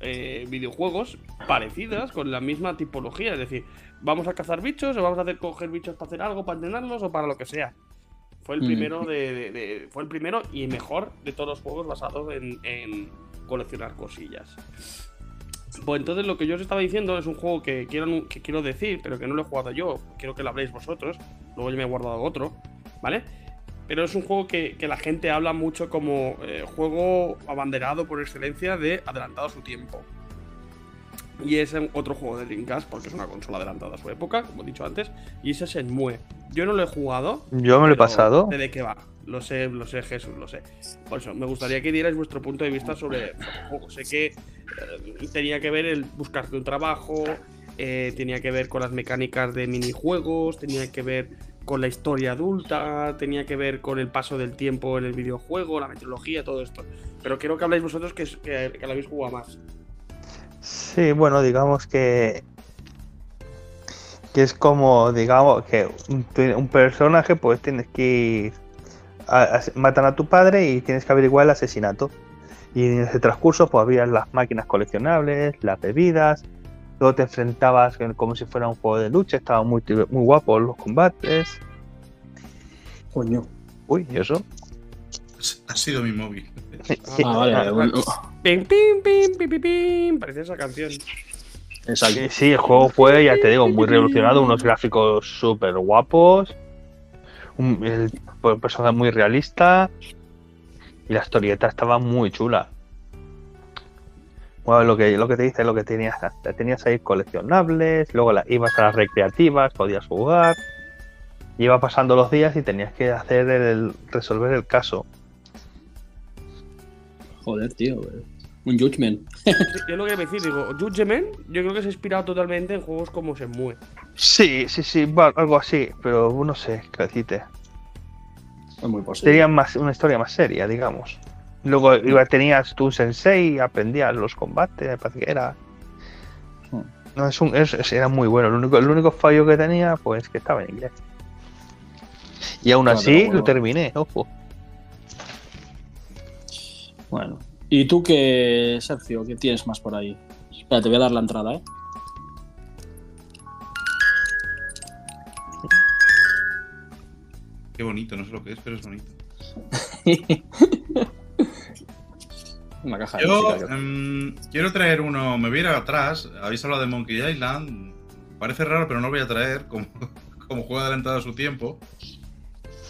eh, 0.00 0.44
videojuegos 0.48 1.16
parecidas 1.46 2.10
con 2.10 2.30
la 2.32 2.40
misma 2.40 2.76
tipología. 2.76 3.34
Es 3.34 3.38
decir, 3.38 3.64
vamos 4.02 4.26
a 4.26 4.34
cazar 4.34 4.60
bichos 4.60 4.96
o 4.96 5.02
vamos 5.02 5.18
a 5.18 5.22
hacer 5.22 5.38
coger 5.38 5.68
bichos 5.70 5.94
para 5.94 6.08
hacer 6.08 6.22
algo, 6.22 6.44
para 6.44 6.56
entrenarlos 6.56 7.02
o 7.04 7.12
para 7.12 7.28
lo 7.28 7.36
que 7.36 7.46
sea. 7.46 7.72
Fue 8.42 8.56
el 8.56 8.62
Mm. 8.62 8.66
primero 8.66 9.04
de, 9.04 9.32
de- 9.32 9.50
de- 9.52 9.88
fue 9.90 10.02
el 10.02 10.08
primero 10.08 10.42
y 10.52 10.66
mejor 10.66 11.12
de 11.24 11.30
todos 11.32 11.48
los 11.50 11.60
juegos 11.60 11.86
basados 11.86 12.34
en, 12.34 12.58
en 12.64 13.08
coleccionar 13.46 13.94
cosillas. 13.94 14.56
Pues 15.84 15.98
entonces 16.00 16.26
lo 16.26 16.36
que 16.38 16.46
yo 16.46 16.54
os 16.54 16.60
estaba 16.60 16.80
diciendo 16.80 17.18
es 17.18 17.26
un 17.26 17.34
juego 17.34 17.62
que 17.62 17.86
quiero, 17.88 18.28
que 18.28 18.40
quiero 18.40 18.62
decir, 18.62 19.00
pero 19.02 19.18
que 19.18 19.26
no 19.26 19.34
lo 19.34 19.42
he 19.42 19.44
jugado 19.44 19.70
yo. 19.72 19.98
Quiero 20.18 20.34
que 20.34 20.42
lo 20.42 20.50
habléis 20.50 20.70
vosotros. 20.70 21.16
Luego 21.56 21.70
yo 21.70 21.76
me 21.76 21.82
he 21.82 21.86
guardado 21.86 22.22
otro, 22.22 22.52
¿vale? 23.02 23.22
Pero 23.88 24.04
es 24.04 24.14
un 24.14 24.22
juego 24.22 24.46
que, 24.46 24.76
que 24.78 24.88
la 24.88 24.96
gente 24.96 25.30
habla 25.30 25.52
mucho 25.52 25.90
como 25.90 26.36
eh, 26.42 26.64
juego 26.64 27.36
abanderado 27.48 28.06
por 28.06 28.20
excelencia 28.20 28.76
de 28.76 29.02
adelantado 29.04 29.48
a 29.48 29.50
su 29.50 29.60
tiempo. 29.62 30.00
Y 31.44 31.56
es 31.56 31.74
otro 31.92 32.14
juego 32.14 32.38
de 32.38 32.46
Dreamcast, 32.46 32.88
porque 32.88 33.08
es 33.08 33.14
una 33.14 33.26
consola 33.26 33.56
adelantada 33.58 33.96
a 33.96 33.98
su 33.98 34.08
época, 34.08 34.44
como 34.44 34.62
he 34.62 34.66
dicho 34.66 34.84
antes. 34.86 35.10
Y 35.42 35.50
ese 35.50 35.64
es 35.64 35.70
Shenmue. 35.70 36.18
Yo 36.52 36.64
no 36.64 36.72
lo 36.72 36.84
he 36.84 36.86
jugado, 36.86 37.44
Yo 37.50 37.80
me 37.80 37.88
lo 37.88 37.94
he 37.94 37.96
pasado. 37.96 38.46
de 38.48 38.70
qué 38.70 38.82
va. 38.82 38.96
Lo 39.26 39.40
sé, 39.40 39.68
lo 39.68 39.86
sé, 39.86 40.02
Jesús, 40.02 40.36
lo 40.36 40.46
sé. 40.46 40.62
Por 41.08 41.18
eso, 41.18 41.34
me 41.34 41.46
gustaría 41.46 41.80
que 41.80 41.92
dierais 41.92 42.16
vuestro 42.16 42.42
punto 42.42 42.64
de 42.64 42.70
vista 42.70 42.94
sobre. 42.94 43.34
Sé 43.88 44.04
que 44.04 44.26
eh, 44.26 45.28
tenía 45.32 45.60
que 45.60 45.70
ver 45.70 45.86
el 45.86 46.04
buscarte 46.04 46.56
un 46.56 46.64
trabajo, 46.64 47.24
eh, 47.78 48.12
tenía 48.16 48.40
que 48.40 48.50
ver 48.50 48.68
con 48.68 48.82
las 48.82 48.92
mecánicas 48.92 49.54
de 49.54 49.66
minijuegos, 49.66 50.58
tenía 50.58 50.90
que 50.92 51.02
ver 51.02 51.30
con 51.64 51.80
la 51.80 51.86
historia 51.86 52.32
adulta, 52.32 53.16
tenía 53.18 53.46
que 53.46 53.56
ver 53.56 53.80
con 53.80 53.98
el 53.98 54.08
paso 54.08 54.36
del 54.36 54.52
tiempo 54.52 54.98
en 54.98 55.04
el 55.04 55.12
videojuego, 55.12 55.80
la 55.80 55.88
meteorología, 55.88 56.44
todo 56.44 56.60
esto. 56.60 56.84
Pero 57.22 57.38
quiero 57.38 57.56
que 57.56 57.64
habláis 57.64 57.82
vosotros 57.82 58.12
que, 58.12 58.24
que, 58.24 58.84
habéis 58.84 59.06
jugado 59.06 59.38
más. 59.38 59.58
Sí, 60.60 61.12
bueno, 61.12 61.42
digamos 61.42 61.86
que. 61.86 62.42
Que 64.34 64.42
es 64.42 64.52
como, 64.52 65.12
digamos, 65.12 65.64
que 65.64 65.88
un, 66.08 66.26
un 66.56 66.68
personaje, 66.68 67.36
pues 67.36 67.60
tienes 67.60 67.86
que 67.86 68.52
ir. 68.52 68.63
A- 69.26 69.56
a- 69.56 69.62
matan 69.74 70.04
a 70.04 70.14
tu 70.14 70.26
padre 70.26 70.70
y 70.70 70.80
tienes 70.80 71.04
que 71.04 71.12
averiguar 71.12 71.44
el 71.44 71.50
asesinato. 71.50 72.10
Y 72.74 72.84
en 72.86 73.00
ese 73.02 73.20
transcurso, 73.20 73.68
pues 73.68 73.82
había 73.82 74.04
las 74.06 74.32
máquinas 74.34 74.66
coleccionables, 74.66 75.54
las 75.62 75.80
bebidas. 75.80 76.42
Luego 77.00 77.14
te 77.14 77.22
enfrentabas 77.22 78.00
en- 78.00 78.14
como 78.14 78.34
si 78.34 78.44
fuera 78.44 78.66
un 78.68 78.74
juego 78.76 78.98
de 78.98 79.10
lucha. 79.10 79.36
Estaban 79.36 79.66
muy, 79.66 79.82
muy 80.10 80.24
guapos 80.24 80.60
los 80.62 80.76
combates. 80.76 81.48
Coño. 83.12 83.42
Uy, 83.86 84.06
¿y 84.10 84.18
eso? 84.18 84.42
Ha 85.68 85.76
sido 85.76 86.02
mi 86.02 86.12
móvil. 86.12 86.48
Ah, 87.24 87.36
vale, 87.36 87.54
Ah, 87.54 87.70
bueno, 87.70 87.92
Pim, 88.42 88.64
pim, 88.64 89.00
pim, 89.02 89.36
pim, 89.38 89.48
pim, 89.48 89.60
pim. 89.60 90.18
Parecía 90.18 90.42
esa 90.42 90.56
canción. 90.56 90.90
exacto. 91.86 92.14
Sí, 92.20 92.28
sí, 92.30 92.50
el 92.52 92.58
juego 92.58 92.88
fue, 92.90 93.24
ya 93.24 93.36
te 93.38 93.48
digo, 93.48 93.68
muy 93.68 93.86
revolucionado, 93.86 94.42
unos 94.42 94.62
gráficos 94.62 95.26
súper 95.38 95.74
guapos, 95.78 96.54
un 97.58 97.84
el, 97.84 98.10
personaje 98.60 98.94
muy 98.94 99.10
realista 99.10 99.90
Y 101.08 101.12
la 101.12 101.20
historieta 101.20 101.68
estaba 101.68 101.98
muy 101.98 102.30
chula. 102.30 102.68
Bueno, 104.64 104.84
lo 104.84 104.96
que, 104.96 105.16
lo 105.18 105.28
que 105.28 105.36
te 105.36 105.42
dice, 105.42 105.62
lo 105.62 105.74
que 105.74 105.84
tenías, 105.84 106.16
tenías 106.56 106.86
ahí 106.86 106.98
coleccionables, 106.98 108.14
luego 108.14 108.32
ibas 108.48 108.78
a 108.78 108.82
las 108.84 108.94
recreativas, 108.94 109.74
podías 109.74 110.06
jugar, 110.06 110.56
iba 111.58 111.78
pasando 111.80 112.16
los 112.16 112.30
días 112.30 112.56
y 112.56 112.62
tenías 112.62 112.92
que 112.94 113.10
hacer 113.10 113.48
el, 113.50 113.92
resolver 114.10 114.54
el 114.54 114.66
caso. 114.66 115.04
Joder, 117.44 117.74
tío. 117.74 118.00
eh. 118.02 118.33
Un 118.66 118.78
Judgment. 118.78 119.20
Yo 119.88 119.96
lo 119.96 120.06
que 120.06 120.12
iba 120.14 120.22
a 120.22 120.24
decir, 120.26 120.40
digo, 120.40 120.68
Judgment, 120.78 121.26
yo 121.48 121.60
creo 121.62 121.74
que 121.74 121.82
se 121.82 121.88
ha 121.88 121.90
inspirado 121.90 122.24
totalmente 122.24 122.74
en 122.74 122.80
juegos 122.80 123.10
como 123.10 123.34
Shenmue. 123.36 123.76
Sí, 124.14 124.66
sí, 124.68 124.82
sí, 124.82 125.12
algo 125.36 125.56
así, 125.58 125.90
pero 126.02 126.32
no 126.44 126.54
sé, 126.54 126.82
qué 126.96 127.02
decirte. 127.02 127.42
Es 128.78 128.88
muy 128.88 129.02
posible. 129.02 129.32
Sería 129.32 129.48
más, 129.48 129.76
una 129.76 129.92
historia 129.92 130.18
más 130.18 130.32
seria, 130.32 130.66
digamos. 130.66 131.18
Luego 131.64 131.94
iba, 131.96 132.24
tenías 132.26 132.74
tu 132.74 132.90
sensei, 132.90 133.58
aprendías 133.58 134.14
los 134.14 134.34
combates, 134.34 134.88
me 134.88 134.98
parece 134.98 135.20
que 135.20 135.30
era. 135.30 135.54
Hmm. 136.70 136.82
No, 137.16 137.28
es 137.28 137.40
un, 137.40 137.54
es- 137.54 137.92
era 137.92 138.08
muy 138.08 138.28
bueno. 138.28 138.48
El 138.48 138.54
único, 138.54 138.78
el 138.78 138.88
único 138.88 139.10
fallo 139.10 139.44
que 139.46 139.56
tenía, 139.58 139.96
pues 139.96 140.28
que 140.28 140.38
estaba 140.38 140.62
en 140.64 140.70
inglés. 140.70 140.92
Y 142.62 142.72
aún 142.72 142.84
Claro, 142.84 142.98
así 142.98 143.24
bueno. 143.24 143.34
lo 143.34 143.44
terminé, 143.44 143.92
ojo. 143.94 144.26
Bueno. 147.10 147.38
¿Y 147.76 147.86
tú 147.86 148.04
qué, 148.04 148.78
Sergio? 148.80 149.24
¿Qué 149.24 149.34
tienes 149.34 149.66
más 149.66 149.80
por 149.80 149.96
ahí? 149.96 150.16
Espera, 150.56 150.80
te 150.80 150.88
voy 150.88 150.94
a 150.94 151.00
dar 151.00 151.10
la 151.10 151.18
entrada, 151.18 151.54
¿eh? 151.54 151.62
Qué 157.76 157.82
bonito, 157.82 158.16
no 158.16 158.24
sé 158.24 158.30
lo 158.30 158.44
que 158.44 158.52
es, 158.52 158.60
pero 158.62 158.76
es 158.76 158.82
bonito. 158.82 159.10
Una 162.84 162.96
caja 162.96 163.18
de 163.18 163.24
Yo 163.24 163.42
música. 163.42 163.74
em, 163.74 164.36
quiero 164.52 164.72
traer 164.72 165.00
uno, 165.00 165.36
me 165.36 165.48
voy 165.48 165.58
a 165.58 165.60
ir 165.62 165.66
atrás, 165.66 166.30
habéis 166.40 166.64
hablado 166.64 166.82
de 166.82 166.86
Monkey 166.86 167.28
Island, 167.28 167.92
parece 168.38 168.64
raro 168.64 168.86
pero 168.86 169.00
no 169.00 169.08
lo 169.08 169.10
voy 169.10 169.20
a 169.20 169.26
traer 169.26 169.66
como, 169.66 169.88
como 170.46 170.62
juego 170.62 170.80
adelantado 170.80 171.18
a 171.18 171.22
su 171.22 171.34
tiempo, 171.34 171.80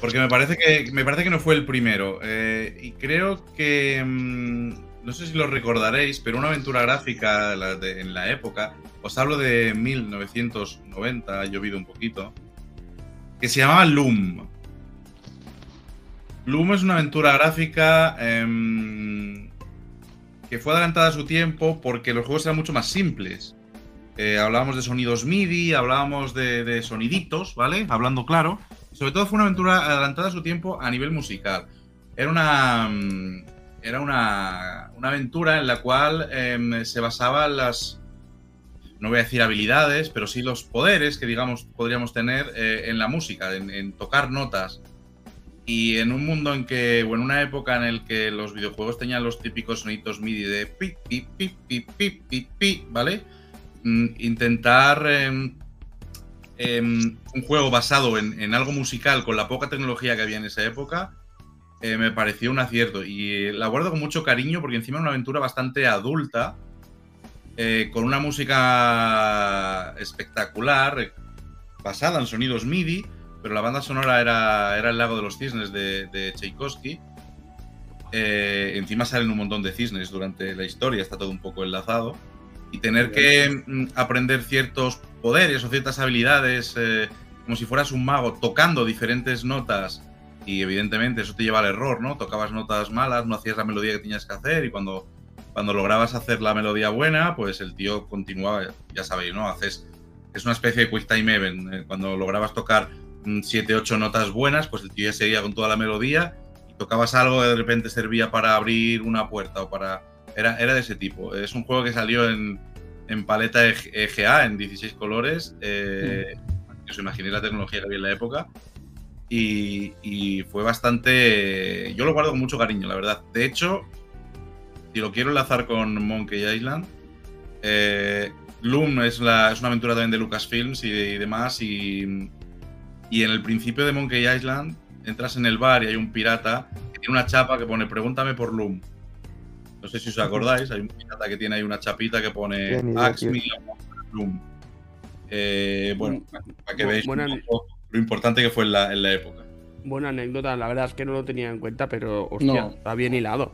porque 0.01 0.19
me 0.19 0.29
parece 0.29 0.57
que, 0.57 0.91
me 0.93 1.05
parece 1.05 1.25
que 1.25 1.31
no 1.31 1.41
fue 1.41 1.55
el 1.55 1.65
primero, 1.65 2.19
eh, 2.23 2.77
y 2.83 2.93
creo 2.93 3.45
que, 3.55 3.99
em, 3.99 4.71
no 5.03 5.13
sé 5.13 5.27
si 5.27 5.35
lo 5.35 5.47
recordaréis, 5.47 6.21
pero 6.21 6.39
una 6.39 6.49
aventura 6.49 6.83
gráfica 6.83 7.55
en 7.55 8.15
la 8.15 8.31
época, 8.31 8.75
os 9.03 9.17
hablo 9.19 9.37
de 9.37 9.75
1990, 9.75 11.41
ha 11.41 11.45
llovido 11.47 11.79
un 11.79 11.85
poquito, 11.85 12.33
que 13.41 13.49
se 13.49 13.61
llamaba 13.61 13.85
Loom. 13.85 14.47
Loom 16.47 16.75
es 16.75 16.83
una 16.83 16.95
aventura 16.95 17.33
gráfica 17.33 18.17
em, 18.19 19.49
que 20.51 20.59
fue 20.59 20.73
adelantada 20.75 21.09
a 21.09 21.13
su 21.13 21.25
tiempo 21.25 21.81
porque 21.81 22.13
los 22.13 22.27
juegos 22.27 22.45
eran 22.45 22.57
mucho 22.57 22.73
más 22.73 22.89
simples. 22.89 23.57
Eh, 24.17 24.39
hablábamos 24.39 24.77
de 24.77 24.83
sonidos 24.83 25.25
MIDI, 25.25 25.75
hablábamos 25.75 26.35
de 26.35 26.83
soniditos, 26.83 27.55
¿vale? 27.55 27.87
Hablando 27.89 28.27
claro. 28.27 28.61
Sobre 28.95 29.13
todo 29.13 29.27
fue 29.27 29.37
una 29.37 29.45
aventura 29.45 29.85
adelantada 29.85 30.29
a 30.29 30.31
su 30.31 30.43
tiempo 30.43 30.81
a 30.81 30.91
nivel 30.91 31.11
musical. 31.11 31.67
Era 32.17 32.31
una. 32.31 32.89
mm, 32.89 33.45
Era 33.83 34.01
una, 34.01 34.91
una 34.97 35.09
aventura 35.09 35.59
en 35.59 35.67
la 35.67 35.83
cual 35.83 36.29
em, 36.33 36.83
se 36.87 37.01
basaban 37.01 37.59
las. 37.59 38.01
No 38.99 39.11
voy 39.11 39.19
a 39.19 39.25
decir 39.25 39.43
habilidades, 39.43 40.09
pero 40.09 40.27
sí 40.27 40.41
los 40.41 40.63
poderes 40.65 41.19
que, 41.19 41.27
digamos, 41.27 41.65
podríamos 41.77 42.15
tener 42.15 42.47
eh, 42.57 42.85
en 42.87 42.99
la 42.99 43.09
música, 43.09 43.55
en, 43.55 43.69
en 43.69 43.93
tocar 43.93 44.31
notas. 44.31 44.81
Y 45.67 45.99
en 45.99 46.13
un 46.13 46.25
mundo 46.25 46.55
en 46.55 46.65
que, 46.65 47.03
o 47.07 47.15
en 47.15 47.21
una 47.21 47.43
época 47.43 47.77
en 47.77 47.83
el 47.83 48.05
que 48.05 48.31
los 48.31 48.55
videojuegos 48.55 48.97
tenían 48.97 49.25
los 49.25 49.41
típicos 49.41 49.81
sonidos 49.81 50.21
MIDI 50.21 50.45
de 50.45 50.67
pi, 50.67 50.95
pi, 51.09 51.27
pi, 51.37 51.55
pi, 51.69 51.81
pi, 51.81 52.11
pi, 52.29 52.49
pi, 52.59 52.87
¿vale? 52.91 53.23
Mm, 53.83 54.07
intentar 54.19 55.07
em, 55.07 55.57
em, 56.59 57.17
un 57.35 57.43
juego 57.43 57.71
basado 57.71 58.19
en, 58.19 58.41
en 58.41 58.55
algo 58.55 58.73
musical 58.73 59.25
con 59.25 59.37
la 59.37 59.49
poca 59.49 59.69
tecnología 59.69 60.17
que 60.17 60.23
había 60.23 60.37
en 60.37 60.45
esa 60.45 60.65
época, 60.65 61.13
eh, 61.83 61.97
me 61.97 62.11
pareció 62.11 62.51
un 62.51 62.59
acierto. 62.59 63.05
Y 63.05 63.31
eh, 63.31 63.53
la 63.53 63.67
guardo 63.67 63.91
con 63.91 64.01
mucho 64.01 64.23
cariño 64.23 64.61
porque 64.61 64.77
encima 64.77 64.99
es 64.99 65.03
una 65.03 65.11
aventura 65.11 65.41
bastante 65.41 65.87
adulta, 65.87 66.57
eh, 67.57 67.91
con 67.93 68.05
una 68.05 68.19
música 68.19 69.95
espectacular, 69.99 71.01
eh, 71.01 71.13
basada 71.83 72.19
en 72.19 72.27
sonidos 72.27 72.65
MIDI, 72.65 73.05
pero 73.43 73.55
la 73.55 73.61
banda 73.61 73.83
sonora 73.83 74.21
era, 74.21 74.77
era 74.79 74.91
El 74.91 74.99
Lago 74.99 75.17
de 75.17 75.23
los 75.23 75.39
Cisnes 75.39 75.73
de, 75.73 76.07
de 76.07 76.33
Tchaikovsky. 76.33 76.99
Eh, 78.11 78.75
encima 78.77 79.05
salen 79.05 79.31
un 79.31 79.37
montón 79.37 79.63
de 79.63 79.73
cisnes 79.73 80.11
durante 80.11 80.55
la 80.55 80.65
historia, 80.65 81.03
está 81.03 81.19
todo 81.19 81.31
un 81.31 81.41
poco 81.41 81.65
enlazado. 81.65 82.17
Y 82.73 82.79
tener 82.79 83.13
que 83.13 83.63
mm, 83.67 83.89
aprender 83.95 84.43
ciertos 84.43 85.01
poderes 85.25 85.65
o 85.65 85.71
ciertas 85.71 85.99
habilidades, 85.99 86.75
eh, 86.77 87.09
como 87.45 87.57
si 87.57 87.65
fueras 87.65 87.93
un 87.93 88.05
mago, 88.05 88.35
tocando 88.35 88.85
diferentes 88.85 89.43
notas, 89.43 90.03
y 90.45 90.61
evidentemente 90.61 91.23
eso 91.23 91.35
te 91.35 91.45
lleva 91.45 91.61
al 91.61 91.65
error, 91.65 92.03
¿no? 92.03 92.19
Tocabas 92.19 92.53
notas 92.53 92.91
malas, 92.91 93.25
no 93.25 93.35
hacías 93.35 93.57
la 93.57 93.65
melodía 93.65 93.93
que 93.93 94.01
tenías 94.01 94.27
que 94.27 94.35
hacer, 94.35 94.67
y 94.67 94.71
cuando, 94.71 95.09
cuando 95.55 95.73
lograbas 95.73 96.15
hacer 96.15 96.43
la 96.43 96.53
melodía 96.53 96.91
buena, 96.91 97.37
pues 97.37 97.63
el 97.63 97.75
tío 97.75 98.07
continuaba, 98.07 98.67
ya 98.93 99.03
sabéis, 99.03 99.33
¿no? 99.33 99.49
Haces, 99.49 99.87
es 100.35 100.45
una 100.45 100.53
especie 100.53 100.85
de 100.85 100.91
quick 100.91 101.07
time 101.07 101.35
event. 101.35 101.73
eh, 101.73 101.85
Cuando 101.87 102.19
lograbas 102.19 102.53
tocar 102.53 102.91
7, 103.25 103.77
8 103.77 103.97
notas 103.97 104.31
buenas, 104.31 104.69
pues 104.69 104.83
el 104.83 104.91
tío 104.91 105.07
ya 105.07 105.15
seguía 105.15 105.41
con 105.41 105.55
toda 105.55 105.69
la 105.69 105.79
melodía 105.79 106.37
y 106.69 106.75
tocabas 106.75 107.15
algo 107.15 107.41
de 107.43 107.57
repente 107.57 107.89
servía 107.89 108.31
para 108.31 108.57
abrir 108.57 109.01
una 109.01 109.31
puerta 109.31 109.63
o 109.63 109.71
para... 109.71 110.03
Era, 110.37 110.59
era 110.59 110.75
de 110.75 110.81
ese 110.81 110.97
tipo. 110.97 111.35
Es 111.35 111.55
un 111.55 111.65
juego 111.65 111.83
que 111.83 111.95
salió 111.95 112.29
en, 112.29 112.61
en 113.09 113.25
paleta 113.27 113.67
EG- 113.67 113.91
EGA, 113.93 114.45
en 114.47 114.57
16 114.59 114.95
colores. 114.95 115.57
Eh, 115.61 116.35
os 116.89 116.99
imaginéis 116.99 117.33
la 117.33 117.41
tecnología 117.43 117.81
que 117.81 117.87
había 117.87 117.97
en 117.97 118.03
la 118.03 118.13
época. 118.13 118.47
Y, 119.29 119.93
y 120.03 120.43
fue 120.45 120.63
bastante... 120.63 121.95
Yo 121.97 122.05
lo 122.05 122.13
guardo 122.13 122.31
con 122.31 122.41
mucho 122.41 122.59
cariño, 122.59 122.87
la 122.89 122.95
verdad. 122.95 123.23
De 123.33 123.45
hecho, 123.45 123.83
si 124.93 125.01
lo 125.01 125.11
quiero 125.13 125.31
enlazar 125.31 125.67
con 125.67 126.07
Monkey 126.07 126.45
Island, 126.45 126.85
eh, 127.63 128.31
Loom 128.63 129.01
es, 129.03 129.21
la, 129.21 129.51
es 129.53 129.59
una 129.61 129.69
aventura 129.69 129.95
también 129.95 130.11
de 130.11 130.19
Lucasfilms 130.19 130.85
y, 130.85 130.89
y 130.91 131.19
demás. 131.19 131.61
Y, 131.63 132.31
y 133.11 133.23
en 133.23 133.31
el 133.31 133.43
principio 133.43 133.85
de 133.87 133.93
Monkey 133.93 134.27
Island 134.29 134.77
entras 135.05 135.37
en 135.37 135.47
el 135.47 135.59
bar 135.59 135.83
y 135.83 135.89
hay 135.89 135.97
un 135.97 136.13
pirata 136.13 136.69
que 136.93 137.01
tiene 137.01 137.13
una 137.13 137.27
chapa 137.27 137.59
que 137.59 137.67
pone 137.67 137.87
pregúntame 137.87 138.35
por 138.35 138.55
Loom. 138.55 138.81
No 139.85 139.91
sé 139.91 140.01
si 140.01 140.09
os 140.09 140.19
acordáis, 140.19 140.71
hay 140.71 140.81
un 140.81 140.89
pirata 140.89 141.29
que 141.29 141.37
tiene 141.37 141.57
ahí 141.57 141.63
una 141.63 141.79
chapita 141.79 142.23
que 142.23 142.31
pone 142.31 142.81
tío. 142.81 143.31
me 143.31 143.43
Loom. 144.15 144.41
Eh, 145.29 145.95
bueno, 145.99 146.23
para 146.65 146.75
que 146.75 146.85
Bu- 146.85 146.89
veáis 146.89 147.07
buena- 147.07 147.27
un 147.27 147.43
poco 147.43 147.67
lo 147.91 147.99
importante 147.99 148.41
que 148.41 148.49
fue 148.49 148.65
en 148.65 148.73
la, 148.73 148.91
en 148.95 149.03
la 149.03 149.13
época. 149.13 149.43
Buena 149.85 150.09
anécdota, 150.09 150.57
la 150.57 150.69
verdad 150.69 150.87
es 150.87 150.95
que 150.95 151.05
no 151.05 151.13
lo 151.13 151.27
tenía 151.27 151.51
en 151.51 151.59
cuenta, 151.59 151.87
pero 151.91 152.29
hostia, 152.31 152.63
No. 152.63 152.71
está 152.71 152.95
bien 152.95 153.13
hilado. 153.13 153.53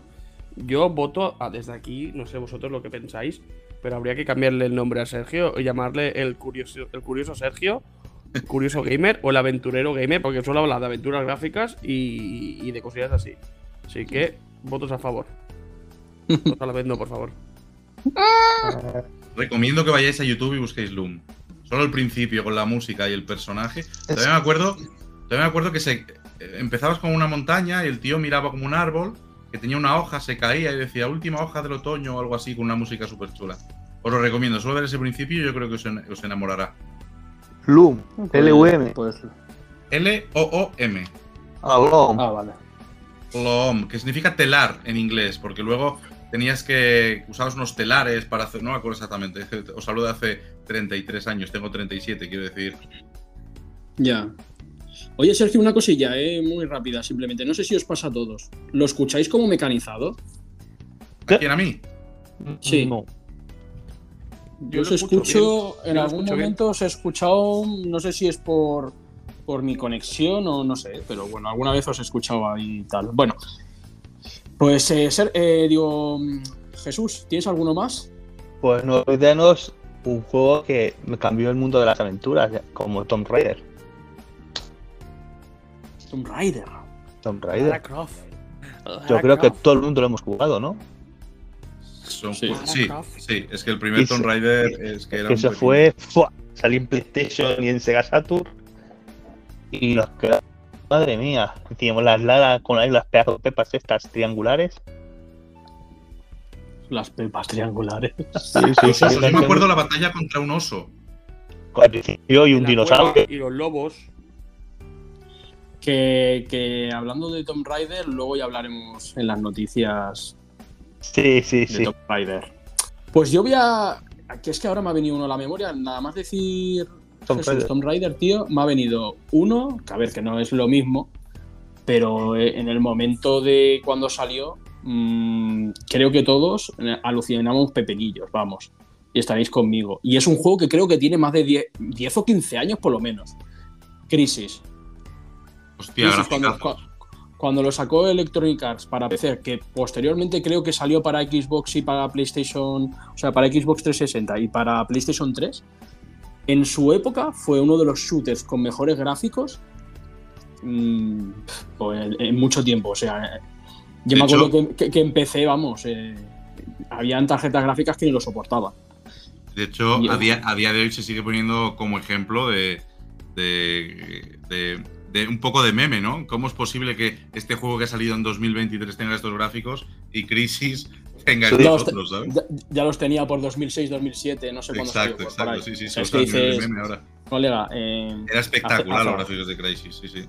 Yo 0.55 0.89
voto 0.89 1.35
a- 1.41 1.51
desde 1.51 1.73
aquí, 1.73 2.13
no 2.15 2.27
sé 2.27 2.39
vosotros 2.39 2.71
lo 2.71 2.81
que 2.81 2.91
pensáis, 2.91 3.43
pero 3.83 3.97
habría 3.97 4.15
que 4.15 4.25
cambiarle 4.25 4.67
el 4.67 4.75
nombre 4.77 5.01
a 5.01 5.07
Sergio 5.07 5.59
y 5.59 5.65
llamarle 5.65 6.11
el 6.23 6.37
curioso, 6.37 6.87
el 6.93 7.01
curioso 7.01 7.35
Sergio, 7.35 7.83
el 8.35 8.45
curioso 8.45 8.83
gamer 8.85 9.19
o 9.23 9.31
el 9.31 9.37
aventurero 9.37 9.95
gamer, 9.95 10.23
porque 10.23 10.45
solo 10.45 10.61
habla 10.61 10.79
de 10.79 10.87
aventuras 10.87 11.25
gráficas 11.25 11.77
y, 11.83 12.61
y 12.63 12.71
de 12.71 12.81
cosillas 12.83 13.11
así. 13.11 13.33
Así 13.85 14.07
que, 14.07 14.35
votos 14.63 14.93
a 14.93 14.99
favor. 14.99 15.27
Votos 16.45 16.61
a 16.61 16.67
la 16.67 16.73
vez 16.73 16.87
no, 16.87 16.97
por 16.97 17.09
favor. 17.09 17.31
Recomiendo 19.37 19.85
que 19.85 19.91
vayáis 19.91 20.21
a 20.21 20.25
YouTube 20.25 20.55
y 20.55 20.59
busquéis 20.59 20.91
Loom. 20.93 21.21
Solo 21.65 21.85
el 21.85 21.91
principio 21.91 22.43
con 22.45 22.55
la 22.55 22.65
música 22.65 23.09
y 23.09 23.13
el 23.13 23.25
personaje. 23.25 23.85
Todavía 24.07 24.31
me 24.35 24.41
acuerdo, 24.41 24.75
todavía 25.29 25.39
me 25.39 25.45
acuerdo 25.45 25.73
que 25.73 25.81
se 25.81 25.93
eh, 26.41 26.57
empezabas 26.59 26.99
con 26.99 27.15
una 27.15 27.27
montaña 27.29 27.85
y 27.85 27.89
el 27.89 28.01
tío 28.01 28.19
miraba 28.19 28.51
como 28.51 28.67
un 28.67 28.75
árbol 28.75 29.15
que 29.53 29.59
tenía 29.59 29.77
una 29.77 29.97
hoja, 29.97 30.21
se 30.21 30.37
caía 30.37 30.73
y 30.73 30.77
decía 30.77 31.09
última 31.09 31.41
hoja 31.43 31.63
del 31.63 31.73
otoño 31.73 32.17
o 32.17 32.21
algo 32.21 32.35
así 32.35 32.55
con 32.57 32.65
una 32.65 32.75
música 32.77 33.07
súper 33.07 33.33
chula. 33.33 33.57
Os 34.03 34.13
lo 34.13 34.21
recomiendo, 34.21 34.61
solo 34.61 34.75
ver 34.75 34.85
ese 34.85 34.99
principio 34.99 35.41
y 35.43 35.45
yo 35.45 35.53
creo 35.55 35.69
que 35.69 35.75
os, 35.75 35.87
en- 35.87 36.05
os 36.11 36.23
enamorará. 36.25 36.75
Loom, 37.67 38.01
LUM, 38.33 38.93
L-O-O-M. 39.91 41.05
Alom. 41.63 42.21
ah, 42.21 42.31
vale. 42.31 42.53
Loom, 43.35 43.87
que 43.87 43.99
significa 43.99 44.35
telar 44.35 44.79
en 44.85 44.97
inglés, 44.97 45.39
porque 45.39 45.63
luego 45.63 46.01
tenías 46.31 46.63
que 46.63 47.25
usabas 47.29 47.55
unos 47.55 47.75
telares 47.77 48.25
para 48.25 48.45
hacer, 48.45 48.63
no 48.63 48.71
me 48.71 48.77
acuerdo 48.77 48.95
exactamente, 48.97 49.47
os 49.75 49.89
hablo 49.89 50.03
de 50.05 50.11
hace 50.11 50.41
33 50.67 51.27
años, 51.27 51.51
tengo 51.53 51.71
37, 51.71 52.29
quiero 52.29 52.45
decir. 52.45 52.75
Ya. 53.97 54.29
Oye, 55.17 55.35
Sergio, 55.35 55.61
una 55.61 55.75
cosilla, 55.75 56.17
eh, 56.17 56.41
muy 56.43 56.65
rápida, 56.65 57.03
simplemente. 57.03 57.45
No 57.45 57.53
sé 57.55 57.65
si 57.65 57.75
os 57.77 57.85
pasa 57.85 58.07
a 58.09 58.13
todos. 58.13 58.49
¿Lo 58.73 58.85
escucháis 58.85 59.29
como 59.29 59.47
mecanizado? 59.47 60.17
¿A 61.27 61.37
quién 61.39 61.51
a 61.51 61.57
mí? 61.57 61.81
Sí. 62.61 62.87
No. 62.87 63.05
Yo 64.61 64.69
Yo 64.71 64.81
os 64.83 64.91
lo 64.91 64.97
escucho 64.97 65.77
bien. 65.85 65.91
en 65.91 65.95
Yo 65.97 66.03
algún 66.03 66.19
escucho 66.21 66.35
bien. 66.37 66.39
momento 66.45 66.69
os 66.69 66.83
he 66.83 66.87
escuchado, 66.87 67.65
no 67.87 68.01
sé 68.01 68.13
si 68.13 68.29
es 68.29 68.37
por, 68.39 68.93
por 69.47 69.63
mi 69.63 69.77
conexión 69.77 70.47
o 70.47 70.65
no 70.65 70.77
sé, 70.77 71.03
pero 71.09 71.27
bueno, 71.29 71.49
alguna 71.49 71.73
vez 71.73 71.87
os 71.89 71.99
he 71.99 72.03
escuchado 72.03 72.49
ahí 72.49 72.81
y 72.81 72.83
tal. 72.85 73.09
Bueno, 73.13 73.35
Pues, 74.61 74.91
eh, 74.91 75.11
ser- 75.11 75.31
eh, 75.35 75.67
digo, 75.69 76.21
Jesús, 76.85 77.25
¿tienes 77.29 77.47
alguno 77.47 77.73
más? 77.75 78.13
Pues 78.61 78.85
no 78.85 79.03
olvidarnos 79.07 79.73
un 80.05 80.21
juego 80.21 80.63
que 80.65 80.95
me 81.07 81.19
cambió 81.19 81.49
el 81.51 81.57
mundo 81.57 81.81
de 81.81 81.87
las 81.87 81.99
aventuras, 81.99 82.51
como 82.75 83.05
Tomb 83.07 83.27
Raider. 83.27 83.63
Tomb 86.11 86.27
Raider. 86.27 86.65
Tomb 87.23 87.43
Lara 87.45 87.57
Raider. 87.59 87.83
Croft. 87.83 88.19
Yo 88.85 88.93
Lara 89.09 89.23
creo 89.23 89.39
que 89.39 89.51
todo 89.51 89.75
el 89.75 89.81
mundo 89.81 90.01
lo 90.03 90.09
hemos 90.09 90.21
jugado, 90.23 90.61
¿no? 90.61 90.77
Son 92.03 92.35
Sí. 92.35 92.53
sí, 92.65 92.89
sí, 93.19 93.47
es 93.51 93.65
que 93.65 93.71
el 93.71 93.79
primer 93.79 94.07
Tomb 94.07 94.25
Raider 94.27 94.67
es 94.85 95.07
que 95.07 95.17
era 95.21 95.29
que 95.29 95.37
pepino. 95.37 95.53
fue, 95.53 95.95
¡fua! 95.97 96.31
salió 96.55 96.79
en 96.79 96.87
PlayStation 96.87 97.63
y 97.65 97.69
en 97.69 97.81
Sega 97.81 98.03
Saturn. 98.03 98.45
Y 99.71 99.95
los 99.95 100.07
que. 100.21 100.31
Madre 100.91 101.17
mía, 101.17 101.55
teníamos 101.79 102.03
las 102.03 102.21
Lara 102.21 102.59
con 102.59 102.77
ahí 102.81 102.91
las 102.91 103.07
pedazos 103.07 103.37
de 103.37 103.43
pepas 103.45 103.73
estas 103.75 104.11
triangulares. 104.11 104.75
Las 106.89 107.11
pepas 107.11 107.47
triangulares. 107.47 108.13
Sí, 108.43 108.59
Los 108.61 109.03
osos, 109.03 109.21
yo 109.21 109.21
me 109.31 109.45
acuerdo 109.45 109.69
la 109.69 109.77
batalla 109.77 110.11
contra 110.11 110.41
un 110.41 110.51
oso. 110.51 110.91
Con 111.73 111.85
el 111.85 111.91
principio 111.93 112.45
y 112.49 112.55
un 112.55 112.65
dinosaurio. 112.65 113.25
Y 113.29 113.37
los 113.37 113.53
lobos. 113.53 113.95
Que, 115.81 116.47
que 116.51 116.91
hablando 116.93 117.31
de 117.31 117.45
Tomb 117.45 117.65
Raider, 117.65 118.09
luego 118.09 118.35
ya 118.35 118.45
hablaremos 118.45 119.17
en 119.17 119.29
las 119.29 119.41
noticias 119.41 120.37
Sí, 120.99 121.41
sí, 121.43 121.61
de 121.61 121.67
sí. 121.69 121.85
Tomb 121.85 121.97
Raider. 122.09 122.53
Pues 123.13 123.31
yo 123.31 123.45
voy 123.45 123.53
a. 123.55 124.03
Que 124.43 124.51
es 124.51 124.59
que 124.59 124.67
ahora 124.67 124.83
me 124.83 124.91
ha 124.91 124.93
venido 124.93 125.15
uno 125.15 125.27
a 125.27 125.29
la 125.29 125.37
memoria, 125.37 125.73
nada 125.73 126.01
más 126.01 126.17
decir 126.17 126.89
Tomb 127.27 127.39
Jesús, 127.39 127.47
Raider. 127.47 127.69
Tomb 127.69 127.83
Raider, 127.83 128.15
tío, 128.15 128.47
me 128.49 128.63
ha 128.63 128.65
venido 128.65 129.17
uno, 129.33 129.77
que 129.87 129.93
a 129.93 129.97
ver, 129.97 130.13
que 130.13 130.23
no 130.23 130.39
es 130.39 130.53
lo 130.53 130.69
mismo, 130.69 131.09
pero 131.85 132.37
eh, 132.37 132.59
en 132.59 132.69
el 132.69 132.81
momento 132.81 133.41
de 133.41 133.81
cuando 133.85 134.09
salió, 134.09 134.59
mm, 134.83 135.71
creo 135.89 136.11
que 136.11 136.23
todos 136.23 136.73
eh, 136.79 136.97
alucinamos 137.03 137.73
pepenillos, 137.73 138.31
vamos, 138.33 138.73
y 139.13 139.19
estaréis 139.19 139.51
conmigo. 139.51 140.01
Y 140.03 140.17
es 140.17 140.27
un 140.27 140.37
juego 140.37 140.59
que 140.59 140.69
creo 140.69 140.87
que 140.87 140.99
tiene 140.99 141.19
más 141.19 141.33
de 141.33 141.45
10, 141.45 141.65
10 141.79 142.17
o 142.17 142.25
15 142.25 142.59
años 142.59 142.79
por 142.79 142.93
lo 142.93 143.01
menos. 143.01 143.37
Crisis. 144.09 144.63
Hostia, 145.79 146.11
Crisis, 146.11 146.29
cuando, 146.29 146.59
cuando 147.41 147.63
lo 147.63 147.73
sacó 147.73 148.07
Electronic 148.07 148.63
Arts 148.63 148.87
para 148.87 149.09
PC, 149.09 149.41
que 149.41 149.61
posteriormente 149.75 150.43
creo 150.43 150.63
que 150.63 150.73
salió 150.73 151.03
para 151.03 151.23
Xbox 151.23 151.75
y 151.77 151.83
para 151.83 152.07
PlayStation, 152.09 152.93
o 152.93 153.17
sea, 153.17 153.33
para 153.33 153.47
Xbox 153.49 153.83
360 153.83 154.39
y 154.41 154.49
para 154.49 154.87
PlayStation 154.87 155.33
3, 155.33 155.65
en 156.53 156.65
su 156.65 156.93
época 156.93 157.33
fue 157.33 157.61
uno 157.61 157.77
de 157.79 157.85
los 157.85 157.99
shooters 158.01 158.43
con 158.45 158.63
mejores 158.63 158.97
gráficos 158.99 159.61
mm, 160.63 161.31
pues, 161.79 162.01
en, 162.07 162.17
en 162.21 162.37
mucho 162.39 162.63
tiempo. 162.65 162.91
O 162.91 162.95
sea, 162.95 163.41
yo 164.05 164.17
me 164.17 164.25
acuerdo 164.25 164.47
hecho- 164.49 164.69
que, 164.69 164.75
que- 164.77 164.91
que 164.91 165.01
en 165.01 165.13
PC, 165.13 165.47
vamos, 165.47 165.85
eh, 165.87 166.15
habían 166.91 167.27
tarjetas 167.27 167.63
gráficas 167.63 167.97
que 167.97 168.07
ni 168.07 168.13
lo 168.13 168.21
soportaban. 168.21 168.73
De 169.55 169.65
hecho, 169.65 170.01
Y- 170.01 170.09
a 170.09 170.17
día, 170.17 170.41
a 170.45 170.55
día 170.55 170.73
de 170.73 170.83
hoy 170.83 170.93
se 170.93 171.03
sigue 171.03 171.23
poniendo 171.23 171.75
como 171.77 171.99
ejemplo 171.99 172.49
de, 172.49 172.83
de, 173.37 174.39
de- 174.49 174.83
de 175.13 175.27
un 175.27 175.41
poco 175.41 175.63
de 175.65 175.73
meme, 175.73 176.01
¿no? 176.01 176.27
¿Cómo 176.29 176.47
es 176.47 176.53
posible 176.53 176.95
que 176.97 177.19
este 177.35 177.57
juego 177.57 177.79
que 177.79 177.85
ha 177.85 177.89
salido 177.89 178.15
en 178.15 178.23
2023 178.23 178.97
tenga 178.97 179.17
estos 179.17 179.35
gráficos 179.35 179.87
y 180.13 180.25
Crisis 180.27 180.89
Sí. 181.27 181.33
estos 181.43 181.59
Ya 181.59 181.71
los, 181.71 181.85
te- 181.85 181.91
otros, 181.91 182.11
¿sabes? 182.11 182.35
ya- 182.35 182.43
ya 182.71 182.85
los 182.85 182.99
tenía 182.99 183.27
por 183.27 183.41
2006, 183.41 183.91
2007, 183.91 184.53
no 184.53 184.63
sé 184.63 184.73
cuándo. 184.73 184.91
Exacto, 184.91 185.23
exacto. 185.23 185.51
ahí. 185.53 185.63
Sí, 185.63 185.77
sí, 185.77 185.87
O 185.87 185.91
sea, 185.91 186.03
es 186.03 186.11
que 186.11 186.19
dices, 186.19 186.69
ahora. 186.83 187.03
colega, 187.29 187.69
eh, 187.75 188.17
Era 188.31 188.41
espectacular 188.41 189.05
los 189.05 189.15
gráficos 189.15 189.47
de 189.49 189.57
Crisis, 189.57 189.97
sí, 190.01 190.09
sí. 190.09 190.25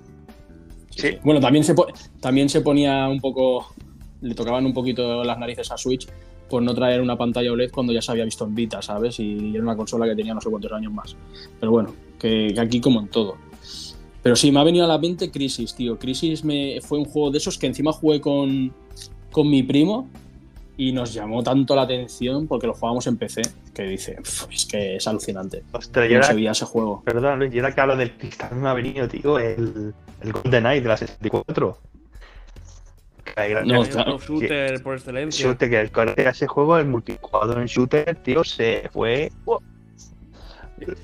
Sí. 0.89 1.17
Bueno, 1.23 1.39
también 1.39 1.63
se, 1.63 1.73
también 2.19 2.49
se 2.49 2.61
ponía 2.61 3.07
un 3.07 3.19
poco. 3.21 3.73
Le 4.21 4.35
tocaban 4.35 4.65
un 4.65 4.73
poquito 4.73 5.23
las 5.23 5.37
narices 5.39 5.71
a 5.71 5.77
Switch 5.77 6.07
por 6.49 6.61
no 6.61 6.75
traer 6.75 6.99
una 7.01 7.17
pantalla 7.17 7.51
OLED 7.51 7.71
cuando 7.71 7.93
ya 7.93 8.01
se 8.01 8.11
había 8.11 8.25
visto 8.25 8.43
en 8.45 8.53
Vita, 8.53 8.81
¿sabes? 8.81 9.19
Y 9.19 9.51
era 9.55 9.63
una 9.63 9.75
consola 9.77 10.05
que 10.05 10.15
tenía 10.15 10.33
no 10.33 10.41
sé 10.41 10.49
cuántos 10.49 10.71
años 10.73 10.91
más. 10.93 11.15
Pero 11.59 11.71
bueno, 11.71 11.95
que, 12.19 12.51
que 12.53 12.59
aquí 12.59 12.81
como 12.81 12.99
en 12.99 13.07
todo. 13.07 13.37
Pero 14.21 14.35
sí, 14.35 14.51
me 14.51 14.59
ha 14.59 14.63
venido 14.63 14.85
a 14.85 14.87
la 14.87 14.97
mente 14.99 15.31
Crisis, 15.31 15.73
tío. 15.73 15.97
Crisis 15.97 16.43
me, 16.43 16.79
fue 16.81 16.99
un 16.99 17.05
juego 17.05 17.31
de 17.31 17.37
esos 17.39 17.57
que 17.57 17.67
encima 17.67 17.93
jugué 17.93 18.19
con, 18.21 18.71
con 19.31 19.49
mi 19.49 19.63
primo 19.63 20.09
y 20.83 20.91
nos 20.93 21.13
llamó 21.13 21.43
tanto 21.43 21.75
la 21.75 21.83
atención 21.83 22.47
porque 22.47 22.65
lo 22.65 22.73
jugábamos 22.73 23.05
en 23.05 23.15
PC 23.17 23.43
que 23.73 23.83
dice, 23.83 24.15
"Pf, 24.15 24.47
es 24.51 24.65
que 24.65 24.95
es 24.95 25.07
alucinante. 25.07 25.61
Ostras, 25.71 26.07
se 26.25 26.33
veía 26.33 26.51
ese 26.51 26.65
juego. 26.65 27.03
perdón, 27.05 27.37
Luis, 27.37 27.53
y 27.53 27.59
ahora 27.59 27.75
que 27.75 27.81
hablo 27.81 27.95
del 27.95 28.17
cristal 28.17 28.55
me 28.55 28.67
ha 28.67 28.73
venido, 28.73 29.07
tío, 29.07 29.37
el, 29.37 29.93
el 30.21 30.31
Golden 30.33 30.65
Eye 30.65 30.81
de 30.81 30.87
la 30.87 30.97
64. 30.97 31.77
Que 33.23 33.33
hay 33.41 33.49
gran- 33.51 33.67
No, 33.67 33.83
claro. 33.83 34.17
shooter 34.17 34.81
por 34.81 34.95
excelencia. 34.95 35.45
Shooter, 35.45 35.69
que 35.69 35.79
el 35.79 35.91
core 35.91 36.15
de 36.15 36.27
ese 36.27 36.47
juego, 36.47 36.75
el 36.79 36.87
multijugador 36.87 37.59
en 37.59 37.67
shooter, 37.67 38.15
tío, 38.23 38.43
se 38.43 38.89
fue. 38.91 39.31
¡wow! 39.45 39.59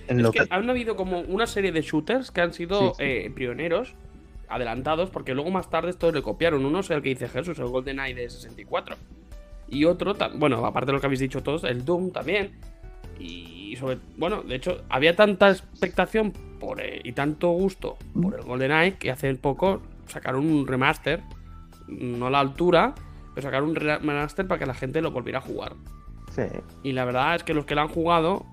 En 0.08 0.18
Es 0.18 0.24
lo 0.24 0.32
que 0.32 0.40
que- 0.40 0.48
han 0.50 0.68
habido 0.72 0.96
como 0.96 1.20
una 1.20 1.46
serie 1.46 1.72
de 1.72 1.82
shooters 1.84 2.32
que 2.32 2.42
han 2.42 2.52
sido 2.52 2.80
Sí, 2.80 2.88
sí. 2.98 3.04
eh, 3.04 3.32
pioneros, 3.36 3.94
adelantados, 4.50 5.12
porque 5.12 5.36
luego 5.36 5.52
más 5.52 5.70
tarde 5.70 5.92
estos 5.92 6.16
le 6.16 6.24
copiaron. 6.24 6.66
Uno 6.66 6.80
es 6.80 6.90
el 6.90 7.04
que 7.04 7.10
dice 7.10 7.28
Jesús, 7.30 7.60
el 7.60 7.66
GoldenEye 7.68 8.16
de 8.16 8.28
64. 8.30 8.96
Y 9.70 9.86
otro, 9.86 10.16
bueno, 10.36 10.66
aparte 10.66 10.88
de 10.88 10.94
lo 10.94 11.00
que 11.00 11.06
habéis 11.08 11.20
dicho 11.20 11.44
todos, 11.44 11.64
el 11.64 11.84
Doom 11.86 12.12
también. 12.12 12.52
Y 13.20 13.76
sobre, 13.78 13.98
bueno, 14.18 14.42
de 14.44 14.56
hecho, 14.56 14.82
había 14.90 15.16
tanta 15.16 15.50
expectación 15.50 16.32
por, 16.60 16.80
eh, 16.82 17.02
y 17.04 17.12
tanto 17.14 17.50
gusto 17.50 17.98
por 18.20 18.36
el 18.36 18.42
GoldenEye 18.44 18.98
que 18.98 19.12
hace 19.12 19.34
poco 19.36 19.82
sacaron 20.08 20.46
un 20.50 20.66
remaster, 20.68 21.22
no 21.88 22.28
a 22.28 22.30
la 22.30 22.40
altura, 22.40 22.96
pero 23.36 23.46
sacaron 23.46 23.70
un 23.70 23.76
remaster 23.76 24.48
para 24.48 24.60
que 24.60 24.66
la 24.66 24.74
gente 24.74 25.02
lo 25.02 25.12
volviera 25.12 25.40
a 25.40 25.42
jugar. 25.42 25.74
sí. 26.32 26.44
Y 26.84 26.94
la 26.94 27.06
verdad 27.06 27.36
es 27.36 27.44
que 27.44 27.54
los 27.54 27.66
que 27.66 27.76
lo 27.76 27.82
han 27.82 27.88
jugado 27.90 28.46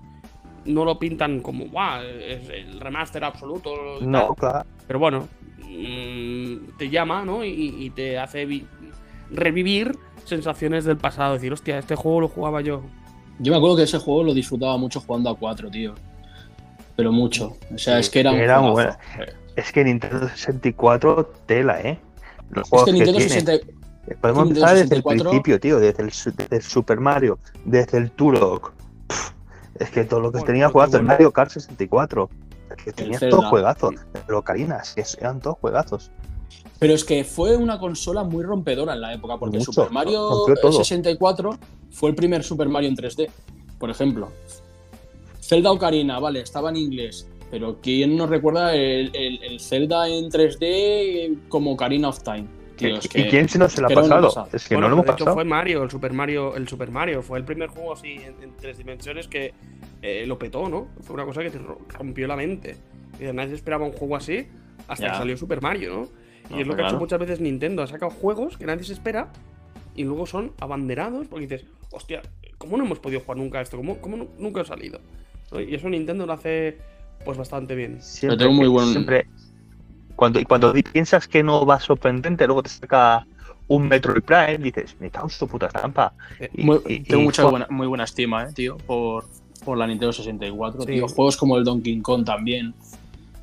no 0.65 0.83
lo 0.83 0.97
pintan 0.99 1.41
como, 1.41 1.65
guau, 1.67 2.01
es 2.03 2.49
el 2.49 2.79
remaster 2.79 3.23
absoluto. 3.23 3.71
No, 4.01 4.27
tal". 4.27 4.35
claro. 4.35 4.69
Pero 4.87 4.99
bueno, 4.99 5.27
mm, 5.63 6.77
te 6.77 6.89
llama, 6.89 7.23
¿no? 7.23 7.43
Y, 7.43 7.51
y 7.79 7.89
te 7.91 8.17
hace 8.17 8.45
vi- 8.45 8.65
revivir 9.31 9.95
sensaciones 10.25 10.85
del 10.85 10.97
pasado. 10.97 11.33
Decir, 11.33 11.53
hostia, 11.53 11.77
este 11.77 11.95
juego 11.95 12.21
lo 12.21 12.27
jugaba 12.27 12.61
yo. 12.61 12.81
Yo 13.39 13.51
me 13.51 13.57
acuerdo 13.57 13.77
que 13.77 13.83
ese 13.83 13.97
juego 13.99 14.23
lo 14.23 14.33
disfrutaba 14.33 14.77
mucho 14.77 14.99
jugando 15.01 15.29
a 15.29 15.37
4, 15.37 15.69
tío. 15.69 15.93
Pero 16.95 17.11
mucho. 17.11 17.57
O 17.73 17.77
sea, 17.77 17.95
Sí, 17.95 17.99
es 18.01 18.09
que 18.09 18.19
era 18.21 18.31
un 18.31 18.37
era 18.37 18.59
juegazo. 18.59 18.73
bueno. 19.17 19.33
Es 19.55 19.71
que 19.71 19.83
Nintendo 19.83 20.27
64, 20.29 21.25
tela, 21.45 21.81
¿eh? 21.81 21.99
Los 22.51 22.63
Es 22.65 22.69
juegos 22.69 22.85
que 22.85 22.91
Nintendo 22.93 23.17
tiene. 23.19 23.33
60. 23.33 23.51
Podemos 24.21 24.45
Nintendo 24.45 24.67
empezar 24.69 24.69
desde 24.75 24.87
64. 24.87 25.21
el 25.23 25.29
principio, 25.29 25.59
tío, 25.59 25.79
desde 25.79 26.03
el, 26.03 26.11
su- 26.11 26.31
desde 26.31 26.55
el 26.57 26.61
Super 26.61 26.99
Mario, 26.99 27.39
desde 27.65 27.97
el 27.97 28.11
Turok. 28.11 28.73
Pff, 29.07 29.31
Es 29.79 29.89
que 29.89 30.03
todo 30.05 30.19
lo 30.21 30.27
que 30.31 30.37
Bueno, 30.39 30.45
tenía 30.47 30.65
pues 30.67 30.71
jugado, 30.73 30.91
qué 30.91 30.97
el 30.97 31.01
bueno. 31.03 31.13
Mario 31.13 31.31
Kart 31.31 31.51
64. 31.51 32.29
Es 32.77 32.83
que 32.83 32.91
tenía 32.93 33.19
todos 33.19 33.45
juegazos. 33.45 33.95
Pero 34.27 34.43
es- 34.95 35.17
eran 35.19 35.39
todos 35.39 35.57
juegazos. 35.59 36.11
Pero 36.79 36.93
es 36.93 37.03
que 37.05 37.23
fue 37.23 37.55
una 37.55 37.79
consola 37.79 38.23
muy 38.23 38.43
rompedora 38.43 38.93
en 38.93 39.01
la 39.01 39.13
época, 39.13 39.37
porque 39.37 39.59
Mucho, 39.59 39.71
Super 39.71 39.91
Mario 39.91 40.29
rompió 40.29 40.55
todo. 40.61 40.71
64 40.73 41.57
fue 41.91 42.09
el 42.09 42.15
primer 42.15 42.43
Super 42.43 42.67
Mario 42.67 42.89
en 42.89 42.95
3D, 42.97 43.29
por 43.79 43.89
ejemplo. 43.89 44.29
Zelda 45.41 45.71
Ocarina, 45.71 46.19
vale, 46.19 46.41
estaba 46.41 46.69
en 46.69 46.77
inglés, 46.77 47.27
pero 47.51 47.77
¿quién 47.81 48.17
nos 48.17 48.29
recuerda 48.29 48.75
el, 48.75 49.11
el- 49.15 49.43
el 49.43 49.59
Zelda 49.59 50.07
en 50.09 50.29
3D 50.29 51.47
como 51.47 51.71
Ocarina 51.73 52.09
of 52.09 52.23
Time? 52.23 52.45
Tío, 52.75 52.97
es 52.97 53.05
¿Y 53.05 53.23
quién 53.29 53.47
se 53.47 53.57
nos 53.57 53.71
se 53.71 53.79
lo 53.79 53.87
ha 53.87 53.89
pasado? 53.91 54.47
Es 54.51 54.67
que 54.67 54.75
Bueno, 54.75 54.89
no 54.89 54.89
lo 54.89 54.95
hemos 54.95 55.05
de 55.05 55.11
hecho 55.13 55.19
pasado. 55.23 55.35
fue 55.35 55.45
Mario, 55.45 55.83
el 55.83 55.89
Super 55.89 56.11
Mario, 56.11 56.55
el 56.57 56.67
Super 56.67 56.91
Mario. 56.91 57.21
Fue 57.23 57.37
el 57.39 57.45
primer 57.45 57.69
juego 57.69 57.93
así 57.93 58.15
en, 58.15 58.35
en 58.43 58.57
tres 58.57 58.77
dimensiones 58.77 59.29
que 59.29 59.53
eh, 60.01 60.25
lo 60.27 60.37
petó, 60.37 60.67
¿no? 60.67 60.87
Fue 61.01 61.13
una 61.13 61.23
cosa 61.25 61.41
que 61.41 61.51
te 61.51 61.57
ro- 61.57 61.79
rompió 61.87 62.27
la 62.27 62.35
mente. 62.35 62.75
Y 63.17 63.23
nadie 63.31 63.53
esperaba 63.55 63.85
un 63.85 63.93
juego 63.93 64.17
así 64.17 64.45
hasta 64.89 65.05
Ya. 65.05 65.11
que 65.13 65.17
salió 65.19 65.37
Super 65.37 65.61
Mario, 65.61 65.93
¿no? 65.95 66.09
No, 66.49 66.57
y 66.57 66.61
es 66.61 66.67
lo 66.67 66.75
que 66.75 66.81
ha 66.81 66.85
hecho 66.87 66.99
muchas 66.99 67.19
veces 67.19 67.39
Nintendo. 67.39 67.81
Ha 67.83 67.87
sacado 67.87 68.11
juegos 68.11 68.57
que 68.57 68.65
nadie 68.65 68.83
se 68.83 68.93
espera 68.93 69.29
y 69.95 70.03
luego 70.03 70.25
son 70.25 70.51
abanderados 70.59 71.27
porque 71.27 71.47
dices, 71.47 71.65
hostia, 71.91 72.21
¿cómo 72.57 72.77
no 72.77 72.85
hemos 72.85 72.99
podido 72.99 73.21
jugar 73.21 73.37
nunca 73.37 73.59
a 73.59 73.61
esto? 73.61 73.77
¿Cómo, 73.77 73.97
cómo 73.97 74.17
nu- 74.17 74.29
nunca 74.37 74.61
ha 74.61 74.65
salido? 74.65 74.99
Y 75.67 75.73
eso 75.75 75.89
Nintendo 75.89 76.25
lo 76.25 76.33
hace 76.33 76.77
pues 77.23 77.37
bastante 77.37 77.75
bien. 77.75 78.01
Siempre, 78.01 78.37
tengo 78.37 78.53
muy 78.53 78.67
buen- 78.67 78.91
siempre- 78.91 79.27
cuando, 80.15 80.39
y 80.39 80.45
cuando 80.45 80.73
piensas 80.93 81.27
que 81.27 81.43
no 81.43 81.65
va 81.65 81.79
sorprendente, 81.79 82.45
luego 82.45 82.63
te 82.63 82.69
saca 82.69 83.25
un 83.67 83.87
Metroid 83.87 84.21
Prime, 84.23 84.57
dices, 84.59 84.95
me 84.99 85.09
cago 85.09 85.25
en 85.25 85.29
su 85.31 85.47
puta 85.47 85.67
estampa. 85.67 86.13
Eh, 86.39 86.49
Y- 86.53 86.63
Muy- 86.63 86.79
y- 86.87 86.99
tengo 87.01 87.21
y 87.23 87.25
mucha 87.25 87.41
fue- 87.41 87.51
buena, 87.51 87.67
muy 87.69 87.87
buena 87.87 88.03
estima, 88.03 88.43
eh, 88.43 88.53
tío, 88.53 88.77
por, 88.77 89.25
por 89.63 89.77
la 89.77 89.87
Nintendo 89.87 90.13
64. 90.13 90.81
Sí. 90.81 90.87
Tío. 90.87 91.07
Juegos 91.07 91.35
como 91.37 91.57
el 91.57 91.63
Donkey 91.63 91.99
Kong 92.01 92.23
también, 92.23 92.73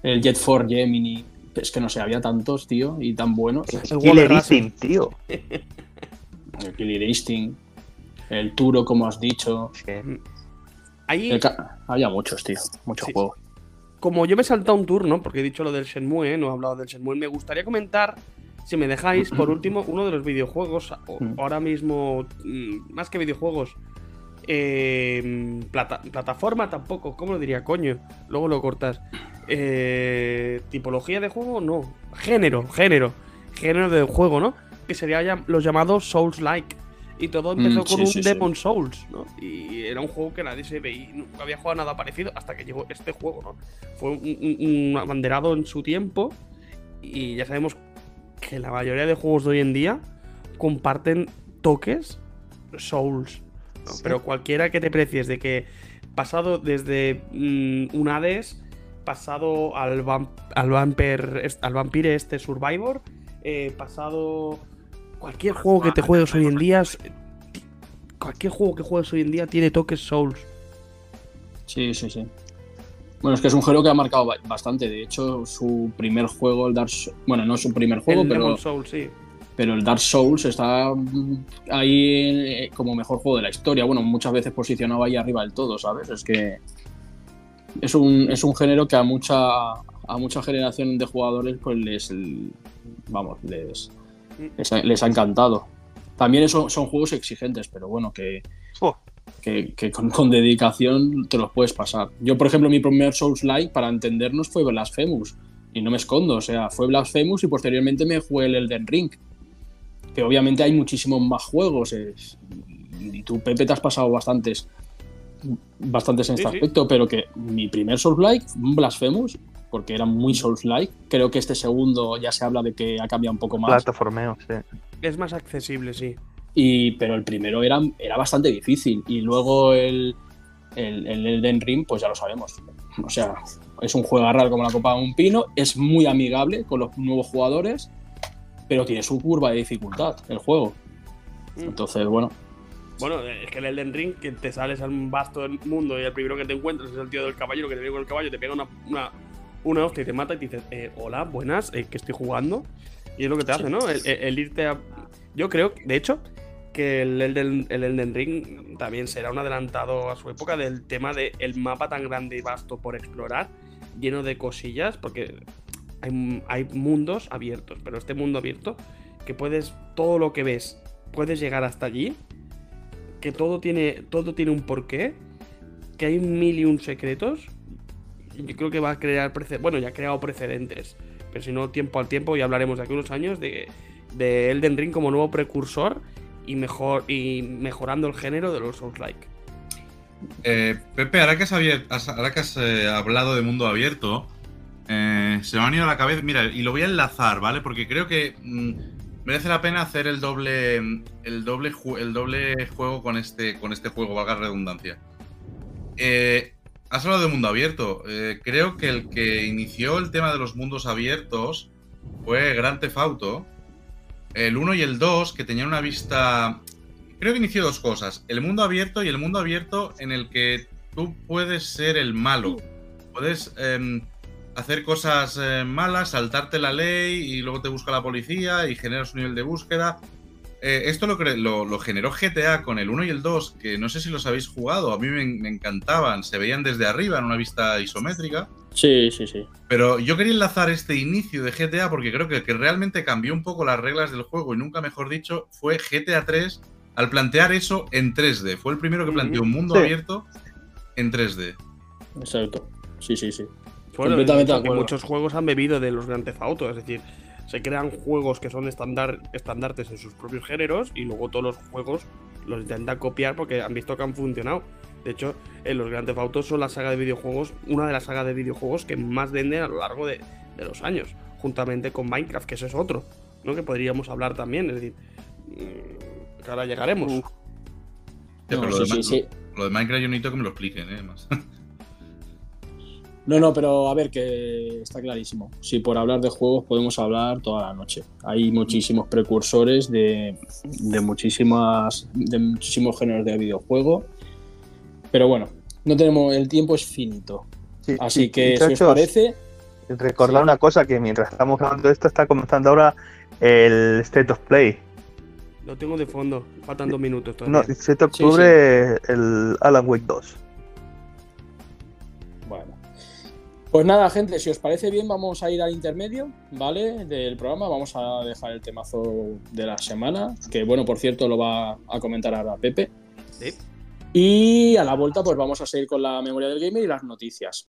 el 0.02 0.20
Jet 0.22 0.36
Force 0.36 0.68
Gemini. 0.74 1.24
Es 1.54 1.70
que 1.70 1.80
no 1.80 1.88
sé, 1.88 2.00
había 2.00 2.20
tantos, 2.20 2.66
tío, 2.66 2.96
y 3.00 3.14
tan 3.14 3.34
buenos. 3.34 3.66
el 3.72 3.98
Killer. 3.98 4.32
Instinct, 4.32 4.78
tío. 4.80 5.10
El 5.28 6.74
Killer 6.76 7.02
Instinct, 7.02 7.58
el 8.30 8.54
Turo, 8.54 8.84
como 8.84 9.06
has 9.06 9.18
dicho. 9.18 9.72
Ahí, 11.08 11.30
El 11.32 11.40
había 11.88 12.08
muchos, 12.08 12.44
tío, 12.44 12.58
muchos 12.84 13.06
Sí. 13.06 13.12
juegos. 13.12 13.38
como 14.00 14.26
yo 14.26 14.36
me 14.36 14.42
he 14.42 14.44
saltado 14.44 14.76
un 14.76 14.84
turno, 14.86 15.22
porque 15.22 15.40
he 15.40 15.42
dicho 15.42 15.62
lo 15.64 15.72
del 15.72 15.84
Shenmue, 15.84 16.34
¿eh? 16.34 16.36
no 16.38 16.48
he 16.48 16.50
hablado 16.50 16.76
del 16.76 16.86
Shenmue, 16.86 17.14
me 17.16 17.26
gustaría 17.26 17.64
comentar 17.64 18.16
si 18.66 18.76
me 18.76 18.86
dejáis, 18.88 19.30
por 19.30 19.48
último, 19.50 19.84
uno 19.88 20.04
de 20.04 20.10
los 20.12 20.24
videojuegos, 20.24 20.92
Mm. 21.20 21.38
ahora 21.40 21.58
mismo, 21.60 22.26
mm, 22.44 22.92
más 22.92 23.10
que 23.10 23.18
videojuegos, 23.18 23.74
eh, 24.48 25.60
plata- 25.70 26.00
plataforma 26.02 26.68
tampoco, 26.70 27.16
¿cómo 27.16 27.32
lo 27.32 27.38
diría, 27.38 27.64
coño? 27.64 27.98
Luego 28.28 28.48
lo 28.48 28.60
cortas. 28.60 29.00
Eh, 29.48 30.60
tipología 30.70 31.20
de 31.20 31.28
juego, 31.28 31.60
no. 31.60 31.92
Género, 32.14 32.66
género. 32.68 33.12
Género 33.54 33.90
de 33.90 34.02
juego, 34.02 34.40
¿no? 34.40 34.54
Que 34.86 34.94
sería 34.94 35.38
los 35.46 35.62
llamados 35.64 36.08
Souls-like. 36.10 36.76
Y 37.18 37.28
todo 37.28 37.52
empezó 37.52 37.80
Mm, 37.82 37.84
con 37.84 37.86
sí, 37.86 38.00
un 38.00 38.06
sí, 38.06 38.22
sí. 38.22 38.28
Demon 38.28 38.54
Souls, 38.56 39.06
¿no? 39.12 39.26
Y 39.40 39.82
era 39.82 40.00
un 40.00 40.08
juego 40.08 40.34
que 40.34 40.42
nadie 40.42 40.64
se 40.64 40.80
veía, 40.80 41.08
nunca 41.12 41.42
había 41.44 41.56
jugado 41.56 41.76
nada 41.76 41.96
parecido 41.96 42.32
hasta 42.34 42.56
que 42.56 42.64
llegó 42.64 42.86
este 42.88 43.12
juego, 43.12 43.42
¿no? 43.42 43.56
Fue 43.96 44.10
un, 44.10 44.18
un- 44.18 44.56
un 44.90 44.96
abanderado 44.96 45.52
en 45.54 45.64
su 45.64 45.82
tiempo 45.84 46.32
y 47.00 47.36
ya 47.36 47.44
sabemos 47.46 47.76
que 48.40 48.58
la 48.58 48.72
mayoría 48.72 49.06
de 49.06 49.14
juegos 49.14 49.44
de 49.44 49.50
hoy 49.50 49.60
en 49.60 49.72
día 49.72 50.00
comparten 50.58 51.28
toques 51.60 52.18
Souls. 52.78 53.40
¿No? 53.84 53.92
Sí. 53.92 54.00
Pero 54.02 54.22
cualquiera 54.22 54.70
que 54.70 54.80
te 54.80 54.90
precies 54.90 55.26
de 55.26 55.38
que 55.38 55.66
pasado 56.14 56.58
desde 56.58 57.22
mm, 57.32 57.96
un 57.96 58.08
Hades, 58.08 58.62
pasado 59.04 59.76
al, 59.76 60.04
vam- 60.04 60.28
al, 60.54 60.70
Vampire, 60.70 61.46
al 61.60 61.72
Vampire 61.74 62.14
este 62.14 62.38
Survivor, 62.38 63.00
eh, 63.42 63.72
pasado 63.76 64.58
cualquier 65.18 65.54
juego 65.54 65.80
que 65.82 65.92
te 65.92 66.02
juegues 66.02 66.34
hoy 66.34 66.46
en 66.46 66.56
día, 66.56 66.82
cualquier 68.18 68.52
juego 68.52 68.74
que 68.74 68.82
juegues 68.82 69.12
hoy 69.12 69.22
en 69.22 69.30
día 69.32 69.46
tiene 69.46 69.70
toques 69.70 70.00
Souls. 70.00 70.38
Sí, 71.66 71.94
sí, 71.94 72.10
sí. 72.10 72.26
Bueno, 73.20 73.34
es 73.36 73.40
que 73.40 73.46
es 73.48 73.54
un 73.54 73.62
género 73.62 73.82
que 73.84 73.88
ha 73.88 73.94
marcado 73.94 74.26
ba- 74.26 74.36
bastante. 74.46 74.88
De 74.88 75.02
hecho, 75.02 75.46
su 75.46 75.92
primer 75.96 76.26
juego, 76.26 76.66
el 76.68 76.74
Dark 76.74 76.90
Souls. 76.90 77.16
Bueno, 77.26 77.44
no 77.46 77.56
su 77.56 77.72
primer 77.72 78.00
juego, 78.00 78.22
el 78.22 78.28
pero, 78.28 78.42
Demon 78.44 78.58
Souls, 78.58 78.90
sí. 78.90 79.08
Pero 79.56 79.74
el 79.74 79.84
Dark 79.84 80.00
Souls 80.00 80.44
está 80.44 80.94
mm, 80.94 81.44
ahí 81.70 82.64
eh, 82.64 82.70
como 82.74 82.94
mejor 82.94 83.18
juego 83.18 83.36
de 83.36 83.42
la 83.42 83.50
historia. 83.50 83.84
Bueno, 83.84 84.02
muchas 84.02 84.32
veces 84.32 84.52
posicionado 84.52 85.04
ahí 85.04 85.16
arriba 85.16 85.42
del 85.42 85.52
todo, 85.52 85.78
¿sabes? 85.78 86.08
Es 86.10 86.24
que 86.24 86.58
es 87.80 87.94
un, 87.94 88.30
es 88.30 88.44
un 88.44 88.54
género 88.54 88.86
que 88.86 88.96
a 88.96 89.02
mucha 89.02 89.72
a 89.72 90.18
mucha 90.18 90.42
generación 90.42 90.98
de 90.98 91.06
jugadores 91.06 91.58
pues 91.62 91.78
les 91.78 92.12
vamos 93.08 93.38
les 93.44 93.90
les 94.58 94.72
ha, 94.72 94.82
les 94.82 95.02
ha 95.02 95.06
encantado 95.06 95.64
también 96.16 96.48
son, 96.48 96.68
son 96.68 96.86
juegos 96.86 97.12
exigentes 97.12 97.68
pero 97.68 97.88
bueno 97.88 98.12
que 98.12 98.42
Oh, 98.80 98.96
que, 99.40 99.74
que 99.74 99.90
con, 99.90 100.10
con 100.10 100.28
dedicación 100.28 101.28
te 101.28 101.38
los 101.38 101.52
puedes 101.52 101.72
pasar. 101.72 102.08
Yo, 102.20 102.36
por 102.36 102.48
ejemplo, 102.48 102.68
mi 102.68 102.80
primer 102.80 103.14
Souls-like, 103.14 103.72
para 103.72 103.88
entendernos, 103.88 104.48
fue 104.48 104.64
Blasphemous. 104.64 105.36
Y 105.72 105.80
no 105.80 105.90
me 105.90 105.96
escondo, 105.96 106.36
o 106.36 106.40
sea, 106.40 106.68
fue 106.68 106.86
Blasphemous 106.86 107.44
y 107.44 107.46
posteriormente 107.46 108.04
me 108.04 108.20
jugué 108.20 108.46
el 108.46 108.56
Elden 108.56 108.86
Ring. 108.86 109.10
Que 110.14 110.22
obviamente 110.22 110.62
hay 110.62 110.72
muchísimos 110.72 111.20
más 111.20 111.44
juegos. 111.44 111.92
es- 111.92 112.38
y 113.00 113.22
tú, 113.22 113.40
Pepe, 113.40 113.66
te 113.66 113.72
has 113.72 113.80
pasado 113.80 114.10
bastantes, 114.10 114.68
bastantes 115.78 116.28
en 116.30 116.36
Sí, 116.36 116.42
este 116.42 116.50
sí. 116.52 116.56
aspecto, 116.58 116.86
pero 116.86 117.06
que 117.06 117.24
mi 117.34 117.68
primer 117.68 117.98
Souls-like 117.98 118.44
Blasphemous, 118.56 119.38
porque 119.70 119.94
era 119.94 120.04
muy 120.04 120.34
Souls-like. 120.34 120.92
Creo 121.08 121.30
que 121.30 121.38
este 121.38 121.54
segundo 121.54 122.16
ya 122.18 122.30
se 122.30 122.44
habla 122.44 122.62
de 122.62 122.74
que 122.74 122.98
ha 123.00 123.08
cambiado 123.08 123.32
un 123.32 123.38
poco 123.38 123.58
más. 123.58 123.70
plataformeo, 123.70 124.36
sí. 124.46 124.54
Es 125.00 125.18
más 125.18 125.32
accesible, 125.32 125.94
sí. 125.94 126.14
Y, 126.54 126.92
pero 126.92 127.14
el 127.14 127.24
primero 127.24 127.62
era, 127.62 127.80
era 127.98 128.16
bastante 128.16 128.50
difícil. 128.52 129.02
Y 129.08 129.20
luego 129.22 129.72
el, 129.72 130.14
el, 130.76 131.06
el 131.06 131.26
Elden 131.26 131.60
Ring, 131.60 131.86
pues 131.88 132.02
ya 132.02 132.08
lo 132.08 132.14
sabemos. 132.14 132.62
O 133.02 133.08
sea, 133.08 133.34
es 133.80 133.94
un 133.94 134.02
juego 134.02 134.30
raro 134.30 134.50
como 134.50 134.62
la 134.62 134.70
copa 134.70 134.94
de 134.94 135.00
un 135.02 135.14
pino. 135.14 135.46
Es 135.56 135.76
muy 135.76 136.04
amigable 136.06 136.64
con 136.64 136.80
los 136.80 136.96
nuevos 136.98 137.26
jugadores, 137.28 137.90
pero 138.72 138.84
tiene 138.86 139.02
su 139.02 139.20
curva 139.20 139.50
de 139.50 139.56
dificultad 139.56 140.16
el 140.28 140.38
juego. 140.38 140.72
Mm. 141.56 141.60
Entonces, 141.62 142.06
bueno, 142.06 142.30
Bueno, 143.00 143.20
es 143.22 143.50
que 143.50 143.58
el 143.58 143.64
Elden 143.66 143.92
Ring, 143.92 144.14
que 144.14 144.32
te 144.32 144.52
sales 144.52 144.80
al 144.80 144.90
vasto 145.10 145.40
del 145.42 145.58
mundo 145.64 145.98
y 145.98 146.02
el 146.04 146.12
primero 146.12 146.36
que 146.36 146.44
te 146.44 146.52
encuentras 146.52 146.90
es 146.90 146.96
el 146.98 147.08
tío 147.10 147.24
del 147.24 147.34
caballero 147.34 147.68
que 147.68 147.74
te 147.74 147.80
viene 147.80 147.92
con 147.92 148.00
el 148.02 148.06
caballo, 148.06 148.30
te 148.30 148.38
pega 148.38 148.52
una, 148.52 148.66
una, 148.88 149.10
una 149.64 149.84
hostia 149.86 150.02
y 150.02 150.04
te 150.06 150.12
mata 150.12 150.34
y 150.34 150.36
te 150.38 150.46
dices, 150.46 150.62
eh, 150.70 150.90
hola, 150.96 151.24
buenas, 151.24 151.72
eh, 151.74 151.86
que 151.90 151.96
estoy 151.96 152.14
jugando. 152.16 152.62
Y 153.18 153.24
es 153.24 153.30
lo 153.30 153.36
que 153.36 153.44
te 153.44 153.52
Sí. 153.54 153.60
hace, 153.60 153.70
¿no? 153.70 153.88
El, 153.88 154.00
el- 154.06 154.22
el 154.22 154.38
irte 154.38 154.66
a... 154.66 154.78
Yo 155.34 155.48
creo, 155.48 155.72
de 155.84 155.96
hecho, 155.96 156.20
que 156.72 157.02
el 157.02 157.20
Elden, 157.20 157.66
el 157.70 157.84
Elden 157.84 158.14
Ring 158.14 158.78
también 158.78 159.08
será 159.08 159.30
un 159.30 159.38
adelantado 159.38 160.10
a 160.10 160.16
su 160.16 160.30
época 160.30 160.56
del 160.56 160.84
tema 160.84 161.12
del 161.12 161.32
el 161.38 161.56
mapa 161.56 161.88
tan 161.88 162.04
grande 162.04 162.36
y 162.38 162.40
vasto 162.40 162.78
por 162.78 162.94
explorar, 162.96 163.48
lleno 164.00 164.22
de 164.22 164.38
cosillas, 164.38 164.96
porque 164.96 165.34
hay, 166.02 166.42
hay 166.48 166.64
mundos 166.64 167.28
abiertos, 167.30 167.78
pero 167.82 167.96
este 167.98 168.14
mundo 168.14 168.38
abierto, 168.38 168.76
que 169.24 169.34
puedes, 169.34 169.72
todo 169.94 170.18
lo 170.18 170.32
que 170.32 170.42
ves, 170.42 170.78
puedes 171.12 171.40
llegar 171.40 171.64
hasta 171.64 171.86
allí, 171.86 172.14
que 173.20 173.32
todo 173.32 173.60
tiene, 173.60 174.02
todo 174.10 174.34
tiene 174.34 174.50
un 174.50 174.60
porqué, 174.62 175.14
que 175.96 176.06
hay 176.06 176.18
mil 176.18 176.58
y 176.58 176.64
un 176.64 176.80
secretos, 176.80 177.46
yo 178.36 178.56
creo 178.56 178.70
que 178.70 178.80
va 178.80 178.90
a 178.90 178.98
crear 178.98 179.32
precedentes, 179.32 179.62
bueno, 179.62 179.78
ya 179.78 179.88
ha 179.88 179.92
creado 179.92 180.18
precedentes, 180.20 180.96
pero 181.32 181.42
si 181.44 181.52
no, 181.52 181.70
tiempo 181.70 182.00
al 182.00 182.08
tiempo, 182.08 182.36
ya 182.36 182.44
hablaremos 182.44 182.78
de 182.78 182.84
aquí 182.84 182.92
unos 182.92 183.10
años 183.10 183.38
de, 183.40 183.68
de 184.14 184.50
Elden 184.50 184.76
Ring 184.76 184.90
como 184.90 185.10
nuevo 185.10 185.30
precursor 185.30 186.00
y, 186.46 186.56
mejor, 186.56 187.04
y 187.08 187.42
mejorando 187.42 188.08
el 188.08 188.14
género 188.14 188.52
de 188.52 188.60
los 188.60 188.76
Souls-like. 188.76 189.28
Eh, 190.44 190.76
Pepe, 190.94 191.20
ahora 191.20 191.36
que 191.36 191.44
has- 191.44 192.08
ahora 192.08 192.32
que 192.32 192.40
has, 192.40 192.56
eh, 192.56 192.88
hablado 192.88 193.34
de 193.34 193.42
mundo 193.42 193.66
abierto, 193.66 194.26
eh, 194.88 195.40
se 195.42 195.56
me 195.56 195.62
han 195.62 195.74
ido 195.74 195.84
a 195.84 195.86
la 195.86 195.96
cabeza. 195.96 196.22
Mira, 196.22 196.44
y 196.44 196.62
lo 196.62 196.72
voy 196.72 196.82
a 196.82 196.86
enlazar, 196.86 197.40
¿vale? 197.40 197.60
Porque 197.60 197.88
creo 197.88 198.06
que 198.06 198.34
mm, 198.42 198.72
merece 199.24 199.48
la 199.48 199.60
pena 199.60 199.82
hacer 199.82 200.06
el 200.06 200.20
doble, 200.20 200.76
el 200.76 201.44
doble, 201.44 201.72
el 201.98 202.12
doble 202.12 202.66
juego 202.66 203.02
con 203.02 203.16
este, 203.16 203.58
con 203.58 203.72
este 203.72 203.88
juego, 203.88 204.14
valga 204.14 204.34
redundancia. 204.34 204.98
Eh, 205.96 206.54
has 206.90 207.04
hablado 207.04 207.22
de 207.22 207.28
mundo 207.28 207.48
abierto. 207.48 208.02
Eh, 208.08 208.40
creo 208.42 208.76
que 208.76 208.88
el 208.88 209.08
que 209.08 209.46
inició 209.46 209.98
el 209.98 210.10
tema 210.10 210.32
de 210.32 210.38
los 210.38 210.56
mundos 210.56 210.86
abiertos 210.86 211.70
fue 212.24 212.54
Grand 212.54 212.80
Theft 212.80 212.98
Auto. 212.98 213.46
El 214.34 214.56
1 214.56 214.74
y 214.74 214.82
el 214.82 214.98
2, 214.98 215.34
que 215.34 215.44
tenían 215.44 215.68
una 215.68 215.82
vista 215.82 216.62
creo 217.22 217.34
que 217.34 217.38
inició 217.38 217.62
dos 217.62 217.78
cosas. 217.78 218.24
El 218.26 218.40
mundo 218.40 218.64
abierto 218.64 219.04
y 219.04 219.08
el 219.08 219.16
mundo 219.16 219.38
abierto 219.38 219.94
en 220.00 220.10
el 220.10 220.28
que 220.28 220.66
tú 220.92 221.14
puedes 221.28 221.62
ser 221.62 221.96
el 221.96 222.14
malo. 222.14 222.56
Puedes 223.12 223.54
em, 223.58 224.00
hacer 224.56 224.82
cosas 224.84 225.38
eh, 225.40 225.64
malas, 225.66 226.10
saltarte 226.10 226.58
la 226.58 226.72
ley 226.72 227.14
y 227.22 227.42
luego 227.42 227.62
te 227.62 227.68
busca 227.68 227.90
la 227.90 228.02
policía 228.02 228.68
y 228.68 228.74
generas 228.76 229.14
un 229.14 229.20
nivel 229.20 229.34
de 229.34 229.42
búsqueda. 229.42 229.98
Eh, 230.64 230.84
esto 230.86 231.08
lo, 231.08 231.16
lo, 231.16 231.64
lo 231.64 231.78
generó 231.80 232.12
GTA 232.12 232.62
con 232.62 232.78
el 232.78 232.88
1 232.88 233.04
y 233.04 233.10
el 233.10 233.20
2, 233.22 233.56
que 233.60 233.78
no 233.78 233.88
sé 233.88 234.00
si 234.00 234.10
los 234.10 234.26
habéis 234.26 234.46
jugado, 234.46 234.92
a 234.92 234.98
mí 234.98 235.08
me, 235.08 235.24
me 235.24 235.48
encantaban, 235.48 236.22
se 236.22 236.38
veían 236.38 236.62
desde 236.62 236.86
arriba 236.86 237.18
en 237.18 237.24
una 237.24 237.36
vista 237.36 237.80
isométrica. 237.80 238.48
sí, 238.72 239.10
sí, 239.10 239.26
sí. 239.26 239.44
Pero 239.68 239.98
yo 239.98 240.16
quería 240.16 240.34
enlazar 240.34 240.70
este 240.70 240.94
inicio 240.96 241.42
de 241.42 241.50
GTA 241.50 241.90
porque 241.90 242.12
creo 242.12 242.28
que 242.28 242.36
el 242.36 242.42
que 242.44 242.52
realmente 242.54 243.04
cambió 243.04 243.32
un 243.32 243.42
poco 243.42 243.64
las 243.64 243.80
reglas 243.80 244.12
del 244.12 244.22
juego 244.22 244.54
y 244.54 244.58
nunca 244.58 244.80
mejor 244.80 245.08
dicho 245.08 245.48
fue 245.50 245.78
GTA 245.78 246.24
3 246.26 246.60
al 246.94 247.08
plantear 247.10 247.52
eso 247.52 247.86
en 247.90 248.14
3D. 248.14 248.56
Fue 248.58 248.72
el 248.74 248.78
primero 248.78 249.04
que 249.06 249.12
planteó 249.12 249.42
un 249.42 249.50
mundo 249.50 249.74
Sí. 249.74 249.80
abierto 249.80 250.26
en 250.94 251.10
3D. 251.10 251.56
Exacto. 252.20 252.68
Sí, 253.00 253.16
sí, 253.16 253.32
sí. 253.32 253.44
Bueno, 253.96 254.12
Completamente 254.16 254.52
de 254.52 254.58
acuerdo. 254.58 254.76
muchos 254.80 255.02
juegos 255.02 255.34
han 255.34 255.44
bebido 255.46 255.78
de 255.80 255.90
los 255.90 256.06
Grand 256.06 256.24
Theft 256.24 256.40
Auto, 256.42 256.70
es 256.70 256.76
decir, 256.76 257.00
se 257.46 257.60
crean 257.60 257.90
juegos 257.90 258.40
que 258.40 258.48
son 258.50 258.66
estándar, 258.68 259.20
estandartes 259.32 259.90
en 259.90 259.98
sus 259.98 260.14
propios 260.14 260.44
géneros 260.46 260.92
y 260.94 261.04
luego 261.04 261.28
todos 261.28 261.44
los 261.44 261.56
juegos 261.70 262.06
los 262.46 262.62
intentan 262.62 262.98
copiar 262.98 263.36
porque 263.36 263.60
han 263.62 263.74
visto 263.74 263.96
que 263.96 264.02
han 264.02 264.14
funcionado. 264.14 264.62
De 265.04 265.10
hecho, 265.10 265.34
en 265.64 265.78
los 265.78 265.90
Grand 265.90 266.06
Theft 266.06 266.18
Auto 266.18 266.42
son 266.42 266.60
la 266.60 266.68
saga 266.68 266.90
de 266.90 266.96
videojuegos, 266.96 267.52
una 267.66 267.86
de 267.86 267.92
las 267.92 268.04
sagas 268.04 268.24
de 268.24 268.32
videojuegos 268.34 268.84
que 268.84 268.96
más 268.96 269.30
venden 269.32 269.62
a 269.62 269.68
lo 269.68 269.78
largo 269.78 270.06
de, 270.06 270.20
de 270.56 270.64
los 270.64 270.82
años, 270.82 271.08
juntamente 271.38 271.92
con 271.92 272.08
Minecraft, 272.08 272.46
que 272.46 272.54
ese 272.54 272.66
es 272.66 272.74
otro, 272.74 273.04
¿no? 273.44 273.54
Que 273.54 273.62
podríamos 273.62 274.08
hablar 274.08 274.34
también, 274.34 274.70
es 274.70 274.76
decir, 274.76 274.94
mm, 275.48 276.42
que 276.44 276.50
ahora 276.50 276.64
llegaremos. 276.66 277.12
No, 277.12 277.22
pero 278.48 278.66
lo, 278.66 278.72
sí, 278.72 278.80
de, 278.80 278.86
sí, 278.86 278.96
Ma- 278.96 279.02
sí. 279.02 279.36
lo 279.56 279.64
de 279.64 279.70
Minecraft 279.70 280.02
yo 280.02 280.08
necesito 280.08 280.30
que 280.30 280.36
me 280.36 280.42
lo 280.44 280.48
expliquen, 280.50 280.88
¿eh? 280.90 281.02
Más. 281.02 281.28
No, 283.24 283.38
no, 283.38 283.52
pero 283.52 283.88
a 283.88 283.94
ver, 283.94 284.10
que 284.10 284.82
está 284.82 285.00
clarísimo. 285.00 285.50
Si 285.60 285.78
por 285.78 285.96
hablar 285.96 286.20
de 286.20 286.28
juegos 286.28 286.64
podemos 286.64 286.98
hablar 286.98 287.40
toda 287.40 287.68
la 287.68 287.72
noche. 287.74 288.02
Hay 288.24 288.50
muchísimos 288.50 289.06
precursores 289.08 289.88
de, 289.90 290.36
de 290.64 291.00
muchísimas 291.00 292.08
de 292.14 292.38
muchísimos 292.38 292.98
géneros 292.98 293.24
de 293.24 293.38
videojuego. 293.38 294.04
Pero 295.12 295.28
bueno, 295.28 295.46
no 295.84 295.96
tenemos 295.96 296.34
el 296.34 296.48
tiempo 296.48 296.74
es 296.74 296.84
finito. 296.84 297.44
Sí, 297.82 297.96
Así 298.00 298.28
que 298.30 298.56
si 298.56 298.72
os 298.72 298.78
parece, 298.80 299.34
Recordar 299.88 300.40
Sí. 300.40 300.42
una 300.44 300.56
cosa, 300.56 300.86
que 300.86 300.98
mientras 301.00 301.30
estamos 301.32 301.60
hablando 301.60 301.88
de 301.88 301.92
esto, 301.92 302.08
está 302.08 302.26
comenzando 302.26 302.70
ahora 302.70 302.94
el 303.40 304.00
State 304.02 304.32
of 304.32 304.38
Play. 304.40 304.78
Lo 305.66 305.76
tengo 305.76 305.96
de 305.98 306.06
fondo, 306.06 306.44
faltan 306.64 306.88
dos 306.88 306.98
minutos 306.98 307.34
No, 307.40 307.46
todavía. 307.46 307.68
el 307.68 307.76
7 307.76 308.06
de 308.06 308.12
Sí, 308.12 308.22
octubre 308.24 308.96
el 309.08 309.56
Alan 309.60 309.86
Wake 309.86 310.04
2. 310.06 310.36
Pues 313.72 313.86
nada, 313.86 314.10
gente, 314.10 314.38
si 314.38 314.50
os 314.50 314.58
parece 314.58 314.90
bien, 314.90 315.08
vamos 315.08 315.42
a 315.42 315.50
ir 315.50 315.62
al 315.62 315.72
intermedio, 315.72 316.30
¿vale? 316.50 317.06
Del 317.06 317.38
programa. 317.38 317.70
Vamos 317.70 317.96
a 317.96 318.22
dejar 318.22 318.52
el 318.52 318.60
temazo 318.60 319.02
de 319.50 319.64
la 319.64 319.78
semana, 319.78 320.34
que 320.50 320.62
bueno, 320.64 320.84
por 320.84 320.98
cierto, 320.98 321.26
lo 321.26 321.38
va 321.38 321.78
a 321.88 321.98
comentar 321.98 322.34
ahora 322.34 322.58
Pepe. 322.58 322.90
Sí. 323.30 323.54
Y 324.12 324.76
a 324.76 324.84
la 324.84 324.92
vuelta, 324.94 325.24
pues 325.24 325.38
vamos 325.38 325.58
a 325.62 325.64
seguir 325.64 325.86
con 325.86 326.02
la 326.02 326.20
memoria 326.20 326.50
del 326.50 326.60
gamer 326.60 326.84
y 326.84 326.86
las 326.86 327.02
noticias. 327.02 327.70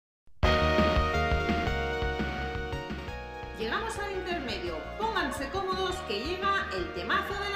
Llegamos 3.59 3.99
al 3.99 4.13
intermedio. 4.19 4.75
Pónganse 5.01 5.49
cómodos 5.49 5.97
que 6.07 6.23
llega 6.23 6.69
el 6.77 6.93
temazo 6.93 7.33
de 7.43 7.51
la 7.51 7.56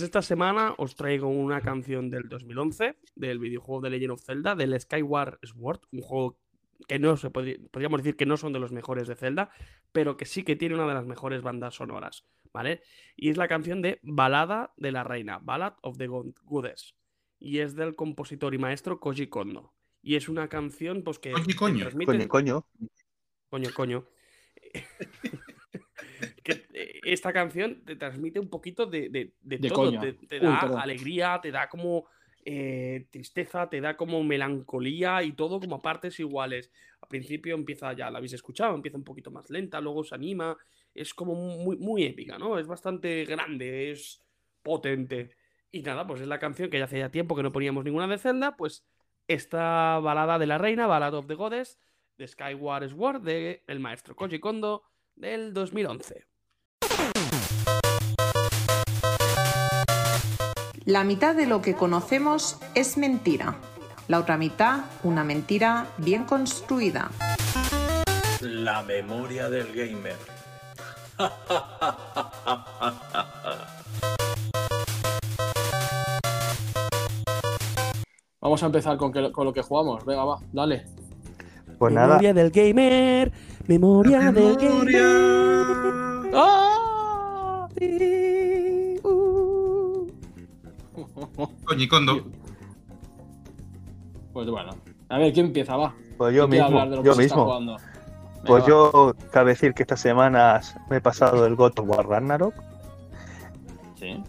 Pues 0.00 0.06
esta 0.08 0.22
semana 0.22 0.74
os 0.78 0.94
traigo 0.94 1.28
una 1.28 1.60
canción 1.60 2.08
del 2.08 2.26
2011 2.30 2.96
del 3.16 3.38
videojuego 3.38 3.82
de 3.82 3.90
Legend 3.90 4.12
of 4.12 4.22
Zelda, 4.24 4.54
del 4.54 4.80
Skyward 4.80 5.38
Sword, 5.42 5.80
un 5.92 6.00
juego 6.00 6.38
que 6.88 6.98
no 6.98 7.18
se 7.18 7.28
podría, 7.28 7.56
podríamos 7.70 8.00
decir 8.02 8.16
que 8.16 8.24
no 8.24 8.38
son 8.38 8.54
de 8.54 8.60
los 8.60 8.72
mejores 8.72 9.06
de 9.08 9.14
Zelda, 9.14 9.50
pero 9.92 10.16
que 10.16 10.24
sí 10.24 10.42
que 10.42 10.56
tiene 10.56 10.74
una 10.76 10.86
de 10.88 10.94
las 10.94 11.04
mejores 11.04 11.42
bandas 11.42 11.74
sonoras, 11.74 12.24
¿vale? 12.50 12.80
Y 13.14 13.28
es 13.28 13.36
la 13.36 13.46
canción 13.46 13.82
de 13.82 14.00
Balada 14.02 14.72
de 14.78 14.90
la 14.90 15.04
Reina, 15.04 15.38
Ballad 15.42 15.74
of 15.82 15.98
the 15.98 16.06
God- 16.06 16.32
Goddess, 16.44 16.94
y 17.38 17.58
es 17.58 17.74
del 17.74 17.94
compositor 17.94 18.54
y 18.54 18.58
maestro 18.58 19.00
Koji 19.00 19.26
Kondo. 19.26 19.74
Y 20.00 20.16
es 20.16 20.30
una 20.30 20.48
canción 20.48 21.02
pues 21.04 21.18
que 21.18 21.32
coño. 21.58 21.84
transmite- 21.90 22.06
Coño, 22.06 22.28
coño. 22.28 22.66
Coño, 23.50 23.68
coño. 23.74 24.06
esta 27.12 27.32
canción 27.32 27.82
te 27.84 27.96
transmite 27.96 28.38
un 28.40 28.48
poquito 28.48 28.86
de, 28.86 29.08
de- 29.08 29.32
de 29.42 29.58
De 29.58 29.68
todo. 29.68 29.90
Te, 30.28 30.40
da 30.40 30.60
alegría, 30.82 31.38
te 31.42 31.50
da 31.50 31.68
como 31.68 32.06
eh, 32.44 33.06
tristeza, 33.10 33.68
te 33.68 33.80
da 33.80 33.96
como 33.96 34.22
melancolía 34.24 35.22
y 35.22 35.32
todo 35.32 35.60
como 35.60 35.76
a 35.76 35.82
partes 35.82 36.18
iguales. 36.20 36.70
Al 37.00 37.08
principio 37.08 37.54
empieza, 37.54 37.92
ya 37.92 38.10
la 38.10 38.18
habéis 38.18 38.32
escuchado, 38.32 38.74
empieza 38.74 38.96
un 38.98 39.04
poquito 39.04 39.30
más 39.30 39.50
lenta, 39.50 39.80
luego 39.80 40.04
se 40.04 40.14
anima. 40.14 40.56
Es 40.94 41.14
como 41.14 41.34
muy, 41.34 41.76
muy 41.76 42.04
épica, 42.04 42.38
¿no? 42.38 42.58
Es 42.58 42.66
bastante 42.66 43.24
grande, 43.24 43.90
es 43.92 44.20
potente. 44.62 45.30
Y 45.70 45.82
nada, 45.82 46.06
pues 46.06 46.20
es 46.20 46.26
la 46.26 46.38
canción 46.38 46.68
que 46.70 46.78
ya 46.78 46.84
hace 46.84 46.98
ya 46.98 47.10
tiempo 47.10 47.36
que 47.36 47.42
no 47.42 47.52
poníamos 47.52 47.84
ninguna 47.84 48.06
de 48.08 48.18
Zelda, 48.18 48.56
pues 48.56 48.84
esta 49.28 49.98
balada 50.00 50.38
de 50.38 50.46
la 50.46 50.58
reina, 50.58 50.86
Ballad 50.88 51.14
of 51.14 51.26
the 51.28 51.34
Goddess, 51.34 51.78
de 52.18 52.26
Skyward 52.26 52.88
Sword, 52.90 53.22
de 53.22 53.62
el 53.68 53.78
maestro 53.80 54.16
Koji 54.16 54.40
Kondo, 54.40 54.82
del 55.14 55.52
2011. 55.54 56.26
La 60.84 61.04
mitad 61.04 61.34
de 61.34 61.46
lo 61.46 61.62
que 61.62 61.74
conocemos 61.74 62.58
es 62.74 62.96
mentira. 62.96 63.54
La 64.08 64.18
otra 64.18 64.36
mitad, 64.36 64.80
una 65.04 65.22
mentira 65.24 65.86
bien 65.98 66.24
construida. 66.24 67.10
La 68.40 68.82
memoria 68.82 69.48
del 69.48 69.72
gamer. 69.72 70.16
Vamos 78.40 78.62
a 78.62 78.66
empezar 78.66 78.96
con, 78.96 79.12
que- 79.12 79.32
con 79.32 79.44
lo 79.44 79.52
que 79.52 79.62
jugamos. 79.62 80.04
Venga, 80.04 80.24
va, 80.24 80.38
dale. 80.52 80.86
Pues 81.78 81.92
nada, 81.94 82.08
memoria 82.08 82.34
del 82.34 82.50
gamer, 82.50 83.32
memoria 83.66 84.32
del 84.32 84.56
¡Memoria! 84.56 85.00
gamer. 85.00 86.19
¡Ah! 86.34 87.68
Sí, 87.78 89.00
uh. 89.02 90.06
Coñicondo. 91.64 92.24
Pues 94.32 94.48
bueno. 94.48 94.72
A 95.08 95.18
ver, 95.18 95.32
¿quién 95.32 95.46
empieza? 95.46 95.76
Va. 95.76 95.94
pues 96.16 96.34
yo 96.34 96.48
¿Quién 96.48 96.50
quiere 96.50 96.64
mismo, 96.64 96.80
hablar 96.80 96.90
de 96.90 96.96
lo 96.96 97.02
yo 97.02 97.12
que 97.12 97.16
se 97.16 97.22
está 97.24 97.36
mismo. 97.36 97.76
Pues 98.46 98.62
va. 98.62 98.68
yo 98.68 99.14
cabe 99.32 99.50
decir 99.50 99.74
que 99.74 99.82
esta 99.82 99.96
semana 99.96 100.60
me 100.88 100.96
he 100.96 101.00
pasado 101.00 101.46
el 101.46 101.56
God 101.56 101.78
of 101.78 101.88
War 101.88 102.06
Ragnarok. 102.06 102.54
Sí. 103.96 104.22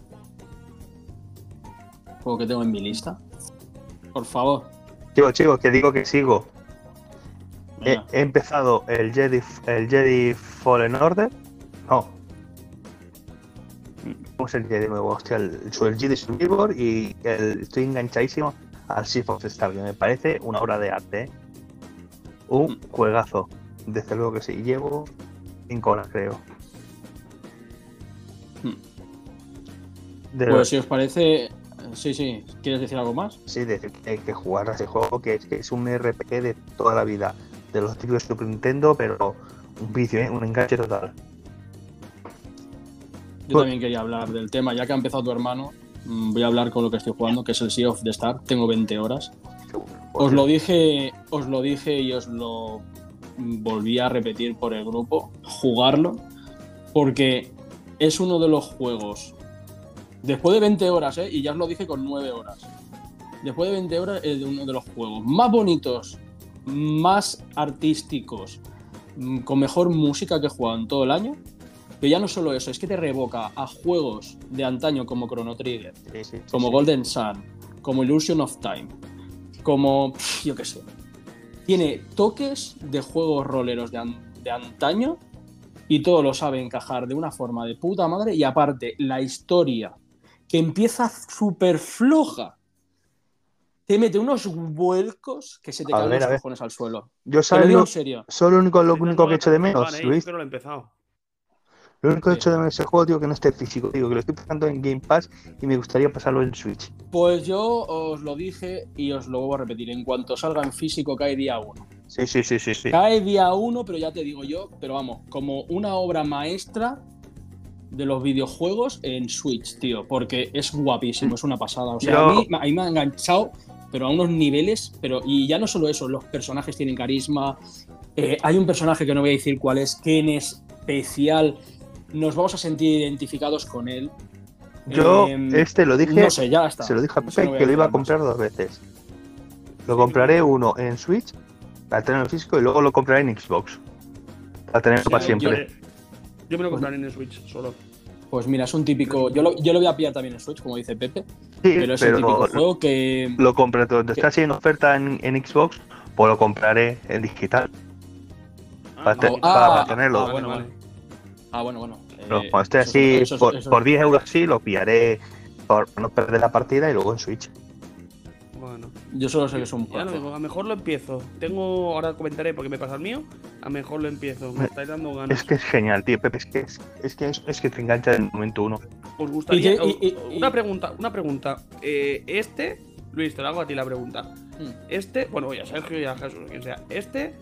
Juego 2.22 2.38
que 2.38 2.46
tengo 2.46 2.62
en 2.62 2.70
mi 2.70 2.80
lista. 2.80 3.18
Por 4.12 4.24
favor. 4.24 4.64
Chicos, 5.14 5.32
chicos, 5.32 5.58
que 5.58 5.70
digo 5.70 5.92
que 5.92 6.04
sigo. 6.04 6.46
He, 7.84 7.98
he 8.12 8.20
empezado 8.20 8.84
el 8.88 9.12
Jedi, 9.12 9.40
el 9.66 9.88
Jedi 9.88 10.34
Fallen 10.34 10.94
Order. 10.94 11.30
No, 11.88 12.08
Tenemos 14.02 14.54
el 14.54 14.68
de 14.68 14.88
nuevo, 14.88 15.08
hostia, 15.08 15.36
el, 15.36 15.50
el 15.64 15.70
G 15.70 16.08
de 16.08 16.16
Survivor 16.16 16.74
y 16.76 17.14
el, 17.24 17.60
estoy 17.60 17.84
enganchadísimo 17.84 18.54
al 18.88 19.06
Sea 19.06 19.24
of 19.26 19.44
Star, 19.44 19.72
que 19.72 19.82
me 19.82 19.94
parece 19.94 20.38
una 20.42 20.60
obra 20.60 20.78
de 20.78 20.90
arte. 20.90 21.22
¿eh? 21.24 21.30
Un 22.48 22.80
juegazo. 22.90 23.48
Desde 23.86 24.14
luego 24.16 24.34
que 24.34 24.42
sí. 24.42 24.62
Llevo 24.62 25.04
5 25.68 25.90
horas, 25.90 26.08
creo. 26.08 26.38
De 30.32 30.46
Pues 30.46 30.68
si 30.68 30.76
os 30.76 30.86
parece. 30.86 31.50
Sí, 31.94 32.14
sí. 32.14 32.44
¿Quieres 32.62 32.80
decir 32.80 32.96
algo 32.96 33.12
más? 33.12 33.38
Sí, 33.44 33.64
de, 33.64 33.78
de 33.78 34.18
que 34.18 34.32
jugar 34.32 34.70
a 34.70 34.74
ese 34.74 34.86
juego 34.86 35.20
que 35.20 35.34
es, 35.34 35.46
que 35.46 35.56
es 35.56 35.72
un 35.72 35.86
RPG 35.86 36.42
de 36.42 36.54
toda 36.76 36.94
la 36.94 37.04
vida, 37.04 37.34
de 37.72 37.80
los 37.82 37.96
típicos 37.98 38.22
de 38.22 38.28
Super 38.28 38.46
Nintendo, 38.46 38.94
pero 38.94 39.34
un 39.80 39.92
vicio, 39.92 40.20
¿eh? 40.20 40.30
un 40.30 40.44
enganche 40.44 40.76
total. 40.76 41.12
Yo 43.52 43.60
también 43.60 43.80
quería 43.80 44.00
hablar 44.00 44.30
del 44.30 44.50
tema, 44.50 44.74
ya 44.74 44.86
que 44.86 44.92
ha 44.92 44.96
empezado 44.96 45.22
tu 45.22 45.30
hermano. 45.30 45.70
mm, 46.04 46.32
Voy 46.32 46.42
a 46.42 46.46
hablar 46.46 46.70
con 46.70 46.84
lo 46.84 46.90
que 46.90 46.96
estoy 46.96 47.14
jugando, 47.16 47.44
que 47.44 47.52
es 47.52 47.60
el 47.60 47.70
Sea 47.70 47.90
of 47.90 48.02
the 48.02 48.10
Star. 48.10 48.40
Tengo 48.44 48.66
20 48.66 48.98
horas. 48.98 49.32
Os 50.12 50.32
lo 50.32 50.46
dije, 50.46 51.12
os 51.30 51.46
lo 51.48 51.62
dije 51.62 52.00
y 52.00 52.12
os 52.12 52.26
lo 52.26 52.82
volví 53.38 53.98
a 53.98 54.08
repetir 54.08 54.56
por 54.56 54.74
el 54.74 54.84
grupo. 54.84 55.30
Jugarlo, 55.42 56.16
porque 56.92 57.50
es 57.98 58.20
uno 58.20 58.38
de 58.38 58.48
los 58.48 58.66
juegos. 58.66 59.34
Después 60.22 60.54
de 60.54 60.60
20 60.60 60.90
horas, 60.90 61.18
¿eh? 61.18 61.28
y 61.30 61.42
ya 61.42 61.52
os 61.52 61.56
lo 61.56 61.66
dije 61.66 61.86
con 61.86 62.04
9 62.04 62.30
horas. 62.30 62.58
Después 63.42 63.70
de 63.70 63.76
20 63.76 63.98
horas 64.00 64.20
es 64.22 64.42
uno 64.42 64.64
de 64.64 64.72
los 64.72 64.84
juegos 64.94 65.24
más 65.24 65.50
bonitos, 65.50 66.18
más 66.64 67.42
artísticos, 67.56 68.60
mm, 69.16 69.38
con 69.38 69.58
mejor 69.58 69.88
música 69.90 70.40
que 70.40 70.46
he 70.46 70.50
jugado 70.50 70.78
en 70.78 70.86
todo 70.86 71.04
el 71.04 71.10
año. 71.10 71.32
Pero 72.02 72.10
ya 72.10 72.18
no 72.18 72.26
solo 72.26 72.52
eso, 72.52 72.72
es 72.72 72.80
que 72.80 72.88
te 72.88 72.96
revoca 72.96 73.52
a 73.54 73.64
juegos 73.64 74.36
de 74.50 74.64
antaño 74.64 75.06
como 75.06 75.28
Chrono 75.28 75.54
Trigger, 75.54 75.94
Sí, 75.96 76.24
sí, 76.24 76.36
sí, 76.38 76.42
como 76.50 76.66
sí. 76.66 76.72
Golden 76.72 77.04
Sun, 77.04 77.44
como 77.80 78.02
Illusion 78.02 78.40
of 78.40 78.58
Time, 78.58 78.88
como 79.62 80.12
pff, 80.12 80.44
yo 80.44 80.56
qué 80.56 80.64
sé. 80.64 80.82
Tiene 81.64 81.98
toques 82.16 82.74
de 82.80 83.00
juegos 83.02 83.46
roleros 83.46 83.92
de, 83.92 83.98
an- 83.98 84.32
de 84.42 84.50
antaño 84.50 85.16
y 85.86 86.02
todo 86.02 86.24
lo 86.24 86.34
sabe 86.34 86.60
encajar 86.60 87.06
de 87.06 87.14
una 87.14 87.30
forma 87.30 87.64
de 87.66 87.76
puta 87.76 88.08
madre. 88.08 88.34
Y 88.34 88.42
aparte, 88.42 88.96
la 88.98 89.20
historia, 89.20 89.94
que 90.48 90.58
empieza 90.58 91.08
súper 91.08 91.78
floja, 91.78 92.58
te 93.84 93.96
mete 93.96 94.18
unos 94.18 94.46
vuelcos 94.48 95.60
que 95.62 95.70
se 95.72 95.84
te 95.84 95.94
A 95.94 95.98
caen 95.98 96.10
ver, 96.10 96.22
los 96.22 96.30
cojones 96.32 96.60
al 96.62 96.72
suelo. 96.72 97.10
Yo 97.24 97.38
lo 97.38 97.42
sabes 97.44 97.68
digo 97.68 97.78
lo, 97.78 97.84
en 97.84 97.92
serio. 97.92 98.24
solo 98.26 98.56
lo 98.56 98.62
único, 98.62 98.82
lo 98.82 98.94
único 98.94 99.28
que 99.28 99.34
he 99.34 99.36
echo 99.36 99.52
de 99.52 99.60
menos. 99.60 100.02
Luis, 100.02 100.24
Pero 100.24 100.38
lo 100.38 100.42
he 100.42 100.46
empezado. 100.46 100.90
Lo 102.02 102.10
único 102.10 102.30
que 102.30 102.34
Sí. 102.34 102.38
echo 102.40 102.50
de 102.50 102.56
menos 102.56 102.76
de 102.76 102.82
ese 102.82 102.84
juego, 102.84 103.06
tío, 103.06 103.20
que 103.20 103.26
no 103.28 103.32
esté 103.32 103.52
físico, 103.52 103.88
digo, 103.92 104.08
que 104.08 104.14
lo 104.14 104.20
estoy 104.20 104.34
pasando 104.34 104.66
en 104.66 104.82
Game 104.82 105.00
Pass 105.00 105.30
y 105.60 105.66
me 105.66 105.76
gustaría 105.76 106.12
pasarlo 106.12 106.42
en 106.42 106.52
Switch. 106.52 106.90
Pues 107.12 107.46
yo 107.46 107.62
os 107.62 108.20
lo 108.22 108.34
dije 108.34 108.88
y 108.96 109.12
os 109.12 109.28
lo 109.28 109.38
vuelvo 109.38 109.54
a 109.54 109.58
repetir. 109.58 109.88
En 109.90 110.02
cuanto 110.02 110.36
salga 110.36 110.62
en 110.64 110.72
físico, 110.72 111.14
cae 111.14 111.36
día 111.36 111.60
1. 111.60 111.86
Sí, 112.08 112.26
sí, 112.26 112.42
sí, 112.42 112.58
sí, 112.58 112.74
sí. 112.74 112.90
Cae 112.90 113.20
día 113.20 113.54
1, 113.54 113.84
pero 113.84 113.98
ya 113.98 114.12
te 114.12 114.24
digo 114.24 114.42
yo, 114.42 114.68
pero 114.80 114.94
vamos, 114.94 115.20
como 115.28 115.62
una 115.68 115.94
obra 115.94 116.24
maestra 116.24 117.00
de 117.92 118.04
los 118.04 118.20
videojuegos 118.20 118.98
en 119.04 119.28
Switch, 119.28 119.78
tío, 119.78 120.08
porque 120.08 120.50
es 120.54 120.74
guapísimo, 120.74 121.36
es 121.36 121.44
una 121.44 121.56
pasada. 121.56 121.94
O 121.94 122.00
sea, 122.00 122.12
Yo- 122.14 122.18
a, 122.30 122.34
mí, 122.34 122.48
a 122.52 122.58
mí 122.64 122.72
me 122.72 122.82
ha 122.82 122.88
enganchado, 122.88 123.52
pero 123.92 124.06
a 124.06 124.10
unos 124.10 124.28
niveles, 124.28 124.92
pero 125.00 125.20
y 125.24 125.46
ya 125.46 125.58
no 125.60 125.68
solo 125.68 125.88
eso, 125.88 126.08
los 126.08 126.24
personajes 126.24 126.76
tienen 126.76 126.96
carisma. 126.96 127.56
Eh, 128.16 128.38
hay 128.42 128.56
un 128.58 128.66
personaje 128.66 129.06
que 129.06 129.14
no 129.14 129.20
voy 129.20 129.30
a 129.30 129.32
decir 129.34 129.58
cuál 129.60 129.78
es, 129.78 129.94
que 129.94 130.18
en 130.18 130.30
especial 130.30 131.58
nos 132.12 132.34
vamos 132.34 132.54
a 132.54 132.58
sentir 132.58 133.00
identificados 133.00 133.66
con 133.66 133.88
él. 133.88 134.10
Yo, 134.86 135.28
Em, 135.28 135.54
este 135.54 135.86
lo 135.86 135.96
dije, 135.96 136.12
no 136.12 136.30
sé, 136.30 136.48
ya 136.48 136.66
está. 136.66 136.82
se 136.82 136.94
lo 136.94 137.00
dije 137.02 137.18
a 137.18 137.22
Pepe 137.22 137.44
no 137.44 137.52
que 137.52 137.66
lo 137.66 137.72
iba 137.72 137.84
a 137.84 137.88
más. 137.88 137.92
comprar 137.92 138.18
dos 138.18 138.36
veces. 138.38 138.80
Lo 139.86 139.96
compraré 139.96 140.42
uno 140.42 140.74
en 140.76 140.98
Switch, 140.98 141.32
para 141.88 142.02
tenerlo 142.02 142.28
físico, 142.28 142.58
y 142.58 142.62
luego 142.62 142.80
lo 142.82 142.92
compraré 142.92 143.20
en 143.22 143.38
Xbox. 143.38 143.78
Para 144.70 144.82
tenerlo 144.82 145.10
para 145.10 145.24
siempre. 145.24 145.68
Yo, 145.68 145.74
yo 146.50 146.58
me 146.58 146.64
lo 146.64 146.70
compraré 146.70 146.96
en 146.96 147.04
el 147.04 147.12
Switch 147.12 147.46
solo. 147.46 147.74
Pues 148.30 148.46
mira, 148.46 148.64
es 148.64 148.72
un 148.74 148.84
típico. 148.84 149.28
Yo 149.30 149.42
lo, 149.42 149.54
yo 149.56 149.72
lo 149.72 149.78
voy 149.78 149.86
a 149.88 149.94
pillar 149.96 150.12
también 150.12 150.34
en 150.34 150.40
Switch, 150.40 150.62
como 150.62 150.76
dice 150.76 150.96
Pepe, 150.96 151.22
Sí, 151.62 151.76
pero 151.78 151.94
es 151.94 152.02
el 152.02 152.16
típico 152.16 152.40
pero 152.40 152.52
juego 152.52 152.78
que. 152.78 153.34
lo 153.38 153.54
compré 153.54 153.86
todo. 153.86 154.00
Está 154.00 154.28
así 154.28 154.40
en 154.40 154.50
oferta 154.52 154.96
en, 154.96 155.20
en 155.22 155.44
Xbox, 155.44 155.80
pues 156.16 156.28
lo 156.28 156.38
compraré 156.38 156.98
en 157.08 157.22
digital. 157.22 157.70
Para 159.04 159.16
vale. 159.16 159.38
para 159.40 159.82
ah, 159.82 159.86
ah, 159.88 159.94
bueno, 159.94 160.26
Vale, 160.32 160.46
vale. 160.46 160.64
Ah, 161.50 161.62
bueno, 161.62 161.78
bueno. 161.80 161.98
Pero 162.22 162.42
Eh, 162.42 162.50
cuando 162.50 162.62
esté 162.64 162.78
así, 162.78 163.14
eso- 163.22 163.38
por, 163.38 163.56
eso- 163.56 163.70
por 163.70 163.84
10 163.84 164.00
euros 164.00 164.22
así, 164.22 164.46
lo 164.46 164.60
pillaré 164.60 165.20
por 165.66 165.88
no 166.00 166.08
perder 166.10 166.40
la 166.40 166.52
partida 166.52 166.90
y 166.90 166.94
luego 166.94 167.12
en 167.12 167.18
Switch. 167.18 167.50
Bueno. 168.58 168.90
Yo 169.12 169.28
solo 169.28 169.48
sé 169.48 169.56
que 169.56 169.64
es 169.64 169.72
un 169.72 169.88
Ya 169.88 170.04
lo 170.04 170.12
digo, 170.12 170.28
a 170.28 170.32
lo 170.34 170.38
mejor 170.40 170.64
lo 170.66 170.74
empiezo. 170.74 171.20
Tengo, 171.40 171.94
ahora 171.94 172.14
comentaré 172.14 172.54
porque 172.54 172.68
me 172.68 172.78
pasa 172.78 172.94
el 172.94 173.00
mío. 173.00 173.24
A 173.60 173.64
lo 173.66 173.70
mejor 173.72 174.00
lo 174.02 174.08
empiezo. 174.08 174.52
Me 174.52 174.66
estáis 174.66 174.86
dando 174.88 175.12
ganas. 175.14 175.36
Es 175.36 175.44
que 175.44 175.54
es 175.54 175.64
genial, 175.64 176.04
tío, 176.04 176.20
Pepe. 176.20 176.38
Es 176.38 176.46
que, 176.46 176.60
es, 176.60 176.80
es 177.02 177.16
que, 177.16 177.26
es, 177.28 177.42
es 177.48 177.60
que 177.60 177.70
te 177.70 177.80
engancha 177.80 178.14
en 178.14 178.24
el 178.26 178.30
momento 178.32 178.62
uno. 178.62 178.78
¿Os 179.18 179.30
gustaría? 179.30 179.74
Y 179.74 179.78
que- 179.78 180.06
y- 180.06 180.16
y- 180.34 180.36
una 180.36 180.52
pregunta, 180.52 180.92
una 180.96 181.12
pregunta. 181.12 181.56
Eh, 181.82 182.22
este, 182.28 182.78
Luis, 183.12 183.34
te 183.34 183.42
lo 183.42 183.48
hago 183.48 183.60
a 183.62 183.66
ti 183.66 183.74
la 183.74 183.84
pregunta. 183.84 184.22
Mm. 184.22 184.70
Este, 184.88 185.24
bueno, 185.26 185.48
oye, 185.48 185.62
a 185.62 185.66
Sergio 185.66 185.98
y 185.98 186.04
a 186.04 186.14
Jesús, 186.16 186.40
quien 186.48 186.62
sea. 186.62 186.76
¿Este 186.88 187.34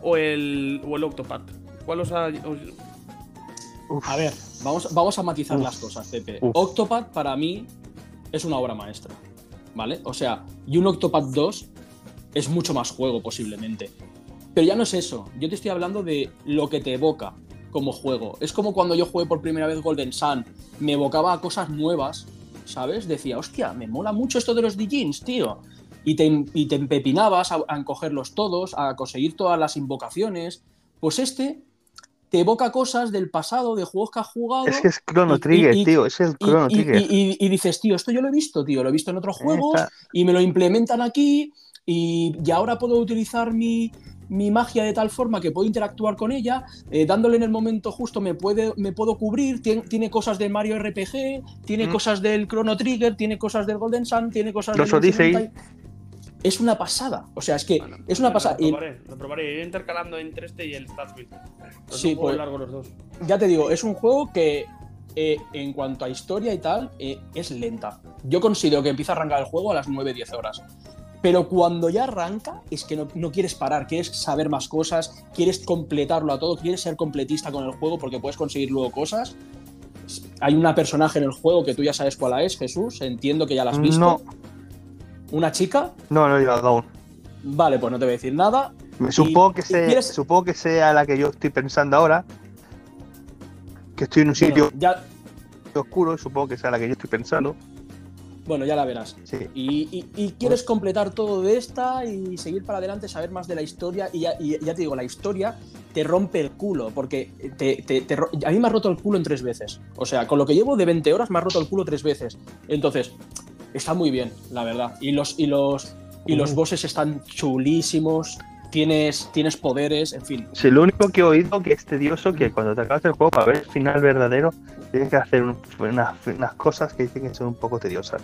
o 0.00 0.16
el, 0.16 0.80
o 0.86 0.96
el 0.96 1.04
Octopath? 1.04 1.50
¿Cuál 1.84 2.00
os 2.00 2.12
ha.? 2.12 2.28
os- 2.28 2.91
Uf, 3.92 4.08
A 4.08 4.16
ver, 4.16 4.32
vamos, 4.64 4.92
vamos 4.94 5.18
a 5.18 5.22
matizar 5.22 5.58
Uf. 5.58 5.64
las 5.64 5.76
cosas, 5.76 6.08
Pepe. 6.08 6.38
Uf. 6.40 6.50
Octopath 6.54 7.12
para 7.12 7.36
mí 7.36 7.66
es 8.32 8.44
una 8.44 8.56
obra 8.56 8.74
maestra. 8.74 9.14
¿Vale? 9.74 10.00
O 10.04 10.14
sea, 10.14 10.44
y 10.66 10.78
un 10.78 10.86
Octopath 10.86 11.26
2 11.26 11.66
es 12.34 12.48
mucho 12.48 12.72
más 12.74 12.90
juego, 12.90 13.22
posiblemente. 13.22 13.90
Pero 14.54 14.66
ya 14.66 14.74
no 14.76 14.82
es 14.82 14.94
eso. 14.94 15.26
Yo 15.38 15.48
te 15.48 15.54
estoy 15.54 15.70
hablando 15.70 16.02
de 16.02 16.30
lo 16.46 16.68
que 16.68 16.80
te 16.80 16.94
evoca 16.94 17.34
como 17.70 17.92
juego. 17.92 18.36
Es 18.40 18.52
como 18.52 18.72
cuando 18.72 18.94
yo 18.94 19.06
jugué 19.06 19.26
por 19.26 19.40
primera 19.40 19.66
vez 19.66 19.80
Golden 19.80 20.12
Sun. 20.12 20.44
Me 20.78 20.92
evocaba 20.92 21.32
a 21.32 21.40
cosas 21.40 21.70
nuevas, 21.70 22.26
¿sabes? 22.64 23.08
Decía, 23.08 23.38
hostia, 23.38 23.72
me 23.72 23.86
mola 23.86 24.12
mucho 24.12 24.38
esto 24.38 24.54
de 24.54 24.62
los 24.62 24.76
Dijins, 24.76 25.20
tío. 25.22 25.60
Y 26.04 26.16
te, 26.16 26.44
y 26.52 26.66
te 26.66 26.76
empepinabas 26.76 27.52
a, 27.52 27.60
a 27.68 27.76
encogerlos 27.78 28.34
todos, 28.34 28.74
a 28.76 28.94
conseguir 28.96 29.36
todas 29.36 29.58
las 29.58 29.76
invocaciones. 29.76 30.62
Pues 31.00 31.18
este 31.18 31.62
te 32.32 32.40
evoca 32.40 32.72
cosas 32.72 33.12
del 33.12 33.28
pasado, 33.28 33.76
de 33.76 33.84
juegos 33.84 34.10
que 34.10 34.20
has 34.20 34.26
jugado. 34.26 34.66
Es 34.66 34.80
que 34.80 34.88
es 34.88 35.02
Chrono 35.06 35.38
Trigger, 35.38 35.76
y- 35.76 35.84
tío. 35.84 36.06
Es 36.06 36.18
el 36.18 36.34
Chrono 36.38 36.66
y- 36.70 36.74
Trigger. 36.76 37.06
y- 37.38 37.48
dices, 37.50 37.78
tío, 37.78 37.94
esto 37.94 38.10
yo 38.10 38.22
lo 38.22 38.28
he 38.28 38.32
visto, 38.32 38.64
tío, 38.64 38.82
lo 38.82 38.88
he 38.88 38.92
visto 38.92 39.10
en 39.10 39.18
otros 39.18 39.36
juegos 39.36 39.78
y 40.14 40.24
me 40.24 40.32
lo 40.32 40.40
implementan 40.40 41.02
aquí 41.02 41.52
y, 41.84 42.34
ahora 42.50 42.78
puedo 42.78 42.98
utilizar 42.98 43.52
mi, 43.52 43.92
mi 44.30 44.50
magia 44.50 44.82
de 44.82 44.94
tal 44.94 45.10
forma 45.10 45.42
que 45.42 45.50
puedo 45.50 45.66
interactuar 45.66 46.16
con 46.16 46.32
ella, 46.32 46.64
eh, 46.90 47.04
dándole 47.04 47.36
en 47.36 47.42
el 47.42 47.50
momento 47.50 47.92
justo 47.92 48.22
me, 48.22 48.32
puede, 48.34 48.72
me 48.78 48.92
puedo 48.92 49.18
cubrir, 49.18 49.60
tiene, 49.60 49.82
tiene 49.82 50.08
cosas 50.08 50.38
del 50.38 50.50
Mario 50.52 50.78
RPG, 50.78 51.42
tiene 51.66 51.86
Mm. 51.88 51.92
cosas 51.92 52.22
del 52.22 52.48
Chrono 52.48 52.78
Trigger, 52.78 53.14
tiene 53.14 53.36
cosas 53.36 53.66
del 53.66 53.76
Golden 53.76 54.06
Sun, 54.06 54.30
tiene 54.30 54.54
cosas 54.54 54.78
Los 54.78 54.88
del 54.90 55.00
Odyssey. 55.00 55.50
Es 56.42 56.58
una 56.60 56.76
pasada, 56.76 57.26
o 57.34 57.40
sea, 57.40 57.56
es 57.56 57.64
que 57.64 57.78
Bueno, 57.78 57.98
es 58.08 58.18
una 58.18 58.28
bueno, 58.28 58.34
pasada. 58.34 58.56
Lo 58.58 58.66
Y 58.66 58.70
probaré, 58.72 59.00
lo 59.08 59.16
probaré. 59.18 59.52
Iré 59.54 59.64
intercalando 59.64 60.18
entre 60.18 60.46
este 60.46 60.66
y 60.66 60.74
el 60.74 60.86
Sí, 61.90 62.16
pues- 62.16 62.36
largos 62.36 62.60
los 62.60 62.70
dos. 62.72 62.86
ya 63.26 63.38
te 63.38 63.46
digo, 63.46 63.70
es 63.70 63.84
un 63.84 63.94
juego 63.94 64.32
que 64.32 64.66
eh, 65.14 65.36
en 65.52 65.72
cuanto 65.74 66.04
a 66.06 66.08
historia 66.08 66.54
y 66.54 66.58
tal, 66.58 66.90
eh, 66.98 67.18
es 67.34 67.50
lenta. 67.50 68.00
Yo 68.24 68.40
considero 68.40 68.82
que 68.82 68.88
empieza 68.88 69.12
a 69.12 69.16
arrancar 69.16 69.40
el 69.40 69.44
juego 69.44 69.70
a 69.70 69.74
las 69.74 69.86
9-10 69.88 70.32
horas. 70.32 70.62
Pero 71.20 71.48
cuando 71.48 71.90
ya 71.90 72.04
arranca, 72.04 72.62
es 72.70 72.82
que 72.84 72.96
no, 72.96 73.06
no 73.14 73.30
quieres 73.30 73.54
parar, 73.54 73.86
quieres 73.86 74.08
saber 74.08 74.48
más 74.48 74.68
cosas, 74.68 75.22
quieres 75.34 75.60
completarlo 75.64 76.32
a 76.32 76.38
todo, 76.40 76.56
quieres 76.56 76.80
ser 76.80 76.96
completista 76.96 77.52
con 77.52 77.64
el 77.64 77.72
juego 77.72 77.98
porque 77.98 78.18
puedes 78.18 78.36
conseguir 78.36 78.70
luego 78.70 78.90
cosas. 78.90 79.36
Hay 80.40 80.54
una 80.54 80.74
personaje 80.74 81.18
en 81.18 81.24
el 81.26 81.30
juego 81.32 81.62
que 81.64 81.74
tú 81.74 81.84
ya 81.84 81.92
sabes 81.92 82.16
cuál 82.16 82.42
es, 82.42 82.58
Jesús, 82.58 83.00
entiendo 83.02 83.46
que 83.46 83.54
ya 83.54 83.64
la 83.64 83.70
has 83.72 83.80
visto. 83.80 84.00
No, 84.00 84.20
¿Una 85.32 85.50
chica? 85.50 85.90
no, 86.10 86.28
no 86.28 86.36
he 86.36 86.40
llegado 86.40 86.68
aún. 86.68 86.84
Vale, 87.42 87.78
pues 87.80 87.90
no 87.90 87.98
te 87.98 88.04
voy 88.04 88.12
a 88.12 88.16
decir 88.16 88.32
nada. 88.34 88.72
Me 89.00 89.10
Supongo 89.10 89.52
que, 89.52 89.62
y 89.62 89.64
sea, 89.64 89.86
quieres- 89.86 90.06
supongo 90.06 90.44
que 90.44 90.54
sea 90.54 90.92
la 90.92 91.04
que 91.04 91.18
yo 91.18 91.28
estoy 91.28 91.50
pensando 91.50 91.96
ahora. 91.96 92.24
Que 93.96 94.04
estoy 94.04 94.22
en 94.22 94.28
un 94.28 94.34
sitio 94.36 94.64
Bueno, 94.64 94.78
ya, 94.78 95.02
oscuro, 95.74 96.16
supongo 96.18 96.48
que 96.48 96.56
sea 96.56 96.70
la 96.70 96.78
que 96.78 96.86
yo 96.86 96.92
estoy 96.92 97.10
pensando. 97.10 97.56
bueno, 98.46 98.64
ya 98.66 98.74
la 98.76 98.84
verás. 98.84 99.16
Sí. 99.24 99.38
Y, 99.54 99.88
y- 99.90 100.10
y 100.16 100.30
quieres 100.32 100.62
completar 100.64 101.10
todo 101.10 101.42
de 101.42 101.56
esta 101.56 102.04
y 102.04 102.36
seguir 102.38 102.64
para 102.64 102.78
adelante, 102.78 103.08
saber 103.08 103.30
más 103.30 103.46
de 103.48 103.54
la 103.54 103.62
historia. 103.62 104.08
Y 104.12 104.20
ya, 104.20 104.34
y 104.38 104.58
ya 104.64 104.74
te 104.74 104.82
digo, 104.82 104.94
la 104.96 105.04
historia 105.04 105.56
te 105.94 106.02
rompe 106.04 106.40
el 106.40 106.50
culo, 106.52 106.90
porque 106.94 107.30
te, 107.56 107.82
te- 107.82 108.14
a 108.46 108.50
mí 108.50 108.58
me 108.58 108.66
ha 108.66 108.70
roto 108.70 108.88
el 108.90 108.96
culo 108.98 109.16
en 109.18 109.24
tres 109.24 109.42
veces. 109.42 109.80
O 109.96 110.04
sea, 110.06 110.26
con 110.26 110.38
lo 110.38 110.46
que 110.46 110.54
llevo 110.54 110.76
de 110.76 110.84
20 110.84 111.12
horas 111.14 111.30
me 111.30 111.38
ha 111.38 111.40
roto 111.40 111.60
el 111.60 111.68
culo 111.68 111.84
tres 111.84 112.02
veces. 112.02 112.36
Entonces, 112.68 113.12
está 113.74 113.94
muy 113.94 114.10
bien, 114.10 114.32
la 114.50 114.64
verdad. 114.64 114.94
Y 115.00 115.12
los, 115.12 115.38
y 115.38 115.46
los, 115.46 115.94
y 116.26 116.34
los 116.36 116.54
bosses 116.54 116.84
están 116.84 117.22
chulísimos. 117.24 118.38
tienes, 118.70 119.28
tienes 119.34 119.56
poderes, 119.58 120.14
en 120.14 120.24
fin. 120.24 120.48
Sí, 120.52 120.70
lo 120.70 120.82
único 120.82 121.10
que 121.10 121.20
he 121.20 121.24
oído 121.24 121.62
que 121.62 121.74
es 121.74 121.84
tedioso 121.84 122.32
que 122.32 122.50
cuando 122.52 122.74
te 122.74 122.80
acabas 122.80 123.04
el 123.04 123.12
juego 123.12 123.30
para 123.30 123.44
ver 123.46 123.56
el 123.56 123.64
final 123.66 124.00
verdadero 124.00 124.50
tienes 124.90 125.10
que 125.10 125.16
hacer 125.16 125.42
un- 125.42 125.58
unas, 125.78 126.26
unas 126.26 126.54
cosas 126.54 126.94
que 126.94 127.02
dicen 127.02 127.22
que 127.28 127.34
son 127.34 127.48
un 127.48 127.54
poco 127.54 127.78
tediosas. 127.78 128.22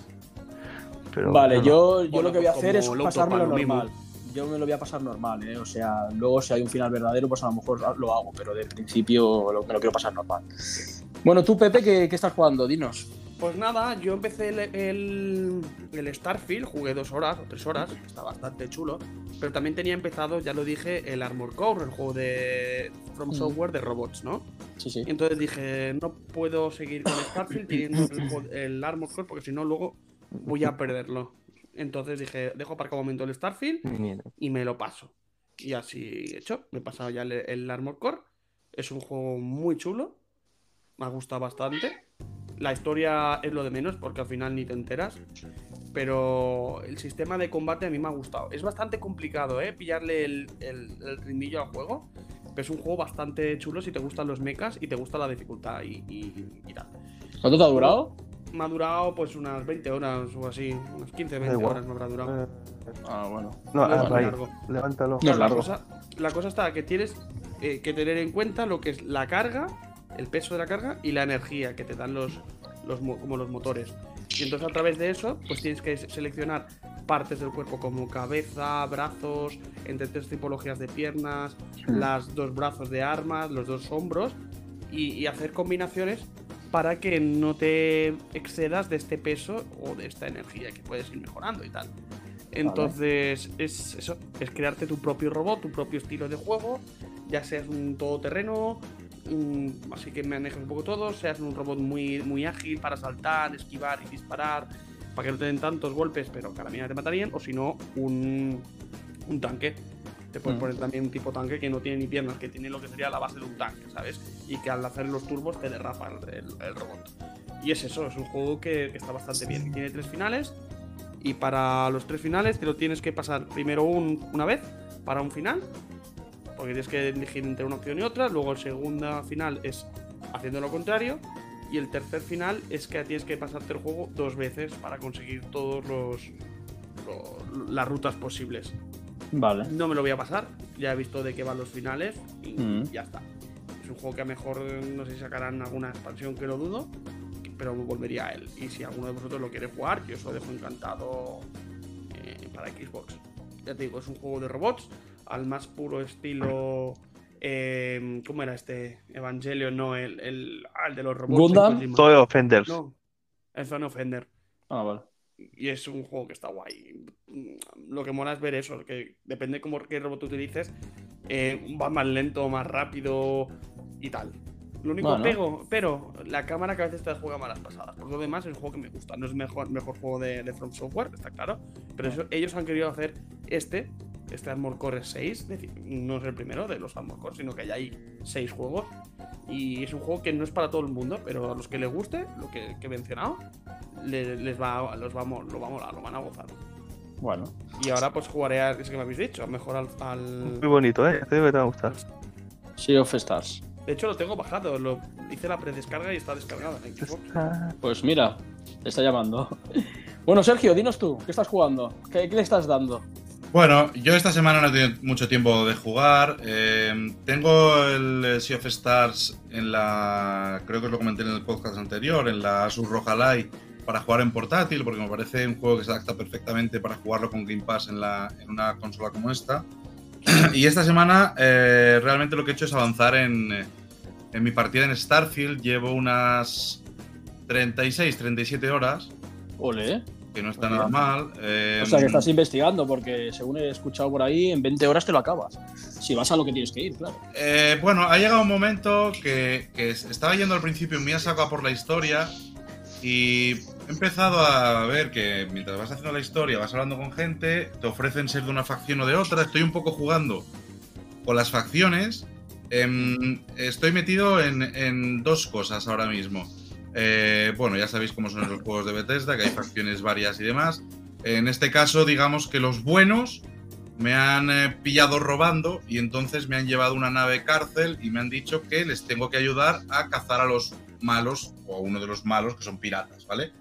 Pero, 1.15 1.33
vale, 1.33 1.59
no, 1.59 1.65
yo, 1.65 2.05
yo 2.05 2.11
Bueno, 2.11 2.29
lo 2.29 2.33
que 2.33 2.39
voy 2.39 2.47
a 2.47 2.53
pues 2.53 2.65
hacer 2.65 2.77
es 2.77 2.89
pasármelo 2.89 3.47
mismo. 3.49 3.75
normal. 3.75 3.91
Yo 4.35 4.47
me 4.47 4.59
lo 4.59 4.65
voy 4.65 4.73
a 4.73 4.79
pasar 4.79 5.03
normal, 5.03 5.43
¿eh? 5.49 5.59
O 5.59 5.65
sea, 5.67 6.09
luego 6.15 6.41
si 6.41 6.55
hay 6.55 6.63
un 6.63 6.69
final 6.69 6.91
verdadero, 6.91 7.29
pues 7.29 7.43
a 7.43 7.47
lo 7.47 7.53
mejor 7.53 7.99
lo 7.99 8.15
hago, 8.15 8.31
pero 8.37 8.55
de 8.55 8.65
principio 8.67 9.53
lo- 9.53 9.65
me 9.65 9.73
lo 9.75 9.81
quiero 9.81 9.93
pasar 9.93 10.13
normal. 10.15 10.43
Bueno, 11.25 11.43
tú, 11.45 11.59
Pepe, 11.59 11.83
¿qué, 11.83 12.09
qué 12.09 12.15
estás 12.15 12.33
jugando? 12.33 12.67
Dinos. 12.67 13.09
Pues 13.39 13.57
nada, 13.57 13.99
yo 14.01 14.15
empecé 14.15 14.49
el, 14.49 14.59
el, 14.75 15.61
el 15.93 16.15
Starfield, 16.15 16.67
jugué 16.67 16.93
dos 16.93 17.13
horas 17.13 17.39
o 17.39 17.43
tres 17.49 17.65
horas, 17.67 17.91
está 18.05 18.23
bastante 18.23 18.69
chulo. 18.69 18.99
Pero 19.39 19.53
también 19.53 19.77
tenía 19.77 19.95
empezado, 19.95 20.41
ya 20.41 20.53
lo 20.53 20.65
dije, 20.65 21.13
el 21.13 21.23
Armor 21.23 21.55
Core, 21.55 21.85
el 21.85 21.91
juego 21.91 22.13
de 22.13 22.91
From. 23.15 23.33
Software 23.33 23.71
de 23.71 23.81
robots, 23.81 24.25
¿no? 24.25 24.45
Sí, 24.77 24.91
sí. 24.91 25.05
Entonces 25.07 25.39
dije, 25.39 25.95
no 26.03 26.15
puedo 26.15 26.73
seguir 26.73 27.05
con 27.05 27.13
Starfield 27.13 27.69
teniendo 27.69 28.09
el, 28.51 28.53
el 28.53 28.85
Armor 28.85 29.09
Core 29.09 29.29
porque 29.29 29.45
si 29.45 29.53
no 29.53 29.65
luego 29.65 29.97
voy 30.31 30.65
a 30.65 30.77
perderlo. 30.77 31.37
Entonces 31.75 32.19
dije, 32.19 32.53
dejo 32.57 32.73
aparcado 32.73 33.01
un 33.01 33.07
momento 33.07 33.23
el 33.23 33.33
Starfield 33.33 33.83
y 34.37 34.51
me 34.51 34.65
lo 34.65 34.77
paso. 34.77 35.15
Y 35.59 35.75
así 35.75 36.33
he 36.35 36.39
hecho, 36.39 36.65
me 36.73 36.81
he 36.81 36.83
pasado 36.83 37.11
ya 37.11 37.23
el, 37.23 37.31
el 37.31 37.71
Armor 37.71 38.01
Core. 38.01 38.19
Es 38.73 38.91
un 38.91 38.99
juego 38.99 39.39
muy 39.39 39.77
chulo, 39.77 40.19
me 40.97 41.07
ha 41.07 41.09
gustado 41.09 41.41
bastante. 41.41 42.08
La 42.61 42.73
historia 42.73 43.41
es 43.43 43.53
lo 43.53 43.63
de 43.65 43.71
menos 43.71 43.97
porque 43.97 44.21
al 44.23 44.27
final 44.27 44.55
ni 44.55 44.65
te 44.65 44.73
enteras. 44.73 45.17
Pero 45.93 46.83
el 46.83 46.99
sistema 46.99 47.39
de 47.39 47.51
combate 47.51 47.87
a 47.87 47.91
mí 47.91 47.99
me 47.99 48.09
ha 48.09 48.13
gustado. 48.13 48.49
Es 48.51 48.63
bastante 48.63 49.01
complicado, 49.01 49.61
¿eh? 49.61 49.73
Pillarle 49.73 50.25
el, 50.25 50.47
el, 50.61 50.97
el 51.03 51.17
ritmillo 51.19 51.63
al 51.63 51.69
juego. 51.69 52.09
Pero 52.55 52.61
es 52.63 52.71
un 52.71 52.79
juego 52.79 52.97
bastante 52.99 53.57
chulo 53.59 53.81
si 53.81 53.93
te 53.93 53.99
gustan 53.99 54.27
los 54.27 54.41
mechas 54.41 54.79
y 54.81 54.87
te 54.89 54.97
gusta 54.97 55.17
la 55.19 55.29
dificultad 55.29 55.83
y, 55.83 56.05
y- 56.09 56.63
y 56.67 56.75
tal. 56.75 56.87
¿Cuánto 57.41 57.57
te 57.59 57.65
ha 57.65 57.69
durado? 57.69 58.17
Me 58.53 58.65
ha 58.65 58.69
durado 58.69 59.15
pues 59.15 59.37
unas 59.37 59.65
20 59.65 59.91
horas 59.91 60.29
o 60.35 60.47
así. 60.49 60.71
Unas 60.97 61.13
15, 61.13 61.39
20 61.39 61.57
igual. 61.57 61.71
horas 61.73 61.87
me 61.87 61.93
habrá 61.93 62.09
durado. 62.09 62.45
eh, 62.45 62.47
Ah, 63.09 63.29
bueno. 63.31 63.51
no, 63.75 63.87
No 63.87 63.95
es 64.05 64.11
largo. 64.11 64.49
levántalo. 64.69 65.11
No 65.11 65.17
es 65.19 65.23
Claro, 65.23 65.39
la, 65.39 65.45
largo. 65.45 65.57
cosa, 65.57 65.87
la 66.17 66.31
cosa 66.31 66.49
está 66.49 66.73
que 66.73 66.83
tienes 66.83 67.15
eh, 67.61 67.81
que 67.83 67.93
tener 67.93 68.17
en 68.19 68.33
cuenta 68.33 68.65
lo 68.67 68.81
que 68.81 68.91
es 68.91 69.03
la 69.03 69.27
carga, 69.27 69.67
el 70.19 70.27
peso 70.27 70.55
de 70.55 70.59
la 70.59 70.67
carga 70.67 70.99
y 71.03 71.13
la 71.13 71.23
energía 71.23 71.75
que 71.75 71.85
te 71.85 71.95
dan 71.95 72.13
los, 72.13 72.41
los 72.87 73.01
mo- 73.01 73.19
como 73.19 73.37
los 73.37 73.49
motores. 73.49 73.95
Y 74.39 74.43
entonces 74.43 74.69
a 74.69 74.73
través 74.73 74.99
de 74.99 75.09
eso, 75.11 75.39
pues 75.49 75.63
tienes 75.63 75.81
que 75.81 75.97
se- 75.97 76.09
seleccionar 76.11 76.67
partes 77.07 77.41
del 77.41 77.51
cuerpo 77.51 77.81
como 77.81 78.07
cabeza, 78.09 78.85
brazos, 78.87 79.59
entre 79.87 80.07
tres 80.09 80.29
tipologías 80.29 80.79
de 80.79 80.87
piernas, 80.89 81.57
las 81.87 82.35
dos 82.35 82.55
brazos 82.55 82.91
de 82.91 83.03
armas, 83.03 83.51
los 83.51 83.67
dos 83.67 83.91
hombros 83.91 84.33
y, 84.93 85.13
y 85.13 85.27
hacer 85.27 85.53
combinaciones 85.53 86.21
para 86.71 87.01
que 87.01 87.19
no 87.19 87.55
te 87.55 88.09
excedas 88.35 88.91
de 88.91 88.97
este 88.97 89.17
peso 89.17 89.65
o 89.81 89.95
de 89.95 90.05
esta 90.07 90.27
energía 90.27 90.71
que 90.71 90.83
puedes 90.83 91.11
ir 91.11 91.19
mejorando 91.21 91.65
y 91.65 91.71
tal. 91.71 91.89
Entonces, 92.53 93.51
es 93.59 93.95
eso, 93.95 94.17
es 94.41 94.51
crearte 94.51 94.87
tu 94.87 94.99
propio 94.99 95.31
robot, 95.31 95.61
tu 95.63 95.71
propio 95.71 95.99
estilo 95.99 96.29
de 96.29 96.37
juego, 96.37 96.81
ya 97.29 97.45
seas 97.45 97.69
un 97.69 97.97
todoterreno, 97.97 98.81
mm, 98.81 98.98
así 99.93 100.11
que 100.11 100.23
manejes 100.23 100.59
un 100.61 100.69
poco 100.69 100.83
todo, 100.85 101.13
seas 101.13 101.41
un 101.41 101.55
robot 101.55 101.79
muy, 101.79 102.21
muy 102.23 102.45
ágil 102.47 102.79
para 102.81 102.97
saltar, 102.97 103.55
esquivar 103.55 104.01
y 104.07 104.11
disparar, 104.11 104.69
para 105.15 105.27
que 105.27 105.33
no 105.33 105.39
te 105.39 105.45
den 105.47 105.59
tantos 105.59 105.93
golpes, 105.93 106.29
pero 106.33 106.55
que 106.55 106.61
a 106.61 106.65
la 106.65 106.71
mínima 106.71 106.89
te 106.89 106.95
matarían, 106.95 107.31
o 107.33 107.41
si 107.41 107.53
no, 107.53 107.77
un, 107.97 108.61
un 109.29 109.41
tanque. 109.41 109.75
Te 110.33 110.41
puedes 110.41 110.59
Mm. 110.59 110.61
poner 110.61 110.77
también 110.77 111.05
un 111.05 111.11
tipo 111.11 111.33
tanque 111.33 111.59
que 111.59 111.71
no 111.71 111.79
tiene 111.81 111.99
ni 111.99 112.07
piernas, 112.07 112.37
que 112.37 112.49
tiene 112.49 112.69
lo 112.69 112.81
que 112.81 112.89
sería 112.89 113.09
la 113.11 113.19
base 113.19 113.37
de 113.39 113.45
un 113.47 113.57
tanque, 113.57 113.91
¿sabes? 113.93 114.21
Y 114.47 114.59
que 114.59 114.71
al 114.71 114.85
hacer 114.85 115.09
los 115.09 115.27
turbos 115.27 115.59
te 115.61 115.69
derrapa 115.71 116.09
el, 116.09 116.35
el- 116.63 116.75
robot. 116.75 117.11
Y 117.65 117.73
es 117.73 117.83
eso, 117.83 118.07
es 118.07 118.17
un 118.17 118.25
juego 118.25 118.61
que, 118.61 118.91
que 118.93 118.99
está 118.99 119.11
bastante 119.11 119.47
bien. 119.47 119.73
Tiene 119.73 119.91
tres 119.91 120.07
finales. 120.07 120.53
Y 121.23 121.35
para 121.35 121.91
los 121.91 122.07
tres 122.07 122.21
finales 122.21 122.61
te 122.61 122.67
lo 122.67 122.77
tienes 122.77 123.03
que 123.03 123.13
pasar 123.13 123.47
primero 123.47 123.83
un- 123.83 124.25
una 124.33 124.45
vez 124.45 124.61
para 125.05 125.21
un 125.23 125.31
final. 125.33 125.61
Porque 126.59 126.73
tienes 126.75 126.89
que 126.89 127.09
elegir 127.09 127.45
entre 127.45 127.65
una 127.65 127.77
opción 127.77 127.99
y 127.99 128.03
otra. 128.03 128.29
Luego 128.29 128.53
el 128.53 128.59
segundo 128.59 129.23
final 129.25 129.61
es 129.63 129.87
haciendo 130.35 130.61
lo 130.61 130.69
contrario. 130.69 131.19
Y 131.73 131.79
el 131.79 131.91
tercer 131.91 132.21
final 132.21 132.61
es 132.69 132.87
que 132.89 133.03
tienes 133.05 133.25
que 133.25 133.37
pasarte 133.39 133.73
el 133.75 133.79
juego 133.79 134.11
dos 134.15 134.37
veces 134.37 134.73
para 134.75 134.99
conseguir 134.99 135.43
todos 135.47 135.87
los, 135.87 136.23
lo- 137.07 137.67
las 137.71 137.87
rutas 137.89 138.15
posibles. 138.17 138.73
Vale. 139.33 139.65
No 139.71 139.87
me 139.89 139.95
lo 139.95 140.01
voy 140.01 140.11
a 140.11 140.17
pasar, 140.17 140.49
ya 140.79 140.93
he 140.93 140.97
visto 140.97 141.23
de 141.23 141.35
qué 141.35 141.43
van 141.45 141.59
los 141.59 141.69
finales 141.69 142.17
y 142.43 142.53
Mm. 142.55 142.85
ya 142.91 143.03
está. 143.03 143.21
Es 143.85 143.91
un 143.91 143.97
juego 143.97 144.17
que 144.17 144.23
a 144.23 144.25
lo 144.25 144.29
mejor 144.31 144.61
no 144.63 145.05
sé 145.05 145.13
si 145.13 145.21
sacarán 145.21 145.61
alguna 145.61 145.91
expansión 145.91 146.35
que 146.35 146.47
lo 146.47 146.57
dudo, 146.57 146.89
pero 147.59 147.75
volvería 147.75 148.27
a 148.29 148.31
él. 148.31 148.49
Y 148.57 148.69
si 148.69 148.83
alguno 148.85 149.07
de 149.09 149.13
vosotros 149.13 149.39
lo 149.41 149.51
quiere 149.51 149.67
jugar, 149.67 150.07
yo 150.07 150.15
os 150.17 150.25
lo 150.25 150.33
dejo 150.33 150.51
encantado 150.51 151.41
eh, 152.25 152.49
para 152.55 152.69
Xbox. 152.69 153.19
Ya 153.67 153.75
te 153.75 153.83
digo, 153.83 153.99
es 153.99 154.09
un 154.09 154.15
juego 154.15 154.41
de 154.41 154.49
robots 154.49 154.89
al 155.29 155.47
más 155.47 155.67
puro 155.67 156.01
estilo. 156.01 156.95
eh, 157.41 158.23
¿Cómo 158.27 158.43
era 158.43 158.55
este? 158.55 158.99
Evangelion, 159.15 159.77
no, 159.77 159.95
el, 159.97 160.19
el, 160.21 160.67
ah, 160.75 160.89
el 160.89 160.95
de 160.97 161.03
los 161.03 161.17
robots. 161.17 161.39
Gundam. 161.39 161.95
Toy 161.95 162.15
Offenders. 162.15 162.69
No, 162.69 162.95
el 163.55 163.67
Zone 163.67 163.87
Offender. 163.87 164.27
Ah, 164.69 164.83
vale. 164.83 165.01
Y 165.37 165.69
es 165.69 165.87
un 165.87 166.03
juego 166.03 166.27
que 166.27 166.33
está 166.33 166.49
guay. 166.49 167.05
Lo 167.89 168.03
que 168.05 168.11
mola 168.13 168.33
es 168.33 168.41
ver 168.41 168.55
eso, 168.57 168.85
que 168.85 169.17
depende 169.25 169.61
cómo 169.61 169.79
qué 169.81 170.01
robot 170.01 170.25
utilices, 170.25 170.73
eh, 171.29 171.77
va 171.81 171.89
más 171.91 172.07
lento, 172.07 172.49
más 172.49 172.67
rápido 172.67 173.47
y 174.01 174.11
tal. 174.11 174.33
Lo 174.83 174.93
único 174.93 175.09
Bueno. 175.11 175.23
pego, 175.25 175.67
pero 175.71 176.13
la 176.27 176.45
cámara 176.47 176.75
que 176.77 176.83
a 176.83 176.87
veces 176.87 177.03
te 177.03 177.13
juega 177.15 177.37
malas 177.39 177.59
pasadas. 177.61 177.97
Por 177.97 178.11
lo 178.11 178.19
demás 178.19 178.47
es 178.47 178.55
un 178.55 178.61
juego 178.61 178.75
que 178.75 178.81
me 178.81 178.89
gusta. 178.89 179.17
No 179.17 179.27
es 179.27 179.33
el 179.33 179.39
mejor, 179.39 179.71
mejor 179.71 179.99
juego 180.01 180.19
de, 180.19 180.43
de 180.43 180.53
From 180.53 180.73
Software, 180.73 181.11
está 181.15 181.31
claro. 181.31 181.61
Pero 181.97 182.09
eso- 182.09 182.27
ellos 182.31 182.55
han 182.55 182.65
querido 182.65 182.89
hacer 182.89 183.15
este, 183.49 183.91
este 184.35 184.51
Armor 184.51 184.79
Core 184.79 185.03
6. 185.05 185.41
es 185.41 185.49
decir, 185.49 185.71
no 185.85 186.17
es 186.19 186.25
el 186.25 186.35
primero 186.35 186.67
de 186.67 186.79
los 186.79 186.97
Armor 186.97 187.19
Core, 187.19 187.37
sino 187.37 187.53
que 187.53 187.67
ya 187.67 187.75
hay 187.75 188.19
6 188.25 188.53
juegos. 188.53 188.85
Y 189.49 189.83
es 189.85 189.93
un 189.95 190.01
juego 190.01 190.23
que 190.23 190.33
no 190.33 190.45
es 190.45 190.51
para 190.51 190.71
todo 190.71 190.83
el 190.83 190.89
mundo, 190.89 191.19
pero 191.25 191.51
a 191.51 191.55
los 191.55 191.69
que 191.69 191.79
les 191.79 191.91
guste, 191.93 192.27
lo 192.39 192.51
que, 192.51 192.77
que 192.81 192.87
he 192.87 192.91
mencionado, 192.91 193.37
le- 194.05 194.37
les 194.37 194.61
va, 194.61 194.95
los 194.97 195.17
va, 195.17 195.23
a 195.23 195.25
lo 195.25 195.61
va 195.61 195.67
a 195.67 195.71
molar, 195.71 195.95
lo 195.95 196.03
van 196.03 196.15
a 196.15 196.19
gozar. 196.19 196.47
Bueno. 197.21 197.45
Y 197.83 197.91
ahora 197.91 198.13
pues 198.13 198.29
jugaré 198.29 198.61
a, 198.61 198.71
es 198.73 198.89
que 198.91 198.97
me 198.97 199.03
habéis 199.03 199.19
dicho, 199.19 199.47
mejor 199.47 199.77
al... 199.77 199.89
al- 200.01 200.59
Muy 200.61 200.69
bonito, 200.69 201.09
¿eh? 201.09 201.19
Este 201.23 201.35
debe 201.37 201.51
te 201.51 201.57
va 201.59 201.65
a 201.65 201.67
gustar. 201.67 201.93
Sea 202.77 203.01
of 203.03 203.13
Stars. 203.15 203.63
De 203.87 203.95
hecho 203.95 204.07
lo 204.07 204.17
tengo 204.17 204.37
bajado, 204.37 204.79
lo 204.79 205.01
hice 205.31 205.49
la 205.49 205.59
predescarga 205.59 206.13
y 206.13 206.19
está 206.19 206.35
descargada 206.35 206.79
en 206.85 206.95
Xbox. 206.95 207.21
Pues 207.81 208.05
mira, 208.05 208.37
te 208.83 208.89
está 208.91 209.03
llamando. 209.03 209.49
Bueno, 210.29 210.43
Sergio, 210.43 210.75
dinos 210.75 210.99
tú, 210.99 211.17
¿qué 211.25 211.31
estás 211.31 211.49
jugando? 211.49 211.91
¿Qué, 212.13 212.29
qué 212.29 212.37
le 212.37 212.43
estás 212.43 212.67
dando? 212.67 213.01
Bueno, 213.53 213.91
yo 213.95 214.15
esta 214.15 214.31
semana 214.31 214.61
no 214.61 214.69
he 214.69 214.73
tenido 214.73 215.03
mucho 215.03 215.27
tiempo 215.27 215.67
de 215.67 215.75
jugar. 215.75 216.37
Eh, 216.45 217.15
tengo 217.25 217.83
el 217.89 218.41
Sea 218.43 218.59
of 218.59 218.67
Stars 218.67 219.41
en 219.51 219.73
la. 219.73 220.61
Creo 220.67 220.81
que 220.81 220.87
os 220.87 220.93
lo 220.93 220.99
comenté 220.99 221.23
en 221.23 221.31
el 221.31 221.43
podcast 221.43 221.79
anterior, 221.79 222.29
en 222.29 222.43
la 222.43 222.67
Asus 222.67 222.89
Roja 222.89 223.17
Light 223.17 223.51
para 223.87 224.01
jugar 224.01 224.21
en 224.21 224.33
portátil, 224.33 224.85
porque 224.85 225.01
me 225.01 225.09
parece 225.09 225.47
un 225.47 225.59
juego 225.59 225.79
que 225.79 225.85
se 225.85 225.91
adapta 225.93 226.15
perfectamente 226.15 226.79
para 226.79 226.97
jugarlo 226.97 227.31
con 227.31 227.47
Game 227.47 227.63
Pass 227.63 227.89
en, 227.89 227.99
la, 227.99 228.29
una 228.47 228.77
consola 228.77 229.09
como 229.11 229.31
esta. 229.31 229.65
Y 230.53 230.67
esta 230.67 230.85
semana 230.85 231.33
eh, 231.39 232.01
realmente 232.03 232.37
lo 232.37 232.45
que 232.45 232.51
he 232.51 232.55
hecho 232.55 232.67
es 232.67 232.73
avanzar 232.75 233.15
en, 233.15 233.67
en 234.33 234.43
mi 234.43 234.51
partida 234.51 234.85
en 234.85 234.95
Starfield. 234.95 235.63
Llevo 235.63 235.93
unas 235.93 236.83
36, 237.47 238.19
37 238.19 238.71
horas, 238.71 239.09
Ole. 239.59 240.03
Que 240.35 240.43
no 240.43 240.51
está 240.51 240.69
Muy 240.69 240.79
nada 240.79 240.89
mal. 240.89 241.31
Eh, 241.41 241.81
O 241.83 241.87
sea 241.87 241.99
que 241.99 242.07
estás 242.07 242.27
investigando, 242.29 242.87
porque 242.87 243.31
según 243.33 243.59
he 243.59 243.71
escuchado 243.71 244.11
por 244.11 244.23
ahí, 244.23 244.51
en 244.53 244.63
20 244.63 244.87
horas 244.87 245.05
te 245.05 245.13
lo 245.13 245.19
acabas. 245.19 245.59
Si 246.01 246.15
vas 246.15 246.31
a 246.31 246.37
lo 246.37 246.45
que 246.45 246.53
tienes 246.53 246.73
que 246.73 246.81
ir, 246.83 246.95
claro. 246.97 247.19
Eh, 247.35 247.79
bueno, 247.81 248.03
ha 248.03 248.19
llegado 248.19 248.43
un 248.43 248.49
momento 248.49 249.13
que, 249.23 249.69
que 249.75 249.91
estaba 249.91 250.35
yendo 250.37 250.55
al 250.55 250.61
principio 250.61 251.01
muy 251.01 251.13
a 251.13 251.19
saco 251.19 251.49
por 251.49 251.63
la 251.63 251.71
historia 251.71 252.29
y 253.03 253.53
he 253.53 253.91
empezado 253.91 254.41
a 254.41 254.87
ver 254.87 255.11
que 255.11 255.49
mientras 255.53 255.79
vas 255.79 255.91
haciendo 255.91 256.13
la 256.13 256.21
historia, 256.21 256.59
vas 256.59 256.73
hablando 256.73 256.97
con 256.97 257.13
gente, 257.13 257.71
te 257.81 257.87
ofrecen 257.87 258.29
ser 258.29 258.45
de 258.45 258.51
una 258.51 258.65
facción 258.65 259.01
o 259.01 259.07
de 259.07 259.15
otra. 259.15 259.43
Estoy 259.43 259.63
un 259.63 259.73
poco 259.73 259.93
jugando 259.93 260.45
con 261.25 261.37
las 261.37 261.51
facciones. 261.51 262.27
Em, 262.71 263.41
estoy 263.57 263.93
metido 263.93 264.43
en, 264.43 264.63
en 264.63 265.23
dos 265.23 265.47
cosas 265.47 265.89
ahora 265.89 266.07
mismo. 266.07 266.47
Eh, 266.95 267.53
bueno, 267.57 267.77
ya 267.77 267.89
sabéis 267.89 268.13
cómo 268.13 268.31
son 268.31 268.49
los 268.49 268.63
juegos 268.63 268.87
de 268.87 268.93
Bethesda, 268.93 269.37
que 269.37 269.45
hay 269.45 269.51
facciones 269.51 270.03
varias 270.03 270.41
y 270.41 270.45
demás. 270.45 270.83
En 271.25 271.49
este 271.49 271.71
caso, 271.71 272.05
digamos 272.05 272.49
que 272.49 272.61
los 272.61 272.83
buenos 272.83 273.43
me 273.99 274.15
han 274.15 274.51
eh, 274.51 274.77
pillado 274.83 275.19
robando 275.19 275.83
y 275.89 275.99
entonces 275.99 276.49
me 276.49 276.57
han 276.57 276.67
llevado 276.67 276.93
a 276.93 276.97
una 276.97 277.11
nave 277.11 277.45
cárcel 277.45 277.99
y 278.01 278.11
me 278.11 278.21
han 278.21 278.31
dicho 278.31 278.63
que 278.63 278.85
les 278.85 279.05
tengo 279.05 279.29
que 279.29 279.37
ayudar 279.37 279.81
a 279.89 280.09
cazar 280.09 280.41
a 280.41 280.47
los 280.47 280.75
malos 281.01 281.53
o 281.67 281.77
a 281.77 281.81
uno 281.81 282.01
de 282.01 282.07
los 282.07 282.25
malos 282.25 282.55
que 282.55 282.63
son 282.63 282.79
piratas, 282.79 283.27
¿vale? 283.27 283.53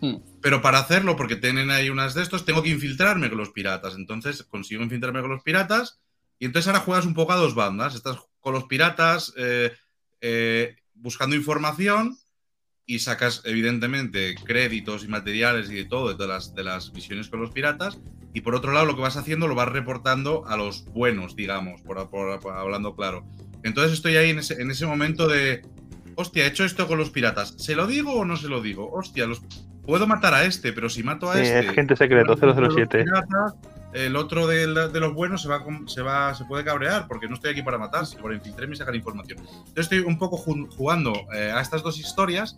Hmm. 0.00 0.16
Pero 0.40 0.62
para 0.62 0.78
hacerlo, 0.78 1.16
porque 1.16 1.36
tienen 1.36 1.70
ahí 1.70 1.90
unas 1.90 2.14
de 2.14 2.22
estos, 2.22 2.44
tengo 2.44 2.62
que 2.62 2.70
infiltrarme 2.70 3.28
con 3.28 3.38
los 3.38 3.50
piratas. 3.50 3.94
Entonces 3.96 4.42
consigo 4.44 4.82
infiltrarme 4.82 5.20
con 5.20 5.30
los 5.30 5.42
piratas 5.42 6.00
Y 6.38 6.46
entonces 6.46 6.68
ahora 6.68 6.80
juegas 6.80 7.06
un 7.06 7.14
poco 7.14 7.32
a 7.32 7.36
dos 7.36 7.54
bandas. 7.54 7.94
Estás 7.94 8.18
con 8.40 8.54
los 8.54 8.64
piratas 8.64 9.32
eh, 9.36 9.72
eh, 10.20 10.76
buscando 10.94 11.36
información 11.36 12.16
y 12.86 12.98
sacas, 12.98 13.42
evidentemente, 13.44 14.34
créditos 14.44 15.04
y 15.04 15.08
materiales 15.08 15.70
y 15.70 15.74
de 15.74 15.84
todo 15.84 16.08
de 16.08 16.14
todas 16.14 16.28
las, 16.28 16.54
de 16.54 16.64
las 16.64 16.92
misiones 16.92 17.28
con 17.28 17.40
los 17.40 17.50
piratas. 17.52 17.98
Y 18.32 18.40
por 18.42 18.54
otro 18.54 18.72
lado, 18.72 18.86
lo 18.86 18.94
que 18.94 19.02
vas 19.02 19.16
haciendo 19.16 19.48
lo 19.48 19.54
vas 19.54 19.68
reportando 19.68 20.44
a 20.46 20.56
los 20.56 20.84
buenos, 20.86 21.34
digamos, 21.36 21.82
por, 21.82 22.08
por- 22.10 22.38
por- 22.40 22.54
hablando 22.54 22.94
claro. 22.94 23.24
Entonces 23.64 23.92
estoy 23.92 24.16
ahí 24.16 24.30
en 24.30 24.38
ese, 24.38 24.60
en 24.62 24.70
ese 24.70 24.86
momento 24.86 25.26
de, 25.28 25.62
hostia, 26.14 26.44
he 26.44 26.48
hecho 26.48 26.64
esto 26.64 26.86
con 26.88 26.98
los 26.98 27.10
piratas. 27.10 27.54
¿Se 27.58 27.74
lo 27.74 27.86
digo 27.86 28.12
o 28.12 28.24
no 28.24 28.36
se 28.36 28.48
lo 28.48 28.60
digo? 28.62 28.90
Hostia, 28.92 29.26
los, 29.26 29.40
puedo 29.84 30.06
matar 30.06 30.32
a 30.34 30.44
este, 30.44 30.72
pero 30.72 30.88
si 30.88 31.02
mato 31.02 31.30
a 31.30 31.34
Sí, 31.36 31.42
este... 31.42 31.58
es 31.60 31.70
gente 31.74 31.96
secreto, 31.96 32.36
uno 32.40 32.54
de 32.54 32.60
los 32.60 32.74
007. 32.74 33.04
piratas, 33.04 33.54
El 33.92 34.14
otro 34.16 34.46
de, 34.46 34.66
la- 34.68 34.88
de 34.88 35.00
los 35.00 35.12
buenos 35.14 35.42
se 35.42 35.48
va, 35.48 35.64
se 35.86 36.00
va 36.02 36.34
se 36.34 36.44
puede 36.44 36.64
cabrear 36.64 37.06
porque 37.08 37.26
no 37.28 37.34
estoy 37.34 37.50
aquí 37.52 37.62
para 37.62 37.76
matar, 37.78 38.06
sino 38.06 38.22
para 38.22 38.34
infiltrarme 38.36 38.74
y 38.74 38.78
sacar 38.78 38.94
información. 38.94 39.38
Entonces 39.40 39.74
estoy 39.84 39.98
un 40.00 40.18
poco 40.18 40.38
ju- 40.38 40.68
jugando 40.76 41.12
eh, 41.34 41.50
a 41.52 41.60
estas 41.60 41.82
dos 41.82 41.98
historias, 41.98 42.56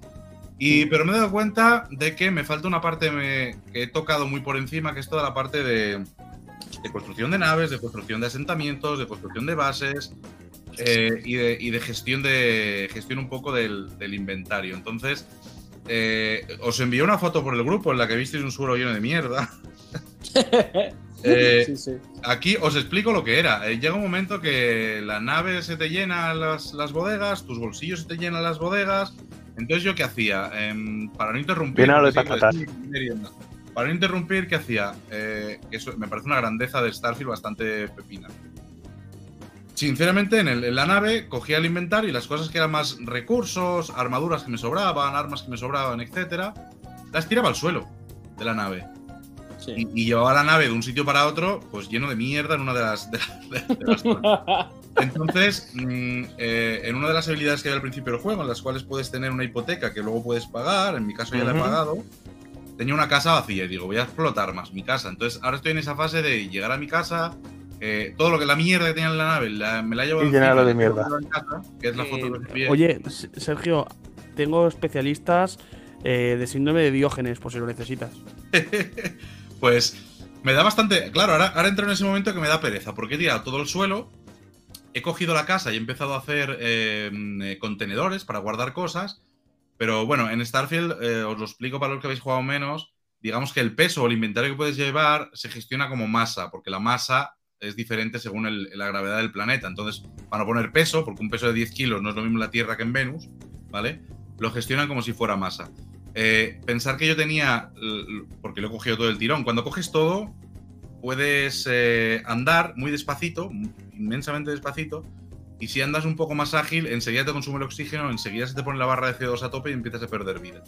y, 0.59 0.85
pero 0.87 1.05
me 1.05 1.13
he 1.13 1.17
dado 1.17 1.31
cuenta 1.31 1.89
de 1.91 2.15
que 2.15 2.31
me 2.31 2.45
falta 2.45 2.69
una 2.69 2.81
parte 2.81 3.11
me- 3.11 3.57
que 3.73 3.85
he 3.85 3.87
tocado 3.87 4.27
muy 4.29 4.41
por 4.41 4.57
encima, 4.57 4.93
que 4.95 5.01
es 5.01 5.09
toda 5.09 5.23
la 5.23 5.33
parte 5.35 5.63
de, 5.65 6.05
de 6.83 6.93
construcción 6.93 7.31
de 7.31 7.39
naves, 7.39 7.71
de 7.71 7.81
construcción 7.81 8.21
de 8.21 8.27
asentamientos, 8.27 8.99
de 8.99 9.07
construcción 9.07 9.47
de 9.47 9.55
bases 9.55 10.13
eh, 10.79 11.21
y, 11.25 11.35
de, 11.35 11.57
y 11.61 11.71
de 11.71 11.81
gestión 11.81 12.23
de 12.23 12.89
gestión 12.93 13.19
un 13.19 13.29
poco 13.31 13.53
del, 13.53 13.97
del 13.99 14.13
inventario. 14.15 14.77
Entonces, 14.77 15.27
eh, 15.89 16.47
os 16.61 16.79
envié 16.81 17.03
una 17.03 17.19
foto 17.19 17.43
por 17.43 17.55
el 17.55 17.65
grupo 17.65 17.91
en 17.91 17.99
la 17.99 18.07
que 18.07 18.17
visteis 18.17 18.45
un 18.45 18.53
suelo 18.53 18.77
lleno 18.77 18.93
de 18.93 19.01
mierda. 19.01 19.51
Eh, 21.25 21.63
sí, 21.67 21.77
sí. 21.77 21.93
Aquí 22.25 22.57
os 22.61 22.75
explico 22.77 23.13
lo 23.13 23.23
que 23.25 23.39
era. 23.39 23.69
Eh, 23.69 23.79
llega 23.79 23.95
un 23.95 24.03
momento 24.03 24.41
que 24.41 25.01
la 25.05 25.21
nave 25.21 25.63
se 25.63 25.77
te 25.77 25.89
llena 25.91 26.35
las, 26.35 26.73
las 26.75 26.93
bodegas, 26.93 27.45
tus 27.45 27.59
bolsillos 27.59 28.01
se 28.03 28.07
te 28.09 28.17
llenan 28.17 28.43
las 28.43 28.59
bodegas. 28.59 29.15
Entonces, 29.57 29.85
¿yo 29.85 29.95
qué 29.95 30.03
hacía? 30.03 30.51
Em, 30.55 31.11
para 31.11 31.33
no 31.33 31.39
interrumpir. 31.39 31.85
Sí. 32.53 32.65
Para 33.75 33.89
no 33.89 33.95
interrumpir, 33.95 34.49
¿qué 34.49 34.55
hacía? 34.57 34.93
Eh, 35.11 35.61
eso 35.71 35.97
me 35.97 36.09
parece 36.09 36.27
una 36.27 36.37
grandeza 36.37 36.83
de 36.83 36.93
Starfield 36.93 37.31
bastante 37.31 37.89
pepina. 37.89 38.29
Sinceramente, 39.75 40.39
en, 40.39 40.49
el- 40.49 40.65
en 40.65 40.75
la 40.75 40.87
nave 40.87 41.29
cogía 41.29 41.57
el 41.59 41.65
inventario 41.67 42.11
y 42.11 42.13
las 42.13 42.27
cosas 42.27 42.49
que 42.51 42.59
eran 42.59 42.71
más 42.71 42.99
recursos, 43.05 43.91
armaduras 43.97 44.43
que 44.45 44.51
me 44.51 44.59
sobraban, 44.59 45.17
armas 45.17 45.43
que 45.43 45.51
me 45.51 45.57
sobraban, 45.57 46.01
etcétera, 46.01 46.53
las 47.13 47.29
tiraba 47.29 47.49
al 47.49 47.55
suelo 47.55 47.89
de 48.39 48.45
la 48.45 48.55
nave 48.55 48.85
Sí. 49.65 49.73
y, 49.77 50.03
y 50.03 50.05
llevaba 50.07 50.33
la 50.35 50.43
nave 50.45 50.65
de 50.67 50.73
un 50.73 50.83
sitio 50.83 51.05
para 51.05 51.27
otro, 51.27 51.61
pues 51.71 51.89
lleno 51.89 52.09
de 52.09 52.17
mierda 52.17 52.55
en 52.57 52.63
una 52.63 52.75
de 52.75 52.81
las. 52.81 53.11
de 53.11 53.19
de- 53.51 53.75
de 53.77 53.85
las. 53.87 54.03
Entonces, 54.97 55.71
mm, 55.75 56.23
eh, 56.39 56.81
en 56.85 56.97
una 56.97 57.09
de 57.09 57.15
las 57.15 57.27
habilidades 57.29 57.63
que 57.63 57.71
hay 57.71 57.75
al 57.75 57.81
principio 57.81 58.13
del 58.13 58.21
juego, 58.21 58.43
en 58.43 58.49
las 58.49 58.61
cuales 58.61 58.83
puedes 58.83 59.11
tener 59.11 59.31
una 59.31 59.43
hipoteca 59.45 59.95
que 59.95 60.03
luego 60.03 60.23
puedes 60.23 60.47
pagar, 60.47 60.97
en 60.97 61.07
mi 61.07 61.15
caso 61.15 61.35
ya 61.35 61.45
la 61.45 61.53
he 61.53 61.61
pagado, 61.61 61.99
tenía 62.77 62.93
una 62.93 63.09
casa 63.09 63.33
vacía 63.33 63.65
y 63.65 63.69
digo, 63.69 63.87
voy 63.87 63.97
a 63.97 64.03
explotar 64.03 64.53
más 64.53 64.73
mi 64.75 64.83
casa. 64.83 65.09
Entonces, 65.09 65.41
ahora 65.43 65.57
estoy 65.57 65.73
en 65.73 65.79
esa 65.79 65.97
fase 65.97 66.21
de 66.23 66.49
llegar 66.49 66.73
a 66.73 66.77
mi 66.77 66.87
casa. 66.89 67.35
eh, 67.85 68.15
todo 68.17 68.31
lo 68.31 68.39
que 68.39 68.47
la 68.47 68.55
mierda 68.55 68.87
que 68.87 68.93
tenía 68.95 69.09
en 69.11 69.19
la 69.19 69.25
nave 69.27 69.51
la- 69.51 69.83
me 69.83 69.97
la 69.97 70.05
llevo 70.05 70.23
Y 70.23 70.31
llenarlo 70.31 70.65
de 70.65 70.73
mierda. 70.75 71.05
casa, 71.31 71.63
que 71.81 71.89
es 71.89 71.97
la 71.97 72.05
foto 72.05 72.27
que 72.31 72.39
os 72.39 72.47
envié. 72.49 72.69
Oye, 72.69 73.01
Sergio, 73.37 73.87
tengo 74.37 74.69
especialistas 74.69 75.59
eh, 76.05 76.37
de 76.39 76.47
síndrome 76.47 76.81
de 76.83 76.91
Diógenes, 76.93 77.39
por 77.41 77.51
si 77.51 77.59
lo 77.59 77.67
necesitas. 77.67 78.11
pues 79.63 79.97
me 80.43 80.55
da 80.55 80.65
bastante. 80.65 81.13
Claro, 81.13 81.35
ahora, 81.35 81.47
ahora 81.55 81.69
entro 81.69 81.87
en 81.87 81.93
ese 81.93 82.03
momento 82.03 82.35
que 82.35 82.41
me 82.41 82.49
da 82.49 82.61
pereza, 82.61 82.97
porque 82.97 83.15
he 83.15 83.19
tirado 83.19 83.43
todo 83.43 83.61
el 83.61 83.69
suelo, 83.69 84.11
he 84.93 85.03
cogido 85.03 85.35
la 85.35 85.47
casa 85.47 85.71
y 85.71 85.77
he 85.77 85.79
empezado 85.79 86.15
a 86.15 86.19
hacer 86.19 86.57
eh, 86.59 87.13
eh, 87.43 87.59
contenedores 87.61 88.25
para 88.25 88.41
guardar 88.41 88.73
cosas. 88.73 89.23
Pero 89.79 90.05
bueno, 90.05 90.29
en 90.31 90.45
Starfield, 90.45 91.01
eh, 91.01 91.23
os 91.23 91.39
lo 91.39 91.45
explico 91.45 91.79
para 91.79 91.93
los 91.93 92.01
que 92.01 92.09
habéis 92.09 92.19
jugado 92.19 92.43
menos. 92.43 92.93
Digamos 93.21 93.53
que 93.53 93.61
el 93.61 93.77
peso 93.77 94.03
o 94.03 94.09
el 94.09 94.15
inventario 94.15 94.51
que 94.51 94.57
puedes 94.57 94.77
llevar 94.77 95.31
se 95.33 95.49
gestiona 95.49 95.89
como 95.89 96.09
masa, 96.09 96.51
porque 96.51 96.71
la 96.71 96.81
masa 96.81 97.37
es 97.61 97.77
diferente 97.77 98.19
según 98.19 98.67
la 98.77 98.89
gravedad 98.89 99.19
del 99.19 99.31
planeta. 99.31 99.69
Entonces, 99.69 100.03
para 100.29 100.45
poner 100.45 100.73
peso, 100.73 101.05
porque 101.05 101.23
un 101.23 101.31
peso 101.31 101.47
de 101.47 101.53
10 101.53 101.71
kilos 101.71 102.03
no 102.03 102.11
es 102.11 102.17
lo 102.17 102.23
mismo 102.23 102.39
en 102.39 102.47
la 102.47 102.51
Tierra 102.51 102.77
que 102.77 102.83
en 102.83 102.93
Venus, 102.93 103.29
¿vale? 103.71 104.03
Lo 104.41 104.51
gestionan 104.51 104.89
como 104.89 105.03
si 105.03 105.13
fuera 105.13 105.37
masa. 105.37 105.71
Eh, 106.15 106.61
pensar 106.67 106.97
que 106.97 107.07
yo 107.07 107.17
tenía, 107.17 107.71
porque 108.41 108.61
lo 108.61 108.69
he 108.69 108.71
cogido 108.71 108.97
todo 108.97 109.09
el 109.09 109.19
tirón, 109.19 109.45
cuando 109.45 109.65
coges 109.65 109.91
todo, 109.91 110.35
puedes 111.01 111.67
eh, 111.71 112.23
andar 112.27 112.75
muy 112.77 112.91
despacito, 112.91 113.51
inmensamente 113.93 114.51
despacito, 114.51 115.05
y 115.59 115.69
si 115.69 115.81
andas 115.81 116.05
un 116.05 116.17
poco 116.17 116.35
más 116.35 116.55
ágil, 116.55 116.87
enseguida 116.87 117.25
te 117.25 117.33
consume 117.33 117.59
el 117.59 117.63
oxígeno, 117.63 118.11
enseguida 118.11 118.47
se 118.47 118.55
te 118.55 118.63
pone 118.63 118.79
la 118.79 118.87
barra 118.87 119.13
de 119.13 119.19
CO2 119.19 119.43
a 119.43 119.51
tope 119.51 119.71
y 119.71 119.75
empiezas 119.75 120.03
a 120.03 120.09
perder 120.09 120.41
vida. 120.41 120.63